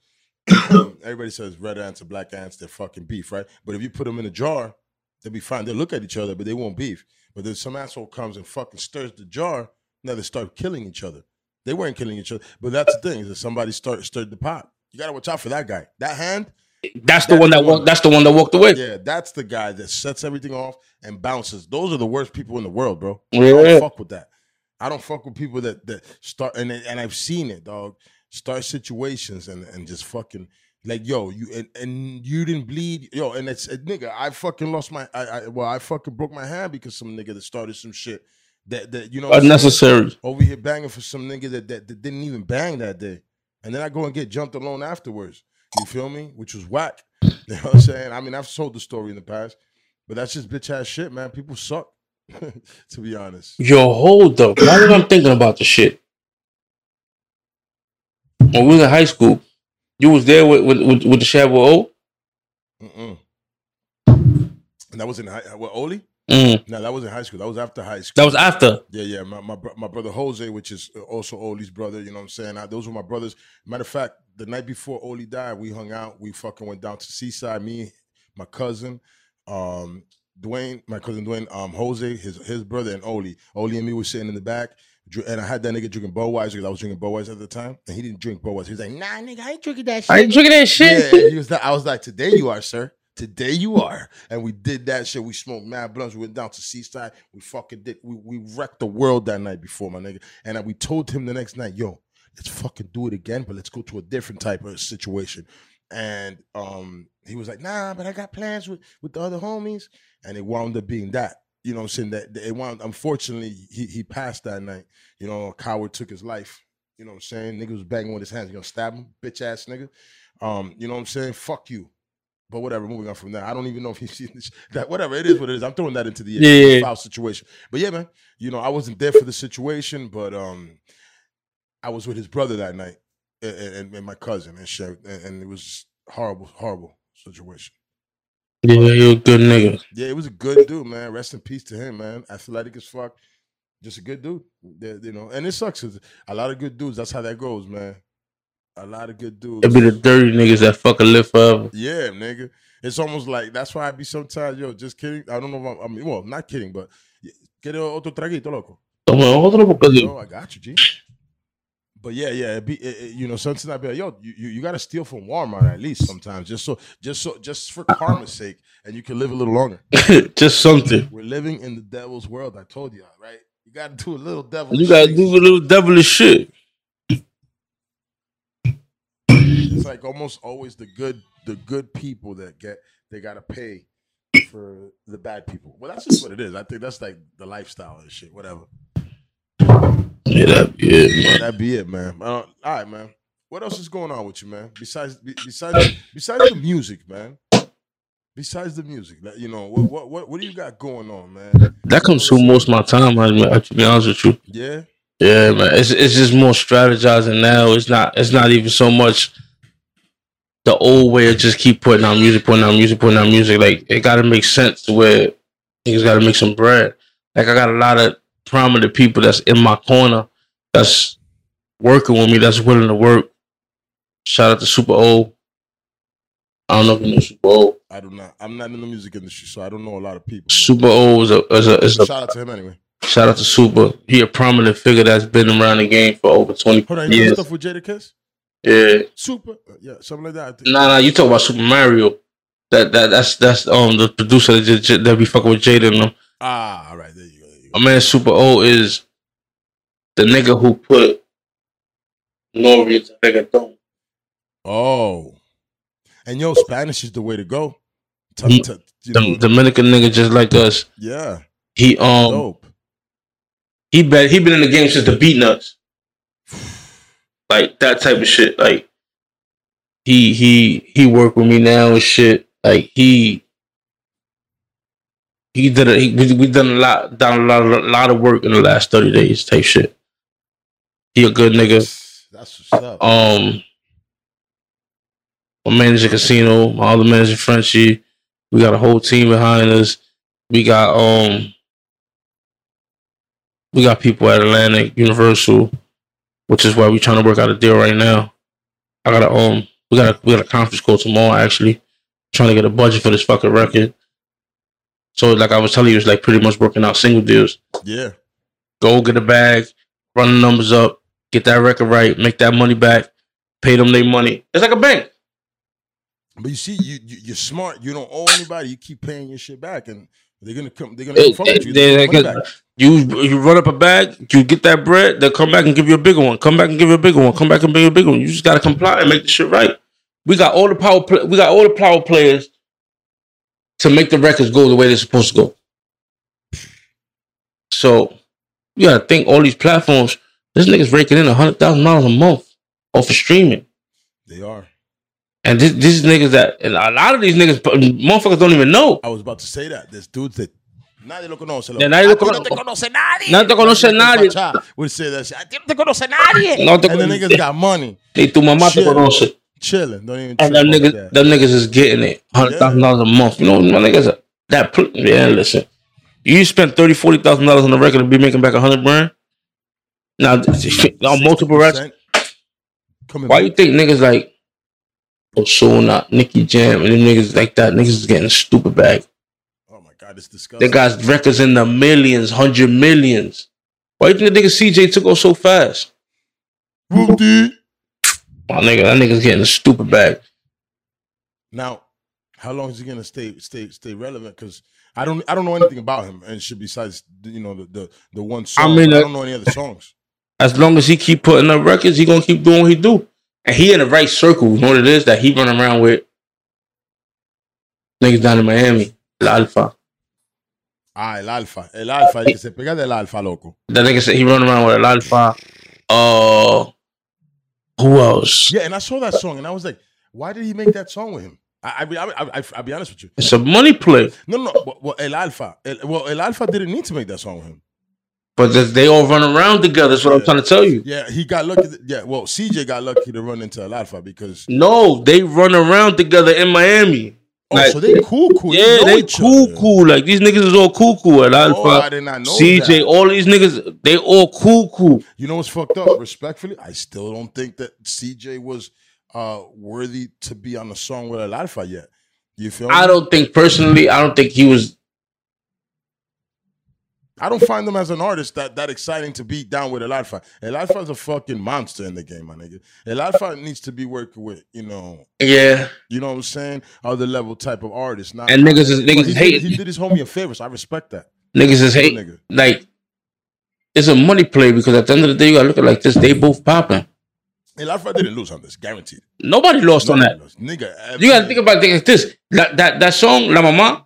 [0.71, 3.47] everybody says red ants and black ants, they're fucking beef, right?
[3.65, 4.75] But if you put them in a jar,
[5.23, 5.65] they'll be fine.
[5.65, 7.05] They'll look at each other, but they won't beef.
[7.35, 9.71] But then some asshole comes and fucking stirs the jar.
[10.05, 11.25] Now they start killing each other.
[11.65, 14.37] They weren't killing each other, but that's the thing is that somebody start stirred the
[14.37, 14.71] pot.
[14.91, 15.87] You gotta watch out for that guy.
[15.99, 16.53] That hand,
[17.03, 17.87] That's the one that walked.
[17.87, 18.75] That's the one that walked away.
[18.75, 21.67] yeah, that's the guy that sets everything off and bounces.
[21.67, 23.21] Those are the worst people in the world, bro.
[23.33, 24.29] I don't fuck with that.
[24.81, 27.97] I don't fuck with people that that start and and I've seen it, dog.
[28.31, 30.49] Start situations and and just fucking
[30.85, 34.13] like yo, you and, and you didn't bleed, yo, and it's a nigga.
[34.15, 37.33] I fucking lost my, I, I well, I fucking broke my hand because some nigga
[37.35, 38.23] that started some shit
[38.67, 39.53] that that you know what I'm saying?
[39.53, 40.19] Unnecessary.
[40.23, 43.21] over here banging for some nigga that, that that didn't even bang that day,
[43.63, 45.43] and then I go and get jumped alone afterwards.
[45.79, 46.33] You feel me?
[46.37, 47.03] Which was whack.
[47.47, 48.11] You know what I'm saying?
[48.11, 49.59] I mean, I've told the story in the past,
[50.09, 51.29] but that's just bitch ass shit, man.
[51.29, 51.89] People suck,
[52.91, 53.61] to be honest.
[53.61, 54.57] Yo, hold up.
[54.57, 56.01] Now that I'm thinking about the shit.
[58.39, 59.43] When we was in high school,
[59.99, 61.91] you was there with with, with, with the Chadwell O.
[62.83, 63.19] Mm-mm.
[64.07, 65.43] And that was in high.
[65.55, 66.01] What Oli?
[66.31, 67.39] Mm, No, that was in high school.
[67.39, 68.15] That was after high school.
[68.17, 68.81] that was after.
[68.91, 69.23] Yeah, yeah.
[69.25, 72.57] My my, my brother Jose, which is also Oli's brother, you know what I'm saying?
[72.57, 73.37] I, those were my brothers.
[73.67, 76.21] Matter of fact, the night before Oli died, we hung out.
[76.21, 77.63] We fucking went down to Seaside.
[77.63, 77.93] Me,
[78.37, 79.01] my cousin,
[79.47, 80.03] um,
[80.41, 83.37] Dwayne, my cousin Dwayne, um, Jose, his his brother, and Oli.
[83.55, 84.71] Oli and me were sitting in the back.
[85.29, 87.77] And I had that nigga drinking Budweiser because I was drinking Budweiser at the time,
[87.87, 88.65] and he didn't drink Budweiser.
[88.69, 91.13] He was like, "Nah, nigga, I ain't drinking that shit." I ain't drinking that shit.
[91.13, 92.91] Yeah, he was like, I was like, today you are, sir.
[93.17, 94.09] Today you are.
[94.29, 95.23] And we did that shit.
[95.23, 96.15] We smoked mad blunts.
[96.15, 97.13] We went down to Seaside.
[97.33, 97.99] We fucking did.
[98.03, 100.23] We, we wrecked the world that night before, my nigga.
[100.45, 102.01] And we told him the next night, yo,
[102.37, 105.47] let's fucking do it again, but let's go to a different type of situation.
[105.91, 109.85] And um, he was like, nah, but I got plans with, with the other homies.
[110.25, 111.37] And it wound up being that.
[111.63, 112.11] You know I'm saying?
[112.11, 114.85] That that it wound unfortunately he he passed that night.
[115.19, 116.63] You know, a coward took his life.
[116.99, 117.59] You know what I'm saying?
[117.59, 118.49] Nigga was banging with his hands.
[118.49, 119.89] You gonna stab him, bitch ass nigga.
[120.43, 121.33] Um, you know what I'm saying?
[121.33, 121.89] Fuck you.
[122.55, 123.45] But whatever, moving on from there.
[123.45, 124.49] I don't even know if he's seen this.
[124.71, 125.65] That whatever it is, what it is.
[125.65, 126.81] I'm throwing that into the Yeah.
[126.83, 127.49] foul situation.
[127.73, 128.09] But yeah, man.
[128.39, 130.79] You know, I wasn't there for the situation, but um,
[131.83, 132.95] I was with his brother that night
[133.43, 137.75] and, and, and my cousin and shit, and, and it was horrible, horrible situation.
[138.63, 139.83] Yeah, you a good nigga.
[139.93, 141.11] Yeah, it was a good dude, man.
[141.11, 142.25] Rest in peace to him, man.
[142.31, 143.17] Athletic as fuck,
[143.83, 144.43] just a good dude.
[144.81, 145.85] You know, and it sucks.
[146.29, 146.99] a lot of good dudes.
[146.99, 147.97] That's how that goes, man.
[148.77, 149.65] A lot of good dudes.
[149.65, 151.71] It'd be the dirty niggas that fucking live forever.
[151.73, 152.51] Yeah, nigga.
[152.83, 155.25] It's almost like that's why I be sometimes, yo, just kidding.
[155.31, 156.89] I don't know if I'm, I mean, well, not kidding, but
[157.63, 158.79] get otro traguito, loco.
[159.07, 160.75] Toma otro I got you, G.
[162.01, 164.49] But yeah, yeah, be it, it- you know sometimes I be like, yo, you, you,
[164.49, 167.85] you got to steal from Walmart at least sometimes, just so just so just for
[167.85, 169.81] karma's sake, and you can live a little longer.
[170.37, 171.09] Just something.
[171.11, 172.59] We're living in the devil's world.
[172.59, 173.39] I told you, right?
[173.65, 174.77] You got to do a little devil.
[174.79, 176.53] You gotta do a little devilish shit.
[179.85, 182.79] It's like almost always the good the good people that get
[183.11, 183.85] they got to pay
[184.51, 185.77] for the bad people.
[185.79, 186.55] Well, that's just what it is.
[186.55, 188.33] I think that's like the lifestyle and shit.
[188.33, 188.63] Whatever.
[189.61, 191.41] Yeah, that be it, man.
[191.41, 192.17] That'd be it, man.
[192.19, 193.11] Uh, all right, man.
[193.51, 194.71] What else is going on with you, man?
[194.81, 197.37] Besides, be- besides, besides the music, man.
[198.35, 201.35] Besides the music, that you know, what, what, what, what do you got going on,
[201.35, 201.77] man?
[201.85, 203.61] That comes through most of my time, man.
[203.61, 204.41] To be honest with you.
[204.47, 204.83] Yeah,
[205.21, 205.75] Yeah, man.
[205.75, 207.73] It's it's just more strategizing now.
[207.73, 209.31] It's not it's not even so much
[210.65, 213.61] the old way of just keep putting out music, putting out music, putting out music.
[213.61, 215.33] Like it gotta make sense to where
[215.87, 216.95] niggas gotta make some bread.
[217.35, 218.17] Like I got a lot of
[218.47, 220.27] prominent people that's in my corner
[220.73, 221.19] that's
[221.81, 223.27] working with me, that's willing to work.
[224.27, 225.35] Shout out to Super O.
[226.69, 227.77] I don't know if you know Super O.
[227.91, 228.35] I do not.
[228.41, 230.51] I'm not in the music industry, so I don't know a lot of people.
[230.51, 232.79] Super O is a is a, is a Shout out to him anyway.
[233.03, 233.93] shout out to Super.
[234.09, 237.19] He a prominent figure that's been around the game for over twenty Hold on, you
[237.19, 237.35] years.
[237.35, 238.13] stuff with Jadakiss?
[238.65, 239.03] Yeah.
[239.15, 240.61] Super, yeah, something like that.
[240.67, 242.17] Nah, nah, you talk about Super Mario.
[242.71, 246.03] That that that's that's um the producer that, just, that be fucking with Jada and
[246.03, 246.15] them.
[246.41, 247.47] Ah, all right, there you go.
[247.47, 247.79] There you go.
[247.79, 249.03] My man Super O is
[250.17, 251.23] the nigga who put
[252.55, 252.97] N.O.R.E.
[252.97, 253.77] into reggaeton.
[254.65, 255.35] Oh,
[256.27, 257.77] and yo, Spanish is the way to go.
[258.37, 258.73] T- He- t-
[259.05, 260.87] you The know, Dominican nigga just like us.
[260.99, 261.41] yeah,
[261.75, 262.67] He um dope.
[263.91, 265.74] he bet he been in the game since the Beatnuts.
[267.55, 268.59] Like that type of shit.
[268.59, 268.89] Like
[270.05, 272.49] he he he work with me now and shit.
[272.65, 273.45] Like he
[275.53, 278.19] he did a, he, we, we done a lot done a lot, a lot of
[278.21, 279.97] work in the last 30 days type shit.
[281.15, 281.79] He a good nigga.
[282.33, 283.01] That's what's up.
[283.01, 283.63] Um
[285.65, 288.03] my manager casino, my other manager Frenchie.
[288.51, 289.99] We got a whole team behind us.
[290.51, 291.55] We got um
[293.73, 295.71] we got people at Atlantic Universal,
[296.47, 298.33] which is why we're trying to work out a deal right now.
[299.05, 301.81] I got a um we got a we got a conference call tomorrow actually,
[302.33, 303.95] trying to get a budget for this fucking record.
[305.13, 307.59] So like I was telling you, it's like pretty much working out single deals.
[307.85, 308.11] yeah,
[308.83, 309.67] Go get a bag,
[310.17, 311.01] run the numbers up,
[311.31, 313.09] get that record right, make that money back,
[313.63, 314.45] pay them their money.
[314.53, 315.11] It's like a bank.
[316.37, 317.81] but you see, you, you you're smart.
[317.83, 318.71] You don't owe anybody.
[318.71, 320.09] You keep paying your shit back, and
[320.43, 320.97] they're gonna come.
[320.97, 321.73] They're gonna It- fuck with you.
[321.73, 322.53] They're they- gonna they- money back.
[322.77, 322.91] You
[323.23, 325.95] you run up a bag, you get that bread, they'll come back and give you
[325.95, 326.39] a bigger one.
[326.39, 327.33] Come back and give you a bigger one.
[327.33, 328.21] Come back and give you a bigger one.
[328.21, 329.79] You just gotta comply and make the shit right.
[330.27, 331.03] We got all the power.
[331.03, 332.49] Pl- we got all the power players
[333.79, 335.55] to make the records go the way they're supposed to
[336.53, 336.61] go.
[337.71, 338.15] So
[338.75, 340.19] you gotta think all these platforms.
[340.55, 342.49] This nigga's raking in a hundred thousand dollars a month
[342.93, 343.67] off of streaming.
[344.27, 344.67] They are.
[345.45, 348.99] And this, these niggas that, and a lot of these niggas, motherfuckers don't even know.
[349.05, 349.91] I was about to say that.
[349.93, 350.51] There's dudes that
[351.05, 351.73] nadie lo conoce.
[351.79, 352.49] Ya nadie lo ti no conoce.
[352.51, 353.31] te conoce nadie.
[353.31, 354.31] No te conoce nadie.
[354.77, 355.37] Would say that shit.
[355.39, 356.65] A ti no te conoce nadie.
[356.65, 357.03] No te conoce.
[357.03, 357.29] and the conoce.
[357.29, 358.87] niggas got money, Ni tu mamá te Shit.
[358.87, 359.37] conoce.
[359.61, 360.05] chilling.
[360.07, 360.37] Don't even.
[360.39, 361.15] And them niggas, that.
[361.15, 362.23] them niggas is getting it.
[362.35, 363.41] Hundred thousand dollars a month.
[363.41, 364.19] You know, my niggas.
[364.49, 364.73] That.
[364.73, 365.65] Pl- yeah, listen.
[366.25, 368.83] You spend thirty, forty thousand dollars on the record to be making back a hundred
[368.85, 369.11] grand.
[370.19, 371.93] Now on multiple records.
[372.15, 372.35] 60%
[373.09, 373.45] Coming Why back.
[373.51, 374.33] you think niggas like
[375.37, 377.73] Ozuna, Nicky Jam, and them niggas like that?
[377.73, 379.05] Niggas is getting stupid bag.
[380.15, 383.49] My god, it's They got records in the millions, hundred millions.
[383.99, 385.93] Why you think the nigga CJ took off so fast?
[386.93, 387.53] Whoopty.
[388.49, 390.21] My nigga, that nigga's getting a stupid bag.
[391.51, 391.83] Now,
[392.37, 394.37] how long is he gonna stay stay stay relevant?
[394.37, 394.63] Because
[394.97, 397.91] I don't I don't know anything about him, and shit besides you know the the,
[398.13, 398.73] the one song.
[398.73, 399.95] I mean, I uh, don't know any other songs.
[400.41, 403.07] As long as he keep putting up records, he gonna keep doing what he do.
[403.45, 404.55] And he in the right circle.
[404.55, 406.05] You know what it is that he run around with
[408.03, 408.93] niggas down in Miami.
[409.21, 409.74] El Alfa.
[410.97, 413.57] Ah, el alfa, el alfa, el que se pega del alfa, loco.
[413.69, 415.35] That nigga said he run around with El Alfa.
[415.89, 416.71] Uh
[417.81, 418.53] who else?
[418.53, 419.79] Yeah, and I saw that song, and I was like,
[420.13, 421.39] why did he make that song with him?
[421.63, 423.11] I, I, I, I, I'll be honest with you.
[423.17, 424.13] It's a money play.
[424.29, 427.19] No, no, well, well, El Alfa, El, well, El Alfa didn't need to make that
[427.19, 427.63] song with him.
[428.37, 429.89] But they all run around together.
[429.91, 430.83] That's what I'm trying to tell you.
[430.85, 431.69] Yeah, he got lucky.
[431.87, 435.97] Yeah, well, CJ got lucky to run into El Alfa because No, they run around
[435.97, 437.17] together in Miami.
[437.55, 438.55] Oh, Like- so they cool, cool.
[438.55, 439.57] Yeah, they each cool, other.
[439.57, 439.87] cool.
[439.87, 441.25] Like these niggas is all cool, cool.
[441.35, 442.83] Alfa, Oh, I did not know CJ, that.
[442.85, 445.03] all these niggas, they all cool, cool.
[445.17, 445.99] You know what's fucked up?
[445.99, 448.71] Respectfully, I still don't think that CJ was
[449.15, 451.89] uh worthy to be on the song with El yet.
[452.37, 452.75] You feel me?
[452.75, 454.77] I don't think personally, I don't think he was.
[457.21, 459.93] I don't find them as an artist that that exciting to be down with El
[459.93, 460.21] Alfa.
[460.43, 462.61] El Alfa is a fucking monster in the game, my nigga.
[462.87, 466.63] El Alfa needs to be working with, you know, Yeah, you know what I'm saying,
[466.83, 468.15] other level type of artists.
[468.15, 469.41] Not, and niggas is niggas he, is hating.
[469.51, 471.07] he did his homie a favor, so I respect that.
[471.37, 471.99] Niggas is hating.
[471.99, 472.19] nigga.
[472.31, 472.67] Like
[473.75, 475.65] it's a money play because at the end of the day, you gotta look at
[475.65, 475.95] like this.
[475.95, 476.87] They both popping.
[477.57, 479.01] El Alfa didn't lose on this, guaranteed.
[479.21, 480.19] Nobody lost on that.
[480.41, 482.17] Nigga, You gotta think about it like this.
[482.33, 483.84] That that that song, La Mama.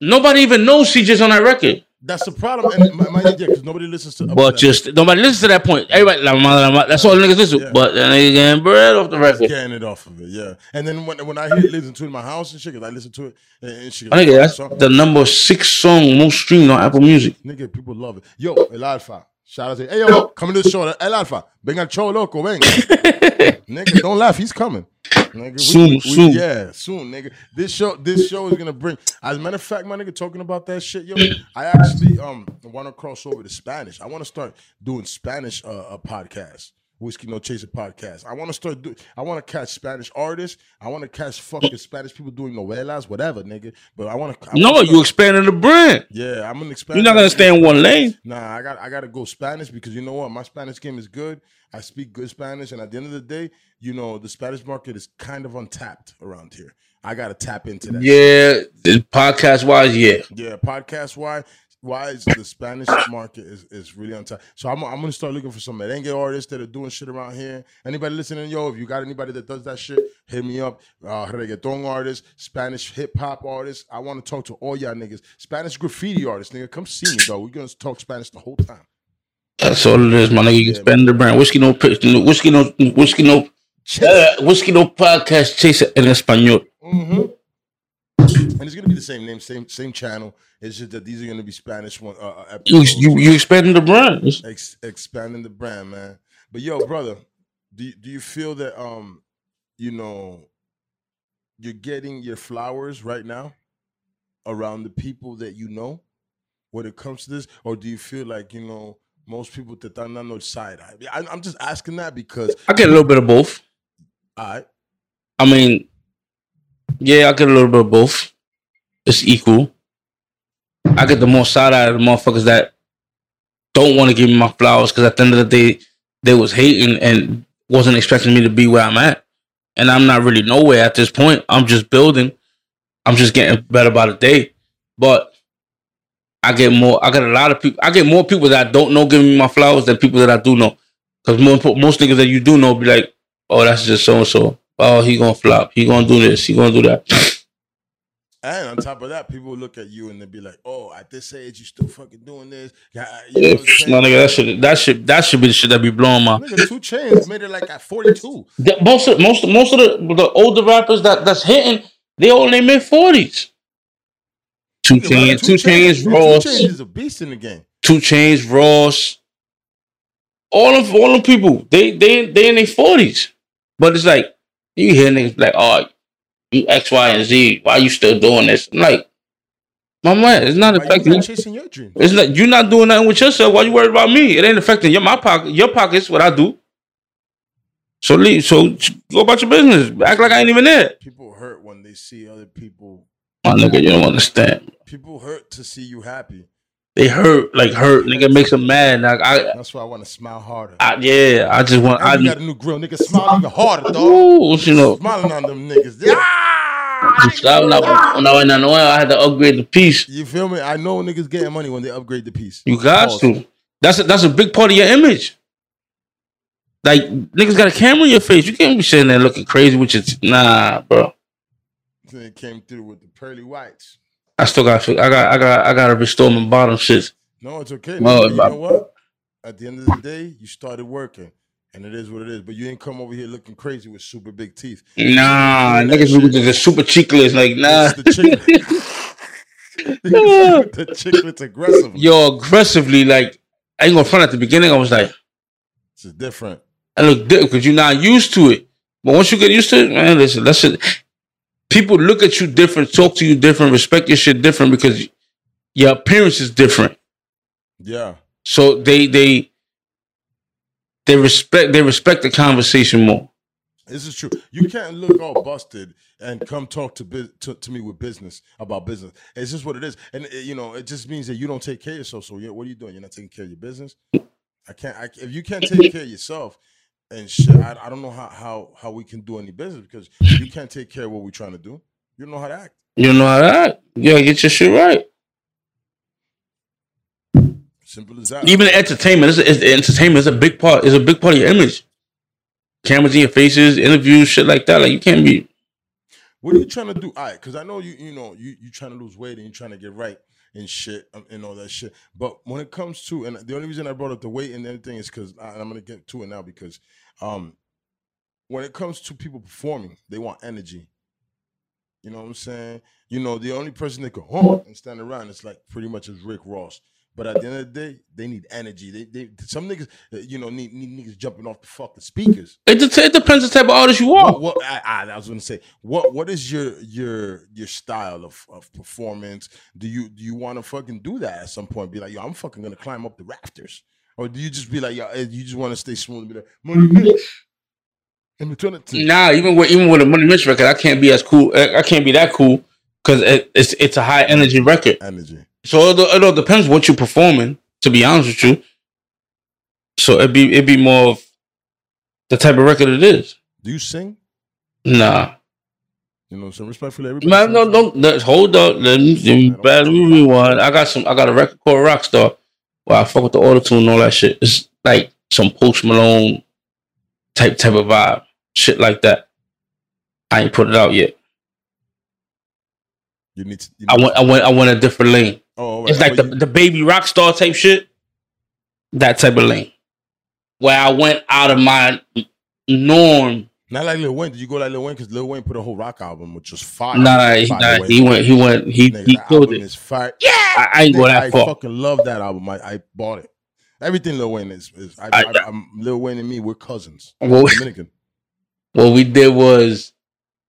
[0.00, 1.84] Nobody even knows CJ's on that record.
[2.02, 4.26] That's the problem, and my, my, yeah, because nobody listens to.
[4.26, 4.58] But that.
[4.58, 5.90] just nobody listens to that point.
[5.90, 6.84] Everybody, La Mama, La Mama.
[6.86, 7.58] That's all the niggas listen.
[7.58, 7.64] to.
[7.64, 7.70] Yeah.
[7.72, 9.48] But then they getting bread off the record.
[9.48, 10.54] getting it off of it, yeah.
[10.74, 12.74] And then when when I hear it, listen to it in my house and shit,
[12.74, 14.12] 'cause I listen to it and, shit.
[14.12, 17.34] I think that's the number six song most streamed on Apple Music.
[17.42, 18.24] Nigga, people love it.
[18.36, 19.26] Yo, El Alfa.
[19.48, 20.92] Shout out to Hey yo, coming to the show.
[21.00, 21.44] El Alfa.
[21.62, 22.66] Venga show loco, venga.
[22.66, 24.84] nigga, don't laugh, he's coming.
[25.04, 26.32] Nigga, we- Soon, we- soon.
[26.32, 27.32] Yeah, soon, nigga.
[27.54, 28.98] This show, this show is gonna bring.
[29.22, 31.14] As a matter of fact, my nigga, talking about that shit, yo,
[31.54, 34.00] I actually um want to cross over to Spanish.
[34.00, 36.72] I want to start doing Spanish uh, uh podcasts.
[36.98, 38.24] Whiskey No Chaser podcast.
[38.24, 38.94] I want to start do.
[39.16, 40.62] I want to catch Spanish artists.
[40.80, 43.72] I want to catch fucking Spanish people doing novelas, whatever, nigga.
[43.96, 44.58] But I want to.
[44.58, 46.06] No, you expanding the brand.
[46.10, 46.96] Yeah, I'm gonna expand.
[46.96, 48.16] You're not gonna stay in one lane.
[48.24, 50.98] Nah, I got I got to go Spanish because you know what, my Spanish game
[50.98, 51.40] is good.
[51.72, 53.50] I speak good Spanish, and at the end of the day,
[53.80, 56.74] you know the Spanish market is kind of untapped around here.
[57.06, 58.02] I got to tap into that.
[58.02, 60.22] Yeah, podcast wise, yeah.
[60.34, 60.56] yeah.
[60.56, 61.44] Podcast wise,
[61.86, 64.42] wise the Spanish market is is really untapped.
[64.54, 67.34] So I'm I'm gonna start looking for some merengue artists that are doing shit around
[67.36, 67.64] here.
[67.86, 70.80] Anybody listening, yo, if you got anybody that does that shit, hit me up.
[71.04, 73.84] Uh, reggaeton artists, Spanish hip hop artists.
[73.90, 75.22] I want to talk to all y'all niggas.
[75.38, 77.40] Spanish graffiti artists, nigga, come see me, though.
[77.40, 78.86] We're gonna talk Spanish the whole time.
[79.58, 80.54] That's all it is, my nigga.
[80.56, 81.38] You Yeah, expanding the brand.
[81.38, 82.64] Whiskey no, whiskey no,
[82.94, 83.48] whiskey no,
[84.02, 86.66] uh, whiskey no podcast chaser en español.
[86.82, 87.22] hmm
[88.18, 90.34] And it's gonna be the same name, same same channel.
[90.60, 93.74] It's just that these are gonna be Spanish one uh, uh, You you you expanding
[93.74, 94.24] the brand.
[94.44, 96.18] Ex- expanding the brand, man.
[96.50, 97.16] But yo, brother,
[97.74, 99.22] do you, do you feel that um,
[99.76, 100.48] you know,
[101.58, 103.54] you're getting your flowers right now
[104.46, 106.00] around the people that you know
[106.70, 109.98] when it comes to this, or do you feel like you know most people that
[109.98, 110.94] are not no side eye?
[111.12, 113.60] I, I'm just asking that because I get a little bit of both.
[114.36, 114.64] I
[115.38, 115.88] I mean,
[116.98, 118.32] yeah, I get a little bit of both.
[119.04, 119.72] It's equal.
[120.96, 122.74] I get the more side eye of the motherfuckers that
[123.74, 125.80] don't want to give me my flowers because at the end of the day,
[126.22, 129.24] they was hating and wasn't expecting me to be where I'm at.
[129.76, 131.44] And I'm not really nowhere at this point.
[131.48, 132.32] I'm just building.
[133.04, 134.52] I'm just getting better by the day.
[134.96, 135.34] But
[136.42, 137.04] I get more.
[137.04, 137.78] I get a lot of people.
[137.82, 140.38] I get more people that don't know giving me my flowers than people that I
[140.38, 140.78] do know.
[141.22, 143.12] Because most most niggas that you do know be like,
[143.50, 144.58] oh, that's just so and so.
[144.78, 145.72] Oh, he gonna flop.
[145.74, 146.46] He gonna do this.
[146.46, 147.06] He gonna do that.
[148.42, 151.10] And on top of that, people look at you and they'll be like, "Oh, at
[151.10, 153.42] this age, you still fucking doing this." Yeah, you
[153.88, 156.22] know no, nigga, that should that should that should be the shit that be blowing
[156.22, 156.38] my.
[156.38, 158.46] Nigga, 2 Chainz made it like at 42.
[158.82, 161.82] Most of most most of the the older rappers that that's hitting,
[162.18, 163.50] they all in their mid forties.
[164.84, 167.64] 2 Chainz, 2 Chainz, Two Ross, chains is a beast in the game.
[167.82, 169.18] 2 Chainz, Ross.
[170.52, 173.32] All of all them people, they they they in their forties,
[173.80, 174.35] but it's like
[174.76, 175.86] you hear niggas like, oh,
[176.52, 177.60] you X, Y, and Z.
[177.62, 178.68] Why you still doing this?
[178.72, 179.08] I'm like,
[180.04, 181.22] my man, it's not Why affecting you.
[181.22, 181.92] chasing your dreams?
[181.96, 183.52] It's not you're not doing nothing with yourself.
[183.52, 184.36] Why you worried about me?
[184.38, 185.52] It ain't affecting your my pocket.
[185.52, 186.58] Your pocket's what I do.
[188.02, 188.44] So leave.
[188.44, 188.76] So
[189.10, 189.90] go about your business.
[190.04, 190.90] Act like I ain't even there.
[191.00, 193.06] People hurt when they see other people.
[193.44, 194.72] My nigga, you don't understand.
[194.84, 196.44] People hurt to see you happy.
[196.96, 198.06] They hurt, like hurt.
[198.06, 199.02] Nigga makes them mad.
[199.02, 200.76] Like I, That's why I want to smile harder.
[200.80, 201.50] I yeah.
[201.52, 202.00] I just want.
[202.00, 202.96] I you got a new grill, nigga.
[202.96, 203.96] Smile even harder, dog.
[203.96, 204.96] Ooh, you know.
[204.96, 206.02] Smiling on them niggas.
[206.08, 206.56] Ah!
[207.44, 208.92] Una, una vaina nueva.
[208.94, 210.08] I had to upgrade the piece.
[210.08, 210.58] You feel me?
[210.58, 212.62] I know niggas getting money when they upgrade the piece.
[212.64, 213.20] You got Pause.
[213.20, 213.46] to.
[213.82, 215.36] That's a, that's a big part of your image.
[216.82, 218.46] Like niggas got a camera in your face.
[218.46, 221.12] You can't be sitting there looking crazy with your t- nah, bro.
[222.10, 223.98] Then it came through with the pearly whites.
[224.38, 227.12] I still got I got I got I got to restore my bottom shit.
[227.40, 228.00] No, it's okay.
[228.00, 228.92] Well, you know what?
[229.44, 231.32] At the end of the day, you started working.
[231.74, 232.40] And it is what it is.
[232.40, 234.82] But you ain't come over here looking crazy with super big teeth.
[234.96, 237.92] Nah, niggas with the super chiclets like nah.
[237.94, 238.46] It's the chick-
[240.02, 241.94] the chiclet's aggressive.
[241.94, 243.38] Yo, aggressively like
[243.78, 244.70] I ain't gonna front at the beginning.
[244.70, 245.12] I was like,
[245.94, 246.60] It's different.
[246.96, 248.68] I look different because you're not used to it.
[249.04, 250.80] But once you get used to it, man, listen, that's it.
[251.70, 255.08] People look at you different, talk to you different, respect your shit different because
[255.74, 256.96] your appearance is different.
[257.78, 258.14] Yeah.
[258.44, 259.50] So they they
[261.06, 263.30] they respect they respect the conversation more.
[263.86, 264.30] This is true.
[264.50, 268.86] You can't look all busted and come talk to, to to me with business about
[268.86, 269.12] business.
[269.34, 271.62] It's just what it is, and uh, you know, it just means that you don't
[271.62, 272.24] take care of yourself.
[272.24, 272.94] So, yeah, what are you doing?
[272.94, 273.94] You're not taking care of your business.
[274.68, 274.96] I can't.
[274.96, 276.58] I, if you can't take care of yourself
[277.10, 280.10] and shit, I, I don't know how how how we can do any business because
[280.20, 281.80] you can't take care of what we're trying to do.
[282.18, 282.74] You don't know how to act.
[282.96, 283.82] You know how to act.
[283.94, 285.04] You gotta get your shit right.
[287.84, 288.48] Simple as that.
[288.48, 290.84] Even entertainment, entertainment is a big part.
[290.84, 291.86] Is a big part of your image.
[292.84, 294.80] Cameras in your faces, interviews, shit like that.
[294.80, 295.48] Like you can't be.
[296.40, 297.12] What are you trying to do?
[297.16, 299.46] All right, because I know you, you know, you you trying to lose weight and
[299.46, 300.18] you're trying to get right
[300.56, 301.92] and shit um, and all that shit.
[302.14, 304.66] But when it comes to, and the only reason I brought up the weight and
[304.66, 306.80] everything is because I'm gonna get to it now because,
[307.20, 307.54] um,
[308.48, 310.88] when it comes to people performing, they want energy.
[312.02, 312.82] You know what I'm saying?
[313.08, 316.08] You know, the only person that can honk and stand around is like pretty much
[316.08, 316.80] is Rick Ross.
[317.16, 318.90] But at the end of the day, they need energy.
[318.90, 322.58] They, they some niggas, uh, you know, need, need niggas jumping off the fucking speakers.
[322.66, 324.32] It, det- it depends on the type of artist you are.
[324.32, 328.24] What, what I, I, I was gonna say, what what is your your your style
[328.24, 329.48] of, of performance?
[329.76, 331.90] Do you do you want to fucking do that at some point?
[331.90, 333.82] Be like, yo, I'm fucking gonna climb up the rafters,
[334.18, 336.28] or do you just be like, yo, eh, you just want to stay smooth and
[336.28, 337.44] be like, money Mitch,
[338.38, 339.04] in eternity?
[339.06, 341.50] Nah, even with even with a Money Mitch record, I can't be as cool.
[341.56, 342.62] I I can't be that cool
[343.02, 344.98] because it, it's it's a high energy record.
[345.00, 345.38] Energy.
[345.66, 347.58] So it, it all depends what you're performing.
[347.82, 348.62] To be honest with you,
[349.98, 351.24] so it be it be more of
[352.30, 353.36] the type of record it is.
[353.62, 354.16] Do you sing?
[354.84, 355.34] Nah,
[356.30, 357.28] You know, some respect for everybody.
[357.28, 358.76] man, no, don't let's hold up.
[358.76, 359.14] Let me,
[359.62, 360.60] let me, rewind.
[360.60, 361.06] I got some.
[361.06, 362.36] I got a record called Rockstar
[362.84, 364.38] where I fuck with the auto tune and all that shit.
[364.40, 366.42] It's like some Post Malone
[367.34, 368.24] type type of vibe,
[368.54, 369.28] shit like that.
[370.30, 371.16] I ain't put it out yet.
[373.34, 373.70] You need to.
[373.78, 375.40] You I need went, to- I went, I went a different lane.
[375.56, 375.90] Oh, right.
[375.90, 377.88] It's like the, the baby rock star type shit.
[378.92, 379.72] That type of lane.
[380.58, 382.00] Where I went out of my
[382.68, 383.50] norm.
[383.70, 384.32] not like Lil Wayne.
[384.32, 384.94] Did you go like Lil Wayne?
[384.96, 386.96] Because Lil Wayne put a whole rock album, which was fire.
[386.98, 389.60] Nah, he, nah, he went, he went, he, Nigga, he killed it.
[389.62, 390.12] is fire.
[390.22, 391.46] I, I ain't go Nigga, that I far.
[391.46, 392.48] fucking love that album.
[392.48, 393.30] I, I bought it.
[393.80, 394.72] Everything Lil Wayne is.
[394.74, 397.14] is I, I- I, am Lil Wayne and me, we're cousins.
[397.20, 397.90] Well, Dominican.
[398.72, 399.92] what we did was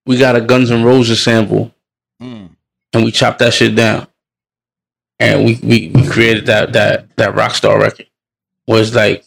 [0.06, 1.74] we got a Guns N' Roses sample
[2.20, 2.50] Mm.
[2.94, 4.07] and we chopped that shit down,
[5.20, 8.06] and we we, we created that that that rock star record.
[8.66, 9.24] Was like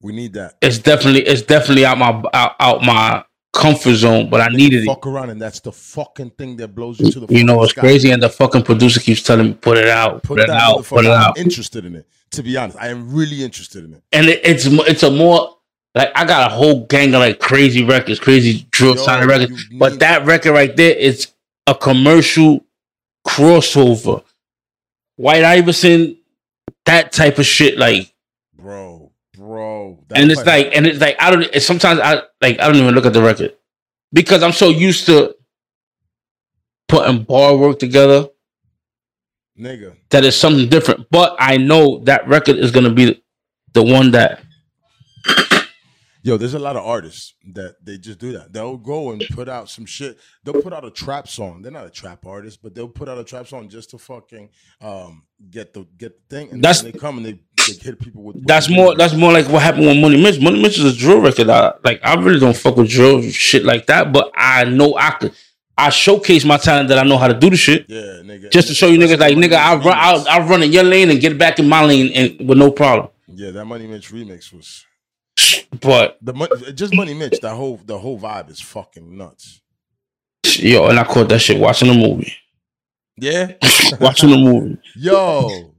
[0.00, 0.56] We need that.
[0.60, 4.86] it's definitely it's definitely out my out, out my comfort zone, but I needed it.
[4.86, 7.34] Fuck around, and that's the fucking thing that blows you to the.
[7.34, 7.80] You know what's sky.
[7.82, 8.10] crazy?
[8.10, 11.04] And the fucking producer keeps telling me, "Put it out, put, Put it out, put
[11.04, 12.06] it I'm out." interested in it.
[12.32, 14.02] To be honest, I am really interested in it.
[14.12, 15.56] And it, it's it's a more
[15.94, 19.98] like I got a whole gang of like crazy records, crazy drill sounding records, but
[20.00, 21.28] that record right there is
[21.66, 22.64] a commercial
[23.26, 24.22] crossover.
[25.16, 26.18] White Iverson,
[26.86, 28.12] that type of shit, like,
[28.54, 29.98] bro, bro.
[30.14, 31.54] and it's like, and it's like I don't.
[31.62, 33.54] Sometimes I like I don't even look at the record
[34.12, 35.34] because I'm so used to
[36.88, 38.28] putting bar work together
[39.58, 39.96] nigga.
[40.10, 41.08] that is something different.
[41.10, 43.22] But I know that record is gonna be the,
[43.74, 44.42] the one that
[46.24, 48.52] Yo, there's a lot of artists that they just do that.
[48.52, 50.18] They'll go and put out some shit.
[50.44, 51.62] They'll put out a trap song.
[51.62, 54.48] They're not a trap artist, but they'll put out a trap song just to fucking
[54.80, 56.50] um get the get the thing.
[56.52, 58.46] And That's- then they come and they, they hit people with.
[58.46, 58.94] That's more.
[58.94, 60.40] That's more like what happened with Money Mitch.
[60.40, 61.50] Money Mitch is a drill record.
[61.50, 64.12] I, like I really don't fuck with drill shit like that.
[64.12, 65.32] But I know I could.
[65.76, 67.86] I showcase my talent that I know how to do the shit.
[67.88, 68.50] yeah, nigga.
[68.52, 71.10] Just to show you niggas like nigga, I run, I'll, I'll run in your lane
[71.10, 73.08] and get back in my lane and with no problem.
[73.26, 74.84] Yeah, that Money Mitch remix was
[75.80, 77.40] But the Mon- just Money Mitch.
[77.40, 79.60] That whole the whole vibe is fucking nuts.
[80.44, 82.32] yo, and I caught that shit watching the movie.
[83.18, 83.52] Yeah,
[84.00, 84.78] Watching the movie.
[84.96, 85.74] yo.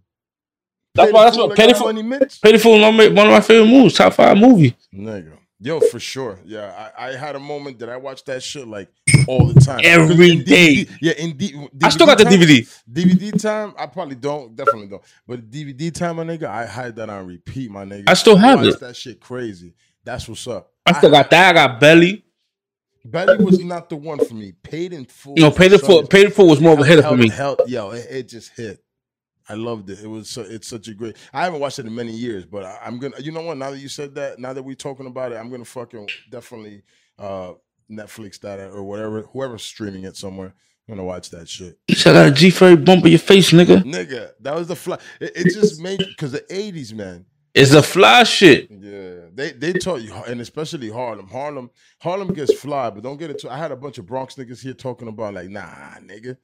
[0.95, 1.23] That's why.
[1.25, 2.39] That's what Like Petty that for Money Mitch.
[2.41, 2.79] Paid in Full.
[2.79, 3.95] One of my one of my favorite movies.
[3.95, 4.75] Top five movie.
[4.93, 5.37] Nigga.
[5.59, 6.39] Yo, for sure.
[6.45, 8.89] Yeah, I, I had a moment that I watched that shit like
[9.27, 9.81] all the time.
[9.83, 10.85] Every day.
[10.85, 11.51] DVD yeah, indeed.
[11.53, 12.81] D- I still got the time- DVD.
[12.91, 15.03] DVD time, I probably don't, definitely don't.
[15.27, 18.05] But DVD time, my nigga, I had that on repeat, my nigga.
[18.07, 18.79] I still have it.
[18.79, 19.73] That shit crazy.
[20.03, 20.71] That's what's up.
[20.85, 21.49] I still got that.
[21.51, 22.25] I got Belly.
[23.05, 24.53] Belly was not the one for me.
[24.63, 25.33] Paid in full.
[25.35, 26.07] You know, Paid in for Full.
[26.07, 27.29] Paid in Full was more of a hitter for me.
[27.29, 28.81] held- yo, it, it just hit.
[29.49, 29.99] I loved it.
[30.01, 31.17] It was so, it's such a great.
[31.33, 33.19] I haven't watched it in many years, but I, I'm gonna.
[33.19, 33.57] You know what?
[33.57, 36.83] Now that you said that, now that we're talking about it, I'm gonna fucking definitely
[37.19, 37.51] uh
[37.89, 40.53] Netflix that or whatever, whoever's streaming it somewhere.
[40.87, 41.77] I'm gonna watch that shit.
[41.87, 43.83] You said I got a G Ferry bump in your face, nigga.
[43.83, 44.97] Nigga, that was the fly.
[45.21, 47.25] It, it just made because the '80s, man.
[47.53, 48.69] It's a fly shit.
[48.69, 51.27] Yeah, they they taught you, and especially Harlem.
[51.27, 51.69] Harlem,
[52.01, 53.39] Harlem gets fly, but don't get it.
[53.39, 56.35] Too, I had a bunch of Bronx niggas here talking about like, nah, nigga,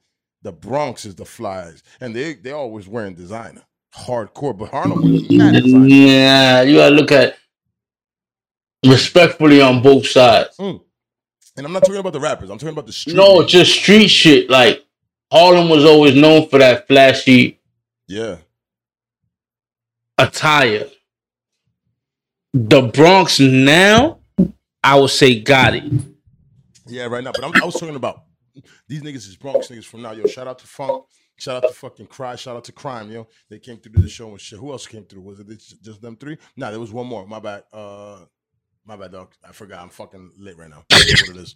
[0.42, 3.64] the Bronx is the flies, and they they always wearing designer,
[3.94, 4.56] hardcore.
[4.56, 5.86] But Harlem was mad designer.
[5.86, 7.36] Yeah, you gotta look at
[8.86, 10.56] respectfully on both sides.
[10.58, 10.80] Mm.
[11.60, 12.48] And I'm not talking about the rappers.
[12.48, 13.16] I'm talking about the street.
[13.16, 14.48] No, just street shit.
[14.48, 14.82] Like
[15.30, 17.60] Harlem was always known for that flashy
[18.08, 18.36] yeah.
[20.16, 20.86] attire.
[22.54, 24.20] The Bronx now,
[24.82, 25.84] I would say got it.
[26.86, 27.32] Yeah, right now.
[27.32, 28.22] But I'm, I was talking about
[28.88, 30.12] these niggas is Bronx niggas from now.
[30.12, 31.04] Yo, shout out to Funk.
[31.36, 32.36] Shout out to fucking Cry.
[32.36, 33.10] Shout out to Crime.
[33.10, 34.58] Yo, they came through to the show and shit.
[34.58, 35.20] Who else came through?
[35.20, 36.38] Was it just just them three?
[36.56, 37.26] Nah, there was one more.
[37.26, 37.64] My bad.
[37.70, 38.20] Uh,
[38.90, 39.28] my bad, dog.
[39.48, 39.80] I forgot.
[39.82, 40.84] I'm fucking lit right now.
[40.90, 41.54] What it is.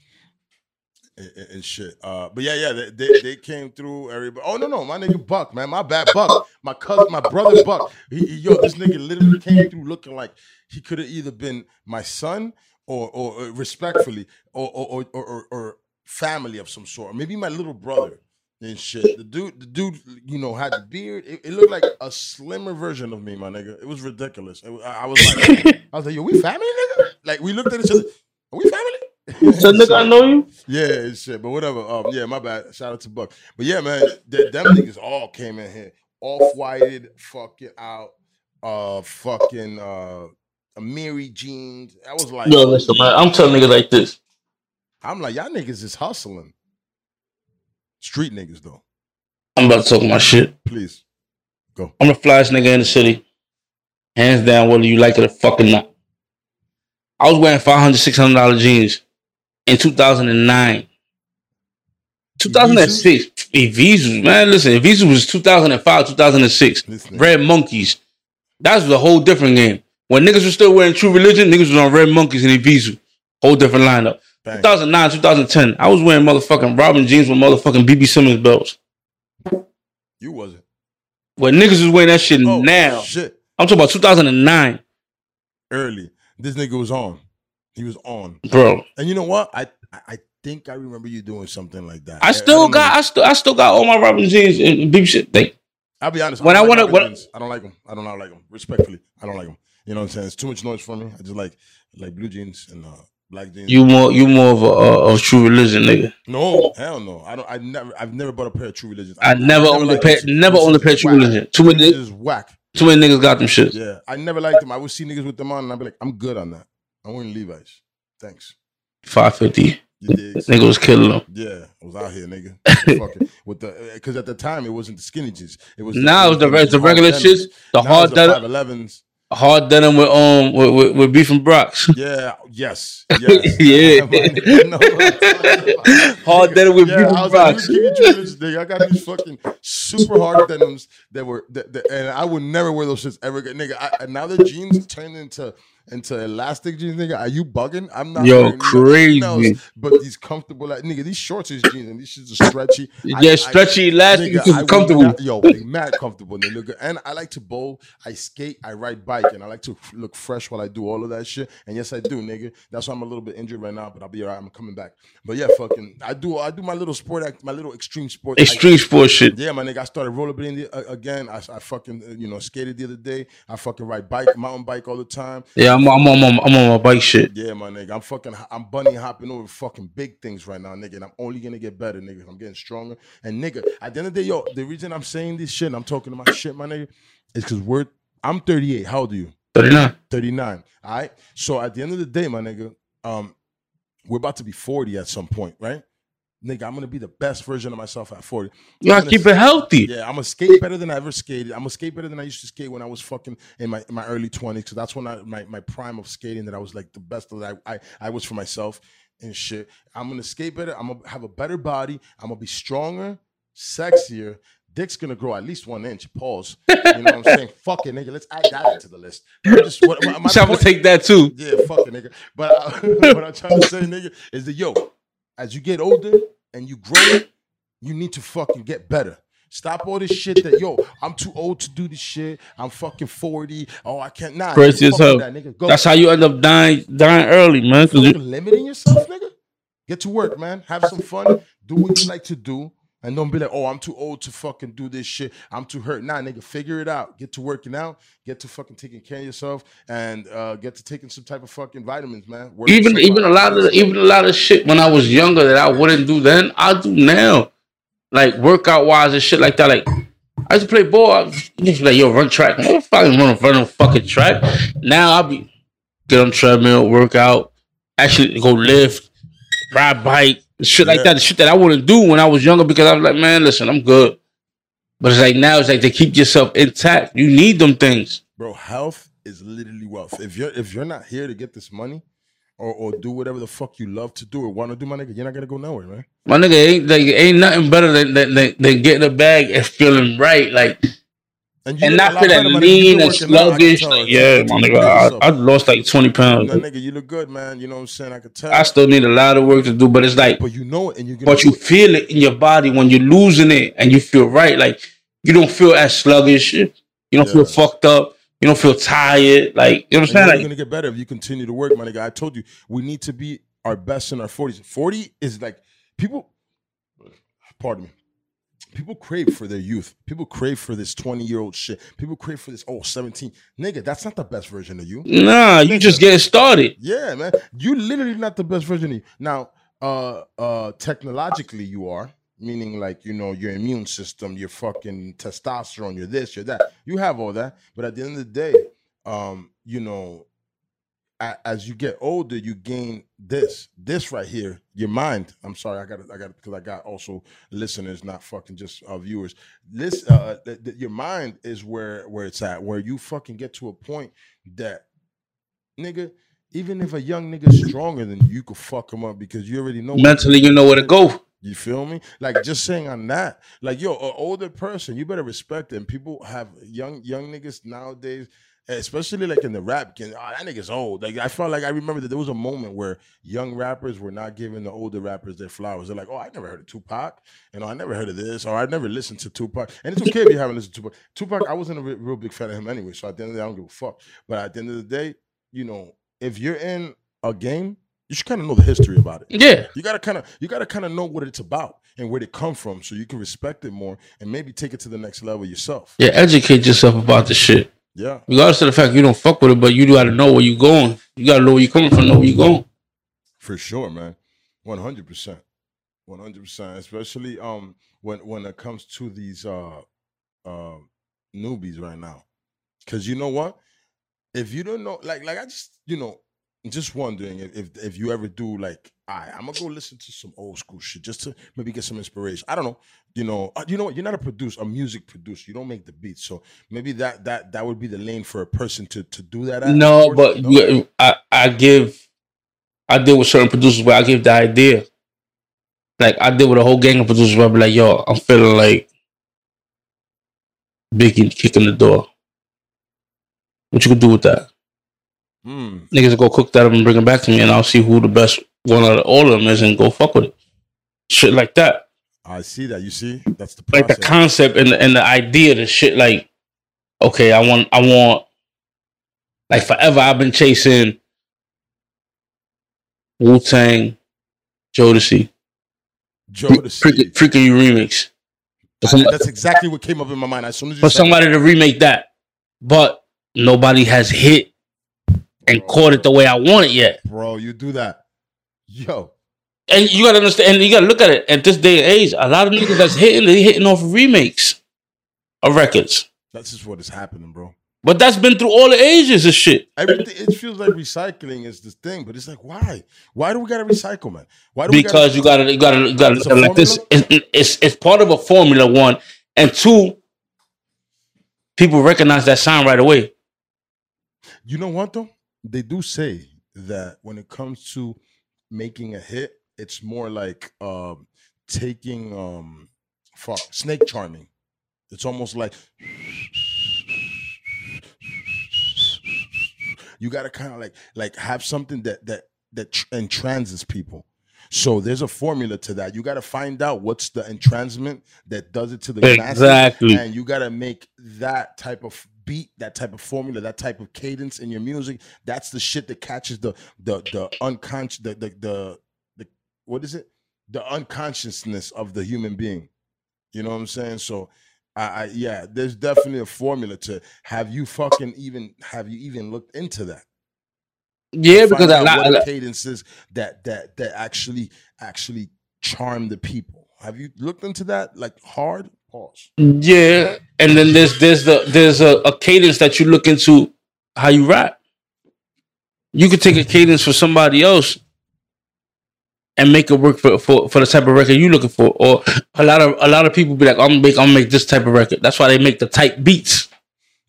[1.16, 1.94] And, and- shit.
[2.02, 4.11] Uh, but yeah, yeah, they, they, they came through.
[4.11, 4.47] Everybody.
[4.47, 5.70] Oh no, no, my nigga Buck, man.
[5.70, 6.47] My bad, Buck.
[6.62, 7.93] My cousin, my brother Buck.
[8.11, 10.32] He, he- yo, this nigga literally came through looking like
[10.69, 12.52] he could have either been my son
[12.86, 17.35] or, or, or respectfully, or or, or, or or family of some sort, or maybe
[17.36, 18.20] my little brother
[18.61, 19.16] and shit.
[19.16, 21.24] The dude, the dude, you know, had the beard.
[21.27, 23.81] It, it looked like a slimmer version of me, my nigga.
[23.81, 24.62] It was ridiculous.
[24.62, 26.94] It I, I was like, I was like, yo, we family, nigga.
[27.25, 28.05] Like we looked at each other.
[28.53, 28.91] Are we family?
[29.59, 30.49] So I know you.
[30.67, 31.41] Yeah, shit.
[31.41, 31.81] But whatever.
[31.81, 32.75] Um, yeah, my bad.
[32.75, 33.33] Shout out to Buck.
[33.57, 38.11] But yeah, man, th- them niggas all came in here off whited, fucking out,
[38.63, 40.27] uh, fucking uh,
[40.79, 41.97] Amiri jeans.
[42.09, 43.15] I was like, Yo, listen, man.
[43.15, 44.21] I'm telling niggas like this.
[45.03, 46.53] I'm like, y'all niggas is hustling.
[48.01, 48.83] Street niggas though.
[49.57, 50.63] I'm about to talk my shit.
[50.65, 51.05] Please.
[51.75, 51.93] Go.
[52.01, 53.25] I'm the flyest nigga in the city.
[54.17, 55.94] Hands down, whether you like it or fucking not.
[57.25, 59.01] I was wearing 500 $600 jeans
[59.67, 60.87] in 2009.
[62.39, 63.49] 2006.
[63.55, 64.51] Evisus, man.
[64.51, 66.87] Listen, Evisus was 2005, 2006.
[66.89, 67.17] Listen.
[67.17, 67.97] Red Monkeys.
[68.61, 69.83] That was a whole different game.
[70.09, 72.99] When niggas were still wearing True Religion, niggas was on Red Monkeys and Evisu.
[73.41, 74.21] Whole different lineup.
[74.45, 74.59] Bang.
[74.59, 75.77] 2009, 2010.
[75.79, 78.77] I was wearing motherfucking Robin jeans with motherfucking BB Simon belts.
[80.21, 80.63] You wasn't.
[81.37, 83.01] When niggas was wearing that shit Oh, now.
[83.01, 83.41] Shit.
[83.59, 84.81] I'm talking about 2009,
[85.71, 86.11] Early.
[86.39, 87.20] This nigga was on.
[87.74, 88.40] He was on.
[88.51, 88.82] bro.
[88.98, 89.51] And you know what?
[89.55, 92.23] I I, I think I remember you doing something like that.
[92.23, 92.73] I still know.
[92.73, 95.32] got, I still, I still got all my Robin jeans and BB shit.
[95.32, 95.55] They,
[96.01, 96.43] I'll be honest.
[96.43, 97.73] When I like wanna- Robin when- I don't like them.
[97.86, 98.44] I don't like them.
[98.51, 99.56] Respectfully, I don't like them.
[99.86, 100.27] You know what I'm saying?
[100.28, 101.06] It's too much noise for me.
[101.19, 101.56] I just like
[101.97, 102.90] like blue jeans and uh,
[103.31, 103.70] black jeans.
[103.70, 106.12] you more, you more of a, uh, of True Religion nigga.
[106.27, 107.23] no, hell no.
[107.24, 107.51] I don't.
[107.51, 107.93] I never.
[107.98, 109.19] I've never bought a pair of True Religions.
[109.23, 111.11] I never owned a pair, never owned a pair of True.
[111.12, 111.48] Religion.
[111.52, 112.51] Too many, This is whack.
[112.75, 113.75] Too many niggas got them shit.
[113.75, 114.73] Yeah, I never liked them.
[114.73, 116.67] I would see niggas with them on, and I'd be like, I'm good on that.
[117.05, 117.81] I'm wearing Levi's.
[118.21, 118.55] Thanks.
[119.05, 119.81] 550.
[120.01, 120.35] You?
[120.35, 121.23] Nigga was killing them.
[121.33, 122.59] Yeah, I was out here, nigga.
[122.99, 125.57] Fucking with the because at the time it wasn't the skinny jeans.
[125.79, 128.29] It was Now it's the, it was the hard regular shits, the hard it's the
[128.29, 129.03] 511s.
[129.35, 131.89] Hard denim with um with, with, with beef and brocks.
[131.97, 132.35] Yeah.
[132.51, 133.05] Yes.
[133.20, 133.56] Yes.
[133.61, 134.05] Yeah.
[134.12, 136.19] I know what I'm talking about.
[136.24, 138.59] Hard denim with Yeah, beef and was like, give me two minutes, nigga.
[138.59, 142.73] I got these fucking super hard denims that were, that, that- and I would never
[142.73, 143.77] wear those shits ever again, nigga.
[144.01, 145.55] I, now the jeans turned into
[145.90, 147.19] into elastic jeans, nigga.
[147.19, 147.89] Are you bugging?
[147.94, 148.24] I'm not.
[148.24, 149.23] Yo, crazy.
[149.23, 152.89] else But these comfortable, like nigga, these shorts is jeans and these shits are stretchy.
[153.05, 155.02] Yeah, I- stretchy, elastic, Nigga, I comfortable.
[155.02, 156.39] not- yo, they mad comfortable.
[156.39, 156.77] Good.
[156.81, 157.81] And I like to bowl.
[158.05, 158.59] I skate.
[158.65, 161.27] I ride bike, and I like to look fresh while I do all of that
[161.27, 161.51] shit.
[161.66, 162.52] And yes, I do, nigga.
[162.70, 164.39] That's why I'm a little bit injured right now, but I'll be alright.
[164.39, 164.93] I'm coming back.
[165.24, 166.39] But yeah, fucking, I do.
[166.39, 168.40] I do my little sport act, my little extreme sport.
[168.40, 169.39] Extreme sport shit.
[169.39, 169.78] Yeah, my nigga.
[169.78, 171.28] I started rollerblading the, uh, again.
[171.28, 173.27] I, I fucking, uh, you know, skated the other day.
[173.48, 175.44] I fucking ride bike, mountain bike all the time.
[175.56, 177.33] Yeah, I'm, I'm, on, I'm on my bike shit.
[177.35, 177.91] Yeah, my nigga.
[177.91, 180.95] I'm fucking I'm bunny hopping over fucking big things right now, nigga.
[180.95, 182.29] And I'm only gonna get better, nigga.
[182.29, 182.97] I'm getting stronger.
[183.23, 185.67] And nigga, at the end of the day, yo, the reason I'm saying this shit
[185.67, 186.89] and I'm talking to my shit, my nigga,
[187.35, 187.87] is because we're
[188.23, 188.87] I'm 38.
[188.87, 189.33] How old are you?
[189.55, 189.97] 39.
[190.11, 190.65] 39.
[190.83, 191.13] All right.
[191.35, 192.75] So at the end of the day, my nigga,
[193.05, 193.35] um,
[194.07, 195.83] we're about to be 40 at some point, right?
[196.45, 198.51] Nigga, I'm gonna be the best version of myself at 40.
[198.81, 199.87] You gotta keep it healthy.
[199.89, 201.53] Yeah, I'm gonna skate better than I ever skated.
[201.53, 203.83] I'm gonna skate better than I used to skate when I was fucking in my
[203.89, 204.57] in my early 20s.
[204.57, 207.33] Because that's when I my, my prime of skating that I was like the best
[207.33, 208.81] of that I, I I was for myself
[209.23, 209.69] and shit.
[209.95, 210.79] I'm gonna skate better.
[210.79, 211.99] I'm gonna have a better body.
[212.19, 213.19] I'm gonna be stronger,
[213.57, 214.39] sexier.
[214.73, 216.12] Dick's gonna grow at least one inch.
[216.15, 216.57] Pause.
[216.95, 217.49] You know what I'm saying?
[217.57, 218.12] Fuck it, nigga.
[218.12, 219.25] Let's add that into the list.
[219.45, 221.33] I'm just, what, my, my So I'm gonna take that too.
[221.35, 222.12] yeah, fuck it, nigga.
[222.37, 222.71] But uh,
[223.15, 224.75] what I'm trying to say, nigga, is that yo,
[225.37, 226.12] as you get older
[226.55, 227.19] and you grow,
[227.81, 229.19] you need to fucking get better.
[229.51, 232.41] Stop all this shit that yo, I'm too old to do this shit.
[232.59, 233.69] I'm fucking 40.
[233.85, 234.53] Oh, I can't nah.
[234.55, 235.19] Crazy as hell.
[235.19, 237.87] That, That's how you end up dying dying early, man.
[237.87, 239.31] 'cause you- fucking limiting yourself, nigga.
[239.87, 240.65] Get to work, man.
[240.67, 241.41] Have some fun.
[241.67, 242.73] Do what you like to do.
[243.05, 245.33] And don't be like, oh, I'm too old to fucking do this shit.
[245.53, 246.03] I'm too hurt.
[246.03, 247.19] Nah, nigga, figure it out.
[247.19, 248.01] Get to working out.
[248.25, 251.51] Get to fucking taking care of yourself, and uh, get to taking some type of
[251.51, 252.57] fucking vitamins, man.
[252.57, 253.31] Work even even out.
[253.31, 256.07] a lot of even a lot of shit when I was younger that I wouldn't
[256.07, 257.53] do then, I do now.
[258.11, 259.69] Like workout wise and shit like that.
[259.69, 259.87] Like
[260.49, 261.13] I used to play ball.
[261.13, 262.59] I used to be like, yo, run track.
[262.59, 264.43] I fucking to run no fucking track.
[264.77, 265.53] Now I'll be
[266.09, 267.53] get on treadmill, workout,
[267.99, 269.11] actually go lift,
[269.75, 271.05] ride bike, shit like Yeah.
[271.05, 271.15] that.
[271.15, 273.43] The shit that I wouldn't do when I was younger because I was like, man,
[273.45, 274.19] listen, I'm good.
[275.01, 277.17] But it's like now it's like to keep yourself intact.
[277.17, 278.23] You need them things.
[278.39, 278.53] bro.
[278.53, 280.21] Health is literally wealth.
[280.21, 282.03] If you're if you're not here to get this money,
[282.59, 284.97] or or do whatever the fuck you love to do or want to do, my
[284.97, 286.05] nigga, you're not gonna go nowhere, man.
[286.27, 289.67] My nigga ain't like ain't nothing better than than, than, than getting a bag and
[289.67, 290.53] feeling right.
[290.53, 290.81] Like
[291.66, 292.69] And, and not feeling better, my nigga.
[292.69, 293.82] You lean and working out, I can sluggish.
[293.85, 295.27] Like, yeah, my nigga, I.
[295.28, 296.51] I lost like 20 pounds.
[296.51, 297.59] Nigga, you look good, man.
[297.59, 298.12] You know what I'm saying?
[298.12, 298.53] I could tell.
[298.53, 300.91] I still need a lot of work to do, but it's like, but you know
[300.91, 301.24] it, and gonna.
[301.24, 301.59] but you it.
[301.59, 304.59] feel it in your body when you're losing it and you feel right.
[304.59, 304.81] Like
[305.23, 306.53] you don't feel as sluggish.
[306.53, 306.73] You
[307.12, 308.16] don't feel fucked up.
[308.43, 309.55] You don't feel tired.
[309.57, 311.53] Like you know what I'm And you're Like, gonna get better if you continue to
[311.55, 312.03] work, my nigga.
[312.03, 314.62] I told you we need to be our best in our 40s.
[314.62, 315.59] 40 is like
[315.97, 316.28] people.
[317.59, 317.91] Pardon me.
[318.75, 319.95] People crave for their youth.
[320.07, 321.81] People crave for this 20 year old shit.
[321.97, 323.33] People crave for this, oh, 17.
[323.59, 325.03] Nigga, that's not the best version of you.
[325.07, 326.77] nah, you just getting started.
[326.79, 327.33] Yeah, man.
[327.57, 329.03] You literally not the best version of you.
[329.19, 335.15] Now, uh uh technologically you are, meaning like, you know, your immune system, your fucking
[335.15, 336.73] testosterone, you're this, you're that.
[336.85, 337.57] You have all that.
[337.75, 338.55] But at the end of the day,
[339.07, 340.27] um, you know,
[341.45, 345.35] as you get older, you gain this, this right here, your mind.
[345.45, 348.57] I'm sorry, I got it, I got it because I got also listeners, not fucking
[348.57, 349.35] just uh, viewers.
[349.71, 353.53] This, uh, th- th- your mind is where where it's at, where you fucking get
[353.55, 354.13] to a point
[354.57, 354.87] that,
[355.79, 356.11] nigga,
[356.53, 359.61] even if a young nigga's stronger than you, you could fuck him up because you
[359.61, 359.97] already know.
[359.97, 361.21] Mentally, you know where to go.
[361.43, 362.01] you feel me?
[362.21, 365.85] Like just saying on that, like yo, an older person, you better respect them.
[365.85, 368.29] People have young young niggas nowadays,
[368.69, 370.15] especially like in the rap game.
[370.16, 371.03] Oh, that nigga's old.
[371.03, 374.11] Like I felt like I remember that there was a moment where young rappers were
[374.11, 375.89] not giving the older rappers their flowers.
[375.89, 377.20] They're like, oh, I never heard of Tupac,
[377.53, 379.70] you oh, know, I never heard of this, or I never listened to Tupac.
[379.85, 380.99] And it's okay if you haven't listened to Tupac.
[381.15, 382.93] Tupac, I wasn't a re- real big fan of him anyway.
[382.93, 384.01] So at the end of the day, I don't give a fuck.
[384.28, 385.15] But at the end of the day,
[385.53, 387.77] you know, if you're in a game,
[388.09, 389.28] you should kind of know the history about it.
[389.31, 389.66] Yeah.
[389.74, 392.27] You gotta kind of you gotta kind of know what it's about and where they
[392.27, 395.23] come from, so you can respect it more and maybe take it to the next
[395.23, 395.95] level yourself.
[395.99, 397.73] Yeah, educate yourself about the shit.
[397.97, 400.33] Yeah, Regardless of the fact you don't fuck with it, but you do gotta know
[400.33, 400.99] where you're going.
[401.16, 402.65] You gotta know where you're coming from, know where you're going.
[403.39, 404.16] for sure, man.
[404.65, 405.39] One hundred percent,
[406.07, 406.79] one hundred percent.
[406.79, 409.81] Especially um when when it comes to these uh
[410.45, 410.77] uh
[411.37, 412.25] newbies right now,
[412.85, 413.57] because you know what?
[414.33, 416.19] If you don't know, like like I just you know
[416.70, 418.91] just wondering if if, if you ever do like.
[419.07, 421.85] All right, I'm gonna go listen to some old school shit just to maybe get
[421.85, 422.45] some inspiration.
[422.49, 422.78] I don't know,
[423.15, 423.95] you know, uh, you know what?
[423.95, 425.45] You're not a producer, a music producer.
[425.49, 428.41] You don't make the beats, so maybe that that that would be the lane for
[428.41, 429.62] a person to to do that.
[429.62, 432.09] at, No, or- but you- I, I give,
[432.89, 434.85] I deal with certain producers where I give the idea.
[436.01, 438.16] Like I deal with a whole gang of producers where I be like, yo, I'm
[438.16, 438.89] feeling like
[440.95, 442.09] Biggie kicking the door.
[443.70, 444.49] What you could do with that?
[445.47, 447.83] Mm, Niggas go cook that up and bring it back to me, and I'll see
[447.83, 450.37] who the best one out of all of them is, and go fuck with it.
[451.11, 451.89] Shit like that,
[452.25, 452.81] I see that.
[452.81, 455.99] You see, that's the like the concept and the, and the idea, the shit.
[455.99, 456.31] Like,
[457.03, 458.27] okay, I want, I want,
[459.51, 460.01] like forever.
[460.01, 460.99] I've been chasing
[463.21, 463.99] Wu Tang,
[464.75, 465.29] Jodeci,
[466.29, 466.49] the
[467.12, 468.11] freaking, remix.
[468.81, 471.39] That's exactly what came up in my mind as soon as you for somebody to
[471.39, 472.12] remake that,
[472.62, 473.05] but
[473.35, 474.54] nobody has hit
[475.49, 475.69] and Bro.
[475.69, 477.01] caught it the way I want it yet.
[477.05, 477.37] bro.
[477.37, 478.07] You do that,
[478.66, 479.12] yo.
[479.69, 482.12] And you gotta understand, and you gotta look at it at this day and age.
[482.16, 484.61] A lot of niggas that's hitting, they hitting off remakes
[485.43, 486.11] of records.
[486.33, 487.55] That's just what is happening, bro.
[487.83, 489.69] But that's been through all the ages of shit.
[489.77, 492.83] Everything it feels like recycling is this thing, but it's like why?
[493.12, 494.27] Why do we gotta recycle, man?
[494.55, 496.57] Why do Because we you gotta, you gotta, you gotta It's look a at like
[496.57, 496.79] this.
[496.91, 498.66] It's, it's it's part of a formula.
[498.71, 498.99] One
[499.37, 499.99] and two.
[501.57, 503.12] People recognize that sound right away.
[504.45, 505.09] You know what though?
[505.45, 507.95] They do say that when it comes to
[508.51, 511.07] making a hit, it's more like um
[511.47, 512.69] taking um
[513.16, 514.29] fuck snake charming.
[514.91, 515.53] It's almost like
[519.99, 524.07] you gotta kind of like like have something that that that tr- entrances people.
[524.51, 525.95] So there's a formula to that.
[525.97, 529.97] You got to find out what's the entrancement that does it to the masses Exactly.
[529.97, 533.81] and you got to make that type of beat that type of formula that type
[533.81, 538.15] of cadence in your music that's the shit that catches the the the unconscious the
[538.15, 538.79] the the,
[539.17, 539.27] the
[539.65, 540.09] what is it?
[540.51, 542.69] The unconsciousness of the human being.
[543.33, 543.99] You know what i'm saying?
[543.99, 544.29] So
[544.77, 549.31] I, I yeah there's definitely a formula to have you fucking even have you even
[549.31, 550.05] looked into that?
[551.13, 555.31] Yeah, because a lot, a cadences that that that actually actually
[555.63, 556.69] charm the people.
[556.81, 561.81] Have you looked into that like hard pause yeah, and then there's there's the there's
[561.81, 563.53] a, a cadence that you look into
[563.97, 564.61] how you rap.
[565.93, 567.79] You could take a cadence for somebody else
[569.37, 571.75] and make it work for, for for the type of record you're looking for.
[571.81, 572.03] Or
[572.35, 574.31] a lot of a lot of people be like, I'm gonna make I'm gonna make
[574.31, 575.01] this type of record.
[575.03, 576.49] That's why they make the type beats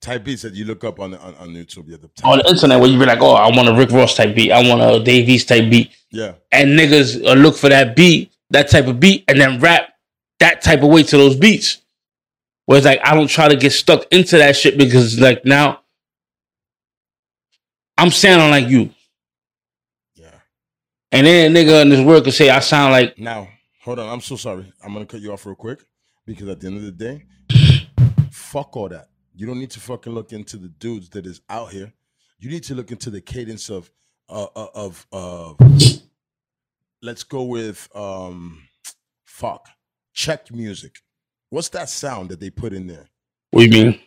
[0.06, 1.86] Type beats that you look up on the, on, on YouTube.
[1.88, 4.16] Yeah, the on the internet where you be like, oh, I want a Rick Ross
[4.16, 6.34] type beat, I want a Dave East type beat, yeah.
[6.52, 9.95] and niggas uh, look for that beat, that type of beat, and then rap
[10.40, 11.82] that type of way to those beats.
[12.66, 15.82] Whereas like I don't try to get stuck into that shit because like now
[17.98, 18.90] I'm sounding like you.
[20.16, 20.32] Yeah.
[21.12, 23.48] And then a nigga in this world could say I sound like Now,
[23.84, 24.10] hold on.
[24.10, 24.72] I'm so sorry.
[24.84, 25.80] I'm gonna cut you off real quick
[26.26, 27.26] because at the end of the day,
[28.32, 29.10] fuck all that.
[29.36, 31.94] You don't need to fucking look into the dudes that is out here.
[32.40, 33.91] You need to look into the cadence of
[34.28, 35.53] uh, uh, of uh,
[37.02, 38.64] let's go with um
[39.24, 39.68] fuck
[40.16, 40.96] check music.
[41.52, 43.08] What's that sound that they put in there?
[43.52, 44.00] what do you mean?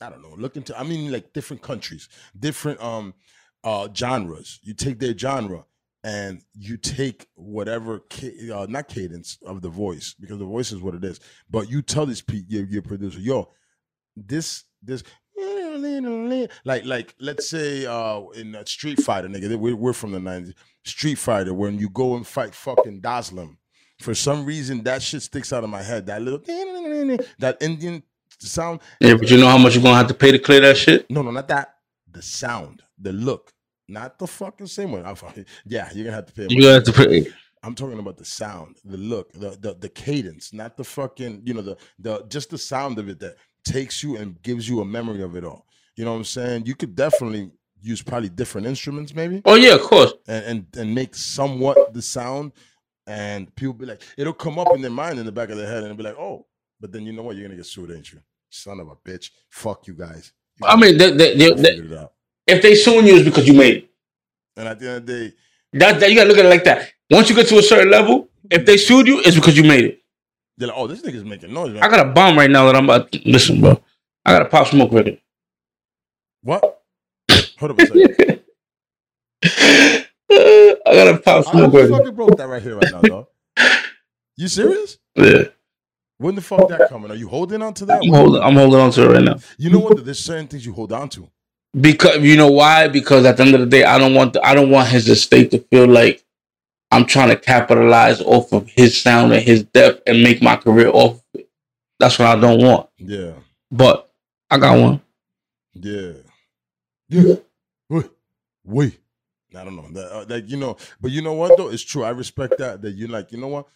[0.00, 0.34] I don't know.
[0.36, 2.08] Look into I mean like different countries,
[2.38, 3.14] different um
[3.62, 4.58] uh genres.
[4.62, 5.64] You take their genre
[6.04, 8.02] and you take whatever
[8.52, 11.20] uh, not cadence of the voice because the voice is what it is.
[11.48, 13.52] But you tell this pe- your, your producer, yo,
[14.16, 15.02] this this
[16.64, 20.54] like like let's say uh in Street Fighter, nigga, we're, we're from the nineties.
[20.84, 23.56] Street Fighter, when you go and fight fucking Dhalsim,
[24.00, 26.06] for some reason that shit sticks out of my head.
[26.06, 26.40] That little
[27.38, 28.02] that Indian
[28.38, 28.80] sound.
[29.00, 31.10] Yeah, but you know how much you're gonna have to pay to clear that shit?
[31.10, 31.74] No, no, not that.
[32.10, 33.52] The sound, the look,
[33.88, 35.02] not the fucking same one.
[35.66, 36.46] Yeah, you're gonna have to pay.
[36.48, 37.26] You gonna have to pay.
[37.62, 41.52] I'm talking about the sound, the look, the, the the cadence, not the fucking, you
[41.54, 44.84] know, the the just the sound of it that takes you and gives you a
[44.84, 45.66] memory of it all.
[45.96, 46.66] You know what I'm saying?
[46.66, 47.50] You could definitely
[47.82, 50.12] use probably different instruments, maybe, Oh yeah, of course.
[50.28, 52.52] and and, and make somewhat the sound.
[53.06, 55.66] And people be like, it'll come up in their mind in the back of their
[55.68, 56.46] head, and be like, oh,
[56.80, 57.36] but then you know what?
[57.36, 58.20] You're gonna get sued, ain't you?
[58.50, 59.30] Son of a bitch.
[59.50, 60.32] Fuck you guys.
[60.60, 62.12] You I mean, they, they, they, they- figured it out.
[62.46, 63.90] if they suing you, it's because you made it.
[64.56, 65.36] And at the end of the day,
[65.74, 66.90] That, that you gotta look at it like that.
[67.10, 69.84] Once you get to a certain level, if they sued you, it's because you made
[69.84, 70.00] it.
[70.56, 71.74] they're like, oh, this nigga's making noise.
[71.74, 71.82] Man.
[71.82, 73.12] I got a bomb right now that I'm about.
[73.12, 73.80] To, listen, bro.
[74.24, 75.20] I got a pop smoke record.
[76.42, 76.82] What?
[77.58, 78.42] Hold up a second.
[80.30, 81.90] I got a pop I smoke record.
[81.90, 83.26] fucking broke that right here, right now, dog.
[84.38, 84.98] You serious?
[85.14, 85.44] Yeah,
[86.18, 87.10] When the fuck that coming?
[87.10, 88.02] Are you holding on to that?
[88.02, 88.42] I'm holding.
[88.42, 89.36] I'm holding on to it right now.
[89.56, 90.04] You know what?
[90.04, 91.30] There's certain things you hold on to.
[91.80, 92.88] Because you know why?
[92.88, 95.08] Because at the end of the day, I don't want the, I don't want his
[95.08, 96.22] estate to feel like
[96.90, 100.88] I'm trying to capitalize off of his sound and his depth and make my career
[100.88, 101.48] off of it.
[101.98, 102.90] That's what I don't want.
[102.98, 103.32] Yeah,
[103.70, 104.10] But
[104.50, 105.00] I got one.
[105.72, 106.12] yeah,
[107.08, 107.36] yeah.
[107.88, 108.10] Wait,
[108.66, 108.98] wait.
[109.56, 109.88] I don't know.
[109.92, 111.68] That, uh, like you know, but you know what though?
[111.68, 112.04] It's true.
[112.04, 112.82] I respect that.
[112.82, 113.66] That you're like, you know what?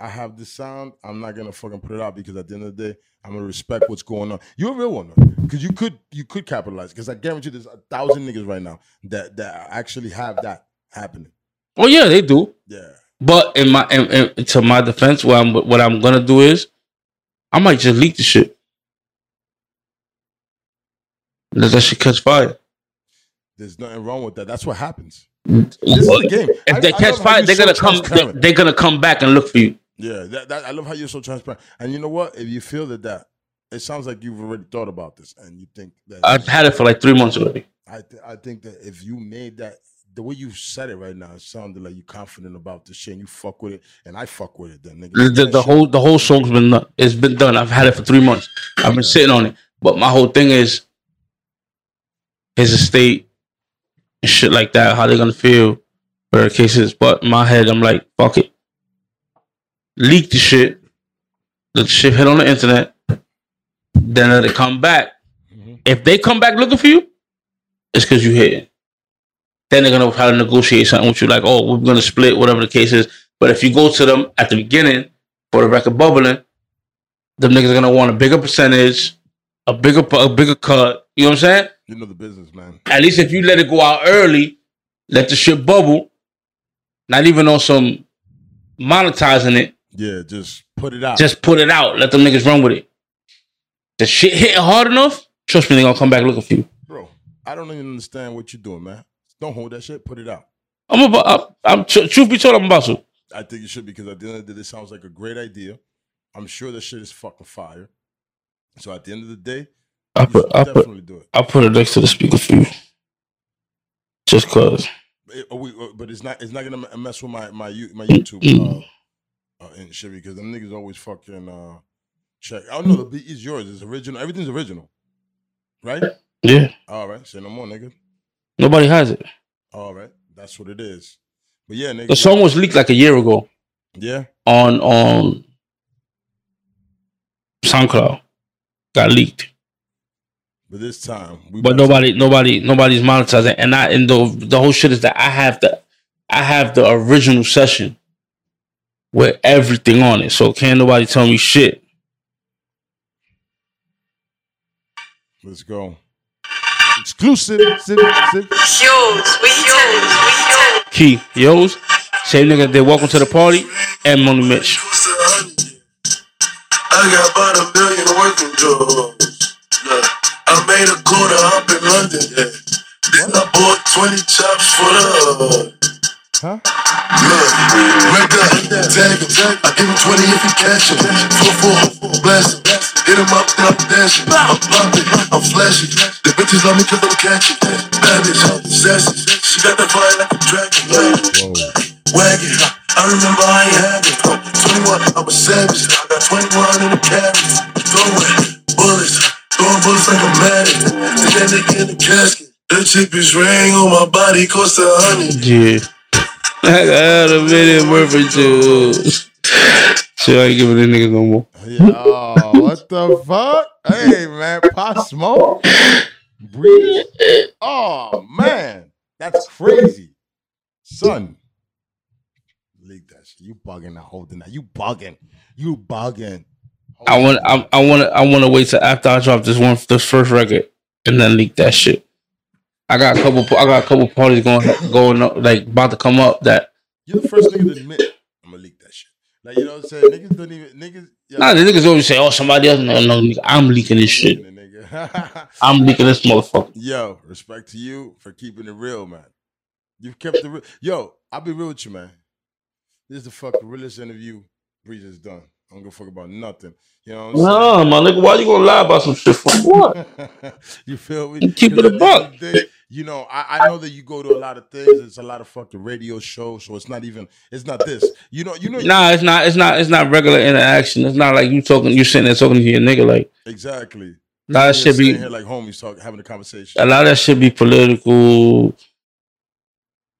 [0.00, 0.92] I have this sound.
[1.02, 3.32] I'm not gonna fucking put it out because at the end of the day, I'm
[3.32, 4.40] gonna respect what's going on.
[4.56, 6.90] You're a real one though, because you could you could capitalize.
[6.90, 11.30] Because I guarantee there's a thousand niggas right now that that actually have that happening.
[11.76, 12.54] Oh yeah, they do.
[12.66, 12.90] Yeah.
[13.20, 16.66] But in my in, in, to my defense, what I'm what I'm gonna do is
[17.52, 18.58] I might just leak the shit.
[21.54, 22.58] Let that shit catch fire.
[23.56, 24.46] There's nothing wrong with that.
[24.46, 25.28] That's what happens.
[25.46, 26.48] This is the game.
[26.66, 27.94] If I- they I catch fire, they're so gonna come.
[28.02, 28.42] transparent.
[28.42, 29.78] They're gonna come back and look for you.
[29.96, 31.60] Yeah, that, that I love how you're so transparent.
[31.78, 32.36] And you know what?
[32.36, 33.26] If you feel that that
[33.70, 36.72] it sounds like you've already thought about this, and you think that I've had it
[36.74, 37.66] for like three months already.
[37.86, 39.74] I th- I think that if you made that
[40.14, 43.12] the way you said it right now, it sounded like you're confident about the shit.
[43.12, 44.82] And you fuck with it, and I fuck with it.
[44.82, 46.86] Then nigga, The, the, the whole the whole song's been done.
[46.96, 47.56] It's been done.
[47.56, 48.48] I've had it for three months.
[48.78, 49.56] I've been sitting on it.
[49.82, 50.82] But my whole thing is
[52.56, 53.28] his estate
[54.26, 54.96] shit like that.
[54.96, 55.78] How they gonna feel?
[56.30, 56.94] Whatever the case is.
[56.94, 58.52] But in my head, I'm like, fuck it.
[59.96, 60.80] Leak the shit.
[61.74, 62.94] Let the shit hit on the internet.
[63.94, 65.12] Then let it come back.
[65.54, 65.78] Mhm.
[65.84, 67.08] If they come back looking for you,
[67.92, 68.70] it's because you hit.
[69.70, 72.60] Then they're gonna try to negotiate something with you, like, oh, we're gonna split, whatever
[72.60, 73.08] the case is.
[73.40, 75.10] But if you go to them at the beginning
[75.50, 76.38] for the record bubbling,
[77.38, 79.14] them niggas are gonna want a bigger percentage,
[79.66, 81.08] a bigger a bigger cut.
[81.16, 81.68] You know what I'm saying?
[81.86, 82.80] you know the business, man.
[82.86, 84.58] At least if you let it go out early,
[85.08, 86.10] let the shit bubble,
[87.08, 88.04] not even on some
[88.80, 91.18] monetizing it, Yeah, just put it out.
[91.18, 91.98] just put it out.
[91.98, 92.90] Let them niggas run with it.
[93.98, 96.68] The shit hitting hard enough, trust me, they gonna come back looking for you.
[96.86, 97.08] bro.
[97.46, 99.04] I don't even understand what you're doing, man.
[99.40, 100.04] Don't hold that shit.
[100.04, 100.46] Put it out.
[100.88, 101.56] I'm about.
[101.64, 103.02] I'm, I'm truth be told, I'm about to.
[103.34, 105.08] I think you should because at the end of the day, this sounds like a
[105.08, 105.78] great idea.
[106.34, 107.88] I'm sure that shit is fucking fire.
[108.78, 109.68] So at the end of the day,
[110.14, 110.46] I put.
[110.54, 110.74] I put.
[110.74, 111.28] definitely do it.
[111.32, 112.66] I put it next to the speaker for you.
[114.26, 114.88] Just cause.
[115.28, 116.42] It- we- oh, but it's not.
[116.42, 118.84] It's not gonna mess with my my my YouTube
[119.60, 121.78] uh, uh, and shit because them niggas always fucking uh,
[122.40, 122.62] check.
[122.70, 122.96] I don't know.
[122.96, 123.68] The beat is yours.
[123.68, 124.20] It's original.
[124.20, 124.88] Everything's original,
[125.82, 126.02] right?
[126.42, 126.72] Yeah.
[126.88, 127.26] All right.
[127.26, 127.92] Say no more, nigga.
[128.58, 129.24] Nobody has it.
[129.72, 130.10] All right.
[130.36, 131.18] That's what it is.
[131.66, 132.08] But yeah, nigga.
[132.08, 133.48] The song was leaked like a year ago
[133.96, 134.24] yeah.
[134.46, 135.44] on on
[137.64, 138.20] SoundCloud.
[138.94, 139.48] Got leaked.
[140.70, 143.54] But this time, we but about to- nobody, nobody, nobody's monetizing.
[143.58, 145.80] And I, and the the whole shit is that I have the,
[146.30, 147.96] I have the original session
[149.12, 150.30] with everything on it.
[150.30, 151.82] So can't nobody tell me shit.
[155.44, 155.96] Let's go.
[157.00, 157.60] Exclusive.
[157.80, 157.98] Sip, sip.
[157.98, 160.84] Hughes, we Hughes, we Hughes.
[160.90, 161.76] Key, yo's,
[162.24, 162.72] same nigga.
[162.72, 163.64] They welcome to the party
[164.04, 164.78] and Money Mitch.
[167.04, 169.60] I got about a million working jobs.
[169.84, 170.04] Look,
[170.48, 172.48] I made a quarter up in London, yeah.
[173.12, 175.04] Then I bought 20 chops for the
[175.36, 175.68] hood.
[176.40, 176.56] Huh?
[176.64, 177.48] Look,
[178.08, 178.32] rent
[178.72, 179.28] that, tag him.
[179.28, 181.04] I give him 20 if he cash him.
[181.60, 182.80] Four, four, blast him.
[183.04, 184.24] Hit him up, then I'm dashing.
[184.32, 185.92] I'm popping, I'm flashing.
[186.24, 187.60] The bitches love me cause I'm catching.
[187.60, 189.28] Bitch, sassy.
[189.44, 191.52] She got that fire like a dragon.
[191.52, 191.93] Whoa.
[192.14, 192.54] Wagon,
[192.94, 194.14] I remember I ain't had it.
[194.22, 195.90] 21, I'm a savage.
[195.90, 197.34] I got 21 in the carry.
[197.90, 199.18] Throwing bullets,
[199.50, 200.78] throwing bullets like a medic.
[200.94, 202.54] Then that nigga in the casket.
[202.70, 205.44] The cheapest ring on my body cost a hundred.
[205.44, 205.78] Yeah.
[206.62, 209.30] I got a minute worth of juice.
[210.16, 211.46] So I ain't giving the nigga no more.
[211.66, 213.66] Yo, what the fuck?
[213.86, 215.62] Hey, man, Pop Smoke.
[216.42, 217.04] Breez.
[217.60, 218.92] Oh, man.
[219.18, 220.14] That's crazy.
[220.82, 221.36] Son.
[223.44, 223.48] That.
[223.48, 224.42] You bugging that whole thing.
[224.48, 225.16] You bugging.
[225.56, 226.44] You bugging.
[227.06, 229.58] I want, I, I want to, I want to wait till after I drop this
[229.58, 230.68] one, this first record,
[231.04, 232.06] and then leak that shit.
[232.88, 235.96] I got a couple, I got a couple parties going, going up, like about to
[235.96, 236.70] come up that.
[237.06, 238.00] You're the first nigga to admit
[238.44, 239.10] I'm gonna leak that shit.
[239.42, 240.04] Like, you know what I'm saying?
[240.04, 241.08] Niggas don't even, niggas.
[241.28, 244.10] Yeah, Nah, the niggas always say, "Oh, somebody else." No, no, nigga, I'm leaking this
[244.10, 244.38] shit.
[245.60, 246.72] I'm leaking this motherfucker.
[246.74, 249.24] Yo, respect to you for keeping it real, man.
[249.98, 250.62] You've kept it real.
[250.80, 252.10] Yo, I'll be real with you, man.
[253.08, 254.42] This is the fucking realest interview
[254.86, 255.42] Breez has done.
[255.70, 256.74] I don't give a fuck about nothing.
[257.04, 260.08] You know what No, my nigga, why you gonna lie about some shit for what?
[260.86, 261.40] You feel me?
[261.42, 262.24] You keep it a the buck.
[262.26, 264.56] end of the day, You know, I, I know that you go to a lot
[264.58, 264.88] of things.
[265.00, 267.26] It's a lot of fucking radio shows, so it's not even.
[267.50, 268.04] It's not this.
[268.30, 268.54] You know.
[268.54, 268.78] You know.
[268.80, 269.46] Nah, it's not.
[269.46, 269.80] It's not.
[269.80, 271.04] It's not regular interaction.
[271.06, 271.92] It's not like you talking.
[271.92, 273.06] You sitting there talking to your nigga.
[273.06, 274.14] Like Exactly.
[274.50, 275.16] a lot of shit be.
[275.16, 276.80] here like homies talk, having a conversation.
[276.80, 278.76] A lot of that shit be political.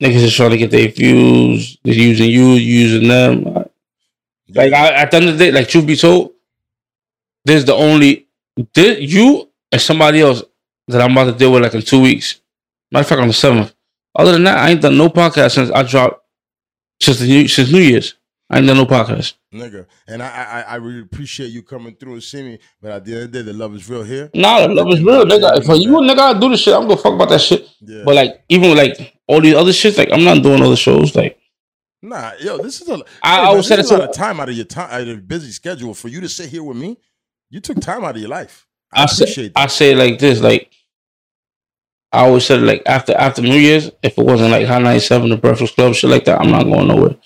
[0.02, 1.78] Niggas is trying to get their views.
[1.84, 3.44] They're using you, using them.
[4.54, 6.32] Like I, at the end of the day, like truth be told,
[7.44, 8.28] there's the only
[8.74, 10.42] this, you and somebody else
[10.88, 12.40] that I'm about to deal with like in two weeks.
[12.90, 13.74] Matter of fact, on the seventh.
[14.16, 16.24] Other than that, I ain't done no podcast since I dropped
[17.00, 18.14] since the new, since New Year's.
[18.50, 19.34] I ain't done no podcast.
[19.52, 19.86] nigga.
[20.06, 22.58] And I, I, I really appreciate you coming through and seeing me.
[22.80, 24.30] But at the end of the day, the love is real here.
[24.34, 25.64] Nah, the love is real, nigga.
[25.64, 26.74] For you nigga, I do this shit.
[26.74, 27.68] I'm gonna fuck about that shit.
[27.80, 28.02] Yeah.
[28.04, 31.14] But like, even like all these other shits, like I'm not doing other shows.
[31.16, 31.38] Like
[32.02, 33.02] Nah, yo, this is a.
[33.22, 35.00] I- hey, I say this is a lot of time out of your time, out
[35.00, 36.98] of your busy schedule for you to sit here with me.
[37.50, 38.66] You took time out of your life.
[38.92, 40.70] I, I say, appreciate I say it like this, like
[42.12, 45.30] I always said, it like after after New Year's, if it wasn't like Hot 97,
[45.30, 47.16] the Breakfast Club, shit like that, I'm not going nowhere.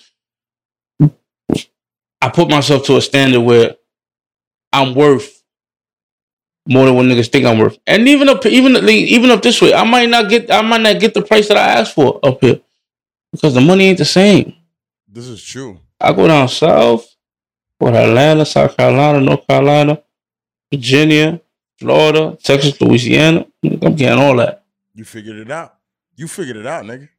[2.21, 3.75] I put myself to a standard where
[4.73, 5.38] I'm worth
[6.69, 9.73] more than what niggas think I'm worth, and even up, even even up this way,
[9.73, 12.39] I might not get, I might not get the price that I asked for up
[12.41, 12.61] here
[13.31, 14.53] because the money ain't the same.
[15.07, 15.79] This is true.
[15.99, 17.15] I go down south,
[17.81, 20.01] go to Atlanta, South Carolina, North Carolina,
[20.71, 21.41] Virginia,
[21.77, 23.47] Florida, Texas, Louisiana.
[23.63, 24.63] I'm getting all that.
[24.93, 25.75] You figured it out.
[26.15, 27.09] You figured it out, nigga.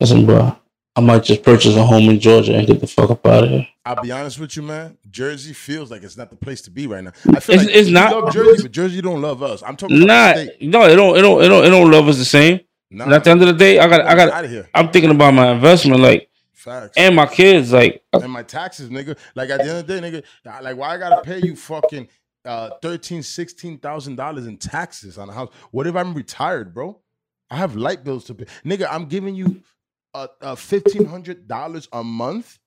[0.00, 0.56] Listen, bro,
[0.96, 3.50] I might just purchase a home in Georgia and get the fuck up out of
[3.50, 3.68] here.
[3.96, 4.96] I'll be honest with you, man.
[5.10, 7.12] Jersey feels like it's not the place to be right now.
[7.34, 8.12] I feel It's- like it's not.
[8.12, 9.62] love Jersey, but Jersey don't love us.
[9.66, 10.62] I'm talking about Nah, the state.
[10.68, 12.60] no, it don't, it don't, it don't, it don't love us the same.
[12.90, 14.68] Nah, And at the end of the day, I got, I got, out of here.
[14.74, 16.92] I'm thinking about my investment, like, Facts.
[16.96, 19.16] and my kids, like, and my taxes, nigga.
[19.34, 22.06] Like at the end of the day, nigga, like why I gotta pay you fucking
[22.44, 25.50] uh thirteen, sixteen thousand dollars in taxes on a house?
[25.70, 27.00] What if I'm retired, bro?
[27.50, 28.44] I have light bills to pay.
[28.64, 29.62] Nigga, I'm giving you
[30.14, 32.58] uh, uh fifteen hundred dollars a month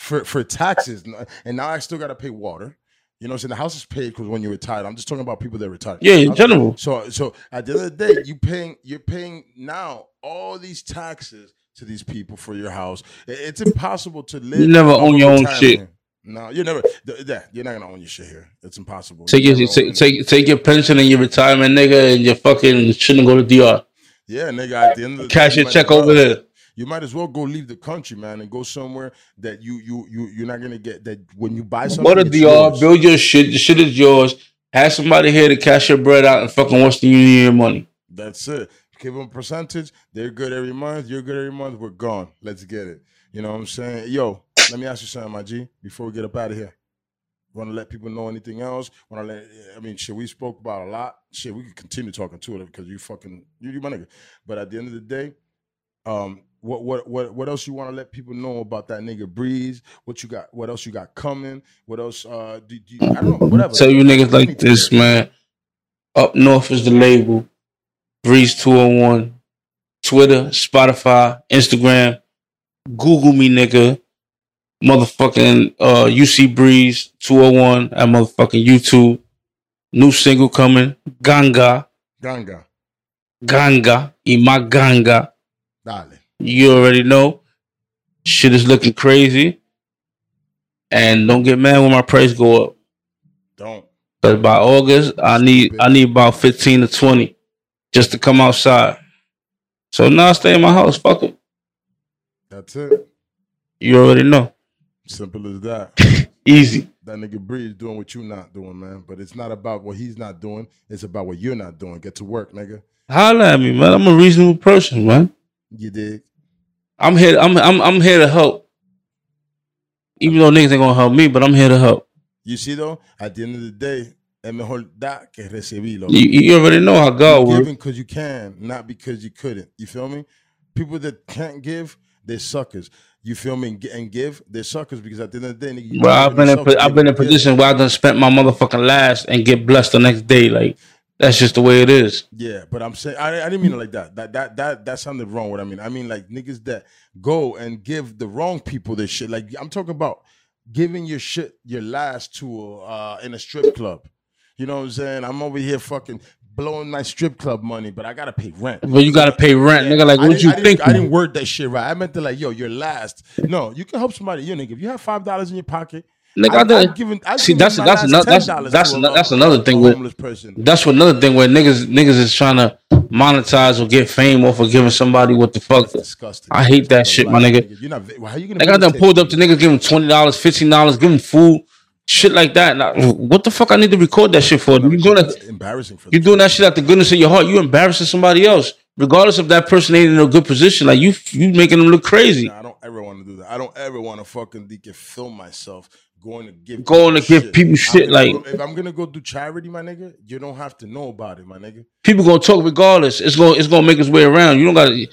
[0.00, 1.04] for for taxes.
[1.44, 2.76] And now I still gotta pay water.
[3.20, 3.48] You know what I'm saying?
[3.50, 4.86] The house is paid because when you're retired.
[4.86, 5.98] I'm just talking about people that are retired.
[6.00, 6.74] yeah, in general.
[6.78, 10.82] so so at the end of the day, you paying you're paying now all these
[10.82, 13.02] taxes to these people for your house.
[13.28, 14.60] It's impossible to live.
[14.60, 15.86] You never own your own shit.
[16.24, 16.82] No, you never.
[16.82, 18.48] th- Yeah, you're not gonna own your shit here.
[18.62, 19.26] It's impossible.
[19.26, 22.92] Take You your, take, take, take your pension and your retirement, nigga, and your fucking
[22.92, 23.84] shouldn't go to DR.
[24.26, 24.72] Yeah, nigga.
[24.72, 26.42] At the end of the Cash day, your check over there.
[26.80, 30.06] You might as well go leave the country, man, and go somewhere that you you
[30.08, 32.04] you you're not gonna get that when you buy something.
[32.04, 33.48] Go to it's DR, build your shit.
[33.48, 34.54] The shit is yours.
[34.72, 37.86] Have somebody here to cash your bread out and fucking Western Union your money.
[38.08, 38.70] That's it.
[38.98, 39.92] give them a percentage.
[40.14, 41.06] They're good every month.
[41.06, 41.78] You're good every month.
[41.78, 42.28] We're gone.
[42.40, 43.02] Let's get it.
[43.30, 44.10] You know what I'm saying?
[44.10, 46.74] Yo, let me ask you something, my G, before we get up out of here.
[47.52, 48.90] Want to let people know anything else?
[49.10, 49.44] Want to let?
[49.76, 50.16] I mean, shit.
[50.16, 51.18] We spoke about a lot.
[51.30, 54.06] Shit, we could continue talking to it because you fucking you, you my nigga.
[54.46, 55.34] But at the end of the day,
[56.06, 59.26] um, what what what what else you want to let people know about that nigga
[59.26, 59.80] Breez?
[60.04, 60.52] What you got?
[60.52, 61.62] What else you got coming?
[61.86, 62.26] What else?
[62.26, 63.46] Uh, do, do you, I don't know.
[63.46, 63.74] Whatever.
[63.74, 65.30] Tell you niggas like this, man.
[66.14, 67.46] Up north is the label.
[68.24, 69.34] Breez 201.
[70.02, 72.20] Twitter, Spotify, Instagram.
[72.96, 74.00] Google me, nigga.
[74.82, 79.20] Motherfucking uh UC Breez 201 at motherfucking YouTube.
[79.92, 80.94] New single coming.
[81.22, 81.88] Ganga.
[82.22, 82.66] Ganga,
[83.44, 84.14] Ganga.
[84.24, 85.32] Ima Ganga.
[85.84, 86.19] dale.
[86.40, 87.42] You already know.
[88.24, 89.60] Shit is looking crazy.
[90.90, 92.76] And don't get mad when my price go up.
[93.56, 93.84] Don't.
[94.20, 97.36] But by August, I need I need about fifteen to twenty
[97.92, 98.98] just to come outside.
[99.92, 100.96] So now I stay in my house.
[100.98, 101.38] Fuck it.
[102.48, 103.08] That's it.
[103.78, 104.52] You already know.
[105.06, 106.28] Simple as that.
[106.46, 106.88] Easy.
[107.04, 109.04] that nigga Breez doing what you not doing, man.
[109.06, 110.66] But it's not about what he's not doing.
[110.88, 111.98] It's about what you're not doing.
[112.00, 112.82] Get to work, nigga.
[113.08, 113.92] Holla at me, man.
[113.92, 115.32] I'm a reasonable person, man.
[115.70, 116.22] You dig?
[117.00, 117.38] I'm here.
[117.38, 118.68] I'm I'm I'm here to help.
[120.20, 122.08] Even though niggas ain't gonna help me, but I'm here to help.
[122.44, 126.08] You see though, at the end of the day, es mejor da que recibirlo.
[126.10, 127.58] You, you already know how God works.
[127.60, 129.70] giving because you can, not because you couldn't.
[129.78, 130.24] You feel me?
[130.74, 132.90] People that can't give, they're suckers.
[133.22, 133.78] You feel me?
[133.92, 136.36] And give, they're suckers because at the end of the day, nigga, you Bro, I've
[136.36, 139.66] been in I've been in position where I done spent my motherfucking last and get
[139.66, 140.48] blessed the next day.
[140.48, 140.78] Like
[141.20, 142.24] that's just the way it is.
[142.32, 144.16] Yeah, but I'm saying I, I didn't mean it like that.
[144.16, 145.50] That that that that sounded wrong.
[145.50, 146.86] What I mean, I mean like niggas that
[147.20, 149.28] go and give the wrong people this shit.
[149.28, 150.22] Like I'm talking about
[150.72, 154.08] giving your shit your last to uh in a strip club.
[154.56, 155.24] You know what I'm saying?
[155.24, 158.80] I'm over here fucking blowing my strip club money, but I gotta pay rent.
[158.80, 160.06] But you gotta pay rent, Yeah, nigga.
[160.06, 160.80] Like what you I think?
[160.80, 161.90] I didn't word that shit right.
[161.90, 163.26] I meant to like, yo, you're last.
[163.38, 164.42] No, you can help somebody.
[164.42, 166.06] Yo, nigga, if you have five dollars in your pocket,
[166.38, 167.20] Nigga, I done- I've given.
[167.26, 170.14] I've See, that's- that's last ano- that's- that's to a, ano- that's another thing with-.
[170.58, 172.78] That's another thing where niggas niggas is trying to
[173.10, 175.90] monetize or get fame off of giving somebody what the fuck.
[175.90, 176.48] disgusting.
[176.52, 177.80] I hate that That's shit, my nigga.
[177.80, 178.02] You're not.
[178.30, 178.60] How you gonna?
[178.64, 181.10] Like I done videotape pulled up to niggas, give them twenty dollars, fifteen dollars, give
[181.10, 181.62] them food,
[182.06, 182.76] shit like that.
[182.76, 184.74] Now, what the fuck I need to record that shit for?
[184.78, 185.48] You doing That's that?
[185.48, 187.46] embarrassing for You doing that shit out the goodness of your heart?
[187.46, 190.86] You embarrassing somebody else, regardless of that person ain't in a good position.
[190.86, 192.46] Like you, you making them look crazy.
[192.46, 193.50] Nah, I don't ever want to do that.
[193.50, 195.88] I don't ever want to fucking de- film myself
[196.20, 198.92] going to give Going to people give people I'm shit, like- go- if I'm gonna
[198.92, 201.84] go do charity, my nigga, you don't have to know about it, my nigga.
[202.04, 203.20] People gonna talk regardless.
[203.20, 204.58] It's gonna it's gonna make its way around.
[204.58, 205.06] You don't gotta.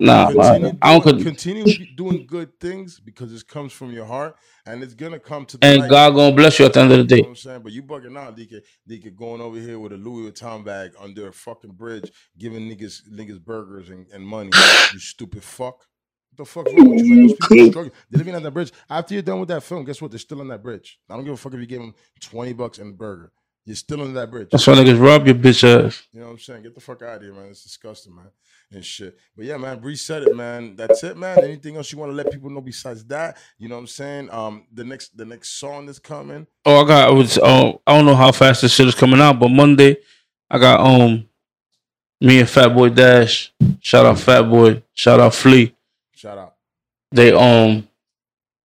[0.00, 0.72] Nah, Continue.
[0.82, 1.04] I don't.
[1.04, 4.34] doing, continue doing good things because it comes from your heart
[4.66, 5.88] and it's gonna come to the and.
[5.88, 7.16] God gonna bless you at the end of the day.
[7.18, 7.60] You know I'm saying?
[7.62, 8.62] But you bugging out, DK.
[8.88, 13.02] DK going over here with a Louis Vuitton bag under a fucking bridge, giving niggas
[13.12, 14.50] niggas burgers and, and money.
[14.92, 15.84] you stupid fuck.
[16.36, 17.26] The fuck wrong with you, man?
[17.26, 17.92] Those people are struggling.
[18.10, 18.72] They're living on that bridge.
[18.88, 20.10] After you're done with that film, guess what?
[20.10, 20.98] They're still on that bridge.
[21.08, 23.32] I don't give a fuck if you gave them 20 bucks and a burger.
[23.64, 24.48] You're still on that bridge.
[24.50, 26.02] That's why niggas rob your bitch ass.
[26.12, 26.64] You know what I'm saying?
[26.64, 27.46] Get the fuck out of here, man.
[27.46, 28.26] It's disgusting, man.
[28.72, 29.16] And shit.
[29.36, 30.74] But yeah, man, reset it, man.
[30.74, 31.38] That's it, man.
[31.44, 33.36] Anything else you want to let people know besides that?
[33.58, 34.30] You know what I'm saying?
[34.30, 36.46] Um, the next the next song that's coming.
[36.64, 37.10] Oh, I got.
[37.10, 37.38] I was.
[37.38, 39.98] Um, I don't know how fast this shit is coming out, but Monday,
[40.50, 41.28] I got um,
[42.20, 43.52] me and Fat Boy Dash.
[43.80, 44.82] Shout out Fat Boy.
[44.92, 45.72] Shout out Flea.
[46.22, 46.54] Shout out.
[47.10, 47.88] They um,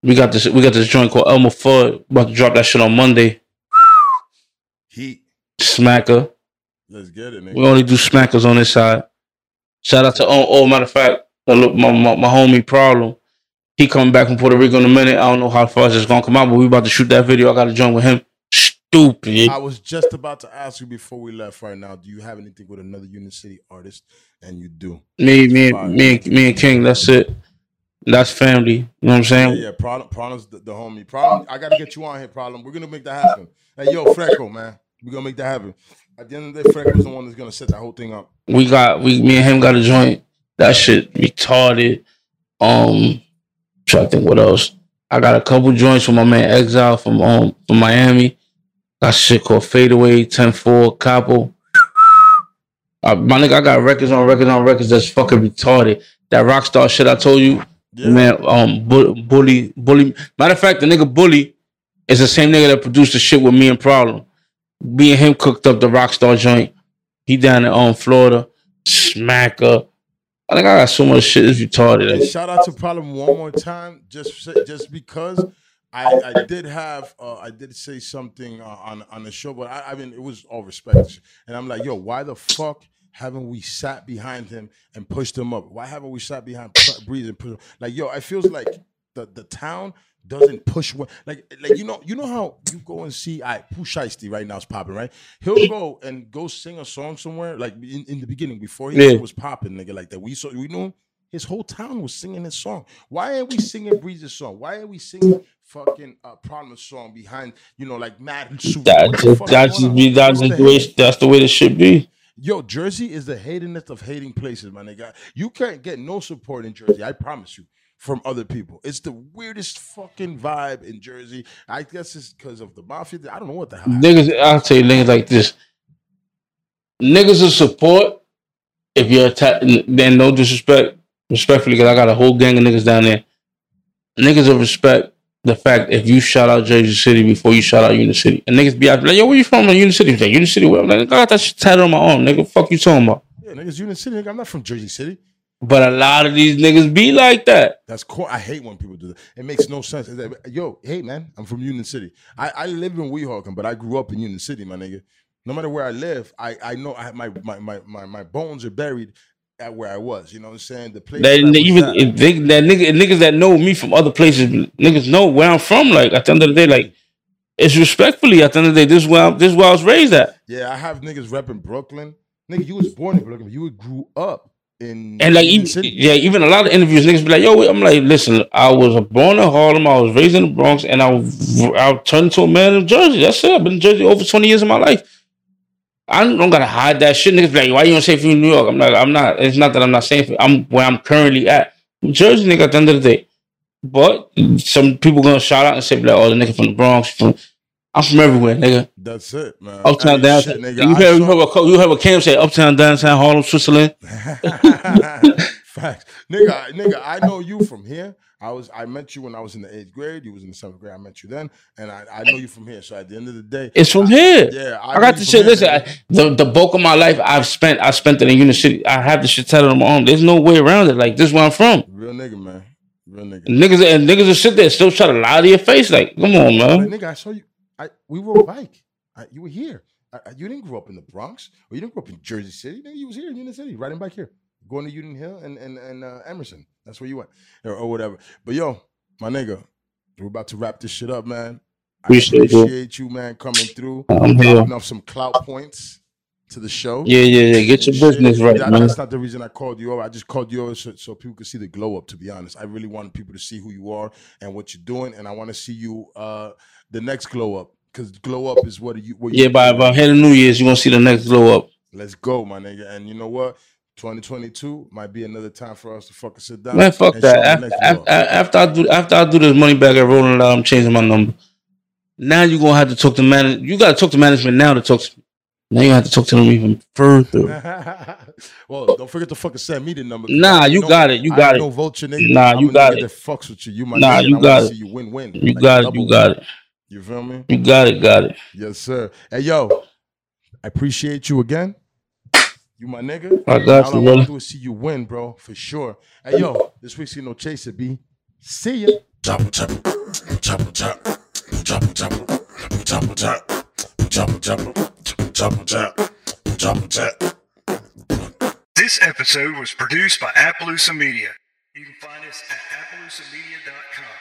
[0.03, 0.47] we got this.
[0.47, 2.05] We got this joint called Elmer Fudd.
[2.07, 3.41] About to drop that shit on Monday.
[4.89, 5.23] Heat.
[5.59, 6.31] Smacker.
[6.87, 7.55] Let's get it, nigga.
[7.55, 9.05] We only do smackers on this side.
[9.81, 13.15] Shout out to oh, oh matter of fact, look, my, my my homie Problem.
[13.75, 15.15] He coming back from Puerto Rico in a minute.
[15.15, 17.25] I don't know how fast it's gonna come out, but we about to shoot that
[17.25, 17.51] video.
[17.51, 18.21] I got to join with him.
[18.53, 19.49] Stupid.
[19.49, 21.95] I was just about to ask you before we left right now.
[21.95, 24.03] Do you have anything with another Union City artist?
[24.41, 25.01] And you do.
[25.17, 26.83] Me, me, me, me and King.
[26.83, 27.29] That's it.
[28.09, 28.71] That's family.
[28.71, 29.57] You know what I'm saying?
[29.57, 29.71] yeah.
[29.77, 31.05] Problem, problem's the, the homie.
[31.05, 31.45] Problem.
[31.49, 32.29] I gotta get you on here.
[32.29, 32.63] Problem.
[32.63, 33.49] We're gonna make that happen.
[33.75, 34.79] Hey, yo, Freckle, man.
[35.03, 35.73] We're gonna make that happen.
[36.17, 38.13] At the end of the day, Freckle's the one that's gonna set that whole thing
[38.13, 38.31] up.
[38.47, 40.23] We got we, me and him got a joint.
[40.57, 42.05] That shit retarded.
[42.61, 43.21] Um,
[43.85, 44.73] trying to think what else.
[45.11, 48.37] I got a couple joints from my man Exile from um from Miami.
[49.01, 51.53] Got shit called Fadeaway, 10-4, Capo.
[53.03, 56.03] Uh, my nigga, I got records on records on records that's fucking retarded.
[56.31, 57.61] That rockstar shit I told you,
[57.97, 58.09] Yeah.
[58.09, 58.37] man.
[58.47, 60.13] Um, bu- bully, bully.
[60.37, 61.55] Matter of fact, the nigga bully
[62.07, 64.25] is the same nigga that produced the shit with me and Problem.
[64.81, 66.73] Me and him cooked up the rockstar joint.
[67.25, 68.47] He down in um Florida,
[68.85, 69.87] smacker.
[70.49, 71.45] I think I got so much shit.
[71.45, 72.13] It's retarded.
[72.13, 75.43] And shout out to Problem one more time, just just because
[75.91, 76.05] I,
[76.35, 79.91] I did have uh, I did say something uh, on on the show, but I,
[79.91, 82.83] I mean it was all respect, and I'm like, yo, why the fuck
[83.17, 85.71] haven't we sat behind him and pushed him up?
[85.71, 87.59] Why haven't we sat behind Breez and pushed him?
[87.79, 88.79] Like, yo, it feels like
[89.15, 89.93] the the town
[90.27, 93.63] doesn't push one like like you know you know how you go and see I
[93.81, 97.73] Shiesty right now is popping right he'll go and go sing a song somewhere like
[97.81, 99.17] in, in the beginning before he Yeah.
[99.19, 100.93] was popping nigga like that we saw we knew him
[101.31, 104.87] his whole town was singing his song why ain't we singing Breez's song why are
[104.87, 109.39] we singing fucking uh Problem's song behind you know like Mad Suit That What just
[109.39, 109.95] fuck that going just on?
[109.95, 112.09] be that's the way that's the way it should be.
[112.39, 115.13] Yo, Jersey is the hatingest of hating places, my nigga.
[115.33, 117.03] You can't get no support in Jersey.
[117.03, 117.65] I promise you.
[117.97, 121.47] From other people, it's the weirdest fucking vibe in Jersey.
[121.67, 123.21] I guess it's because of the mafia.
[123.31, 123.87] I don't know what the hell.
[123.87, 125.53] Niggas, I'll tell you niggas like this.
[127.01, 128.21] Niggas will support
[128.93, 129.65] if you're attacked.
[129.87, 130.99] Then no disrespect,
[131.31, 133.25] respectfully, because I got a whole gang of niggas down there.
[134.19, 135.16] Niggas will respect
[135.47, 138.43] the fact if you shout out Jersey City before you shout out Unit City.
[138.45, 139.67] And niggas be out like, yo, where you from?
[139.69, 140.11] Unit City.
[140.11, 140.65] He's Like, Unit City.
[140.65, 140.81] Where?
[140.81, 142.47] I'm like, I got that shit tatted on my arm, nigga.
[142.47, 143.23] Fuck you talking about?
[143.41, 144.17] Yeah, niggas, Union City.
[144.17, 145.17] Nigga, I'm not from Jersey City.
[145.59, 147.81] But a lot of these niggas be like that.
[147.87, 148.25] That's cool.
[148.25, 149.17] I hate when people do that.
[149.35, 150.07] It makes no sense.
[150.09, 152.11] Like, Yo, hey man, I'm from Union City.
[152.37, 155.01] I, I live in Weehawken, but I grew up in Union City, my nigga.
[155.47, 158.69] No matter where I live, I, I know I my my my my bones are
[158.69, 159.13] buried
[159.59, 160.33] at where I was.
[160.33, 160.93] You know what I'm saying?
[160.93, 161.97] The place That, that even at.
[162.17, 165.89] they, that nigga, niggas that know me from other places, niggas know where I'm from.
[165.89, 166.93] Like at the end of the day, like
[167.57, 168.43] it's respectfully.
[168.43, 169.83] At the end of the day, this is where I'm, this is where I was
[169.83, 170.35] raised at.
[170.47, 172.15] Yeah, I have niggas repping Brooklyn.
[172.51, 173.51] Nigga, you was born in Brooklyn.
[173.51, 177.25] You grew up in And like Union even yeah, even a lot of interviews, niggas
[177.25, 179.87] be like, "Yo," I'm like, "Listen, I was born in Harlem.
[179.87, 181.09] I was raised in the Bronx, and I
[181.75, 183.21] I turned to a man in Jersey.
[183.21, 183.51] That's it.
[183.51, 185.16] I've been in Jersey over 20 years of my life.
[186.07, 187.33] I don't gotta hide that shit.
[187.33, 189.39] Niggas be like, "Why you don't say from New York?" I'm like, "I'm not.
[189.39, 190.25] It's not that I'm not saying.
[190.25, 191.73] For, I'm where I'm currently at,
[192.11, 192.61] Jersey, nigga.
[192.61, 193.27] At the end of the day,
[193.83, 197.09] but some people gonna shout out and say like, "Oh, the nigga from the Bronx."
[197.09, 197.35] From,
[197.93, 198.87] I'm from everywhere, nigga.
[198.97, 199.81] That's it, man.
[199.83, 200.53] Uptown, Hey, downtown.
[200.53, 202.35] shit, nigga, you I heard, you saw- heard what you heard what Cam say?
[202.37, 203.95] Uptown, downtown, Harlem, Switzerland.
[205.81, 206.49] Facts, nigga.
[206.51, 208.15] I- Nigga, I know you from here.
[208.39, 210.23] I was I met you when I was in the eighth grade.
[210.23, 210.93] You was in the seventh grade.
[210.93, 212.81] I met you then, and I, I know you from here.
[212.83, 214.47] So at the end of the day, It's from here.
[214.51, 215.41] yeah, I know got the shit.
[215.41, 215.69] here, Listen.
[215.69, 218.85] I, the the bulk of my life I've spent I spent it in Unit City.
[218.85, 220.05] I have the shit tatted on my arm.
[220.05, 220.95] There's no way around it.
[220.97, 221.83] Like this is where I'm from.
[221.89, 222.63] real nigga, man,
[223.07, 223.47] real nigga.
[223.47, 225.89] Niggas and niggas will sit there still try to lie to your face.
[225.89, 226.89] Like, come on, man.
[226.91, 227.43] nigga, I saw you.
[227.79, 228.83] I we rode a bike.
[229.15, 229.81] I, you were here.
[230.13, 232.19] I, I- you didn't grow up in the Bronx, or you didn't grow up in
[232.21, 232.83] Jersey City.
[232.83, 234.29] Nigga, you was here in Union City, riding bike here,
[234.67, 236.65] going to Union Hill and and and uh, Emerson.
[236.85, 237.29] That's where you went,
[237.63, 238.17] or, or whatever.
[238.45, 238.81] But yo,
[239.19, 239.63] my nigga,
[240.19, 241.59] we're about to wrap this shit up, man.
[242.03, 242.61] I Appreciate you.
[242.61, 244.61] appreciate you, man, coming through, I'm here.
[244.73, 245.99] off some clout points
[246.49, 247.03] to the show.
[247.05, 247.61] Yeah, yeah, yeah.
[247.65, 248.01] Get your shit.
[248.01, 248.81] business right, That- man.
[248.81, 250.01] That's not the reason I called you over.
[250.01, 252.07] I just called you over so, so people could see the glow up.
[252.07, 254.11] To be honest, I really wanted people to see who you are
[254.41, 256.51] and what you're doing, and I want to see you uh
[256.91, 259.15] the next glow up because glow up is what you.
[259.15, 261.57] What you Yeah, by by head of New Year's, you gonna see the next glow
[261.57, 261.69] up.
[261.91, 262.89] Let's go, my nigga.
[262.91, 263.57] And you know what?
[263.97, 266.77] 2022 might be another time for us to fucking sit down.
[266.77, 267.37] Man, fuck that.
[267.45, 270.63] After, after, after I do after I do this money back at Rolling Loud, I'm
[270.63, 271.33] changing my number.
[272.17, 273.63] Now you're gonna have to talk to man.
[273.63, 275.23] You gotta talk to management now to talk to me.
[275.69, 278.17] Now you have to talk to them even further.
[278.69, 280.27] well, don't forget to fucking send me the number.
[280.29, 281.19] Nah, you know- got it.
[281.21, 281.59] You got ain't it.
[281.59, 282.33] No vulture nigga.
[282.33, 283.01] Nah, I'm you got it.
[283.01, 283.73] That fucks with you.
[283.73, 284.67] You my Nah, nigga, you I got it.
[284.69, 285.33] See you win win.
[285.33, 285.95] You got it.
[285.95, 286.43] You got it.
[286.87, 287.43] You feel me?
[287.49, 288.01] You got it.
[288.01, 288.37] Got it.
[288.53, 289.11] Yes, sir.
[289.29, 289.83] Hey, yo,
[290.63, 291.75] I appreciate you again.
[292.79, 293.43] You my nigga.
[293.47, 294.21] I got All I want brother.
[294.21, 295.97] to do is see you win, bro, for sure.
[296.23, 297.97] Hey, yo, this week's See No Chaser, B.
[298.39, 298.89] See ya.
[308.75, 311.29] This episode was produced by Appaloosa Media.
[311.75, 314.16] You can find us at appaloosamedia.com.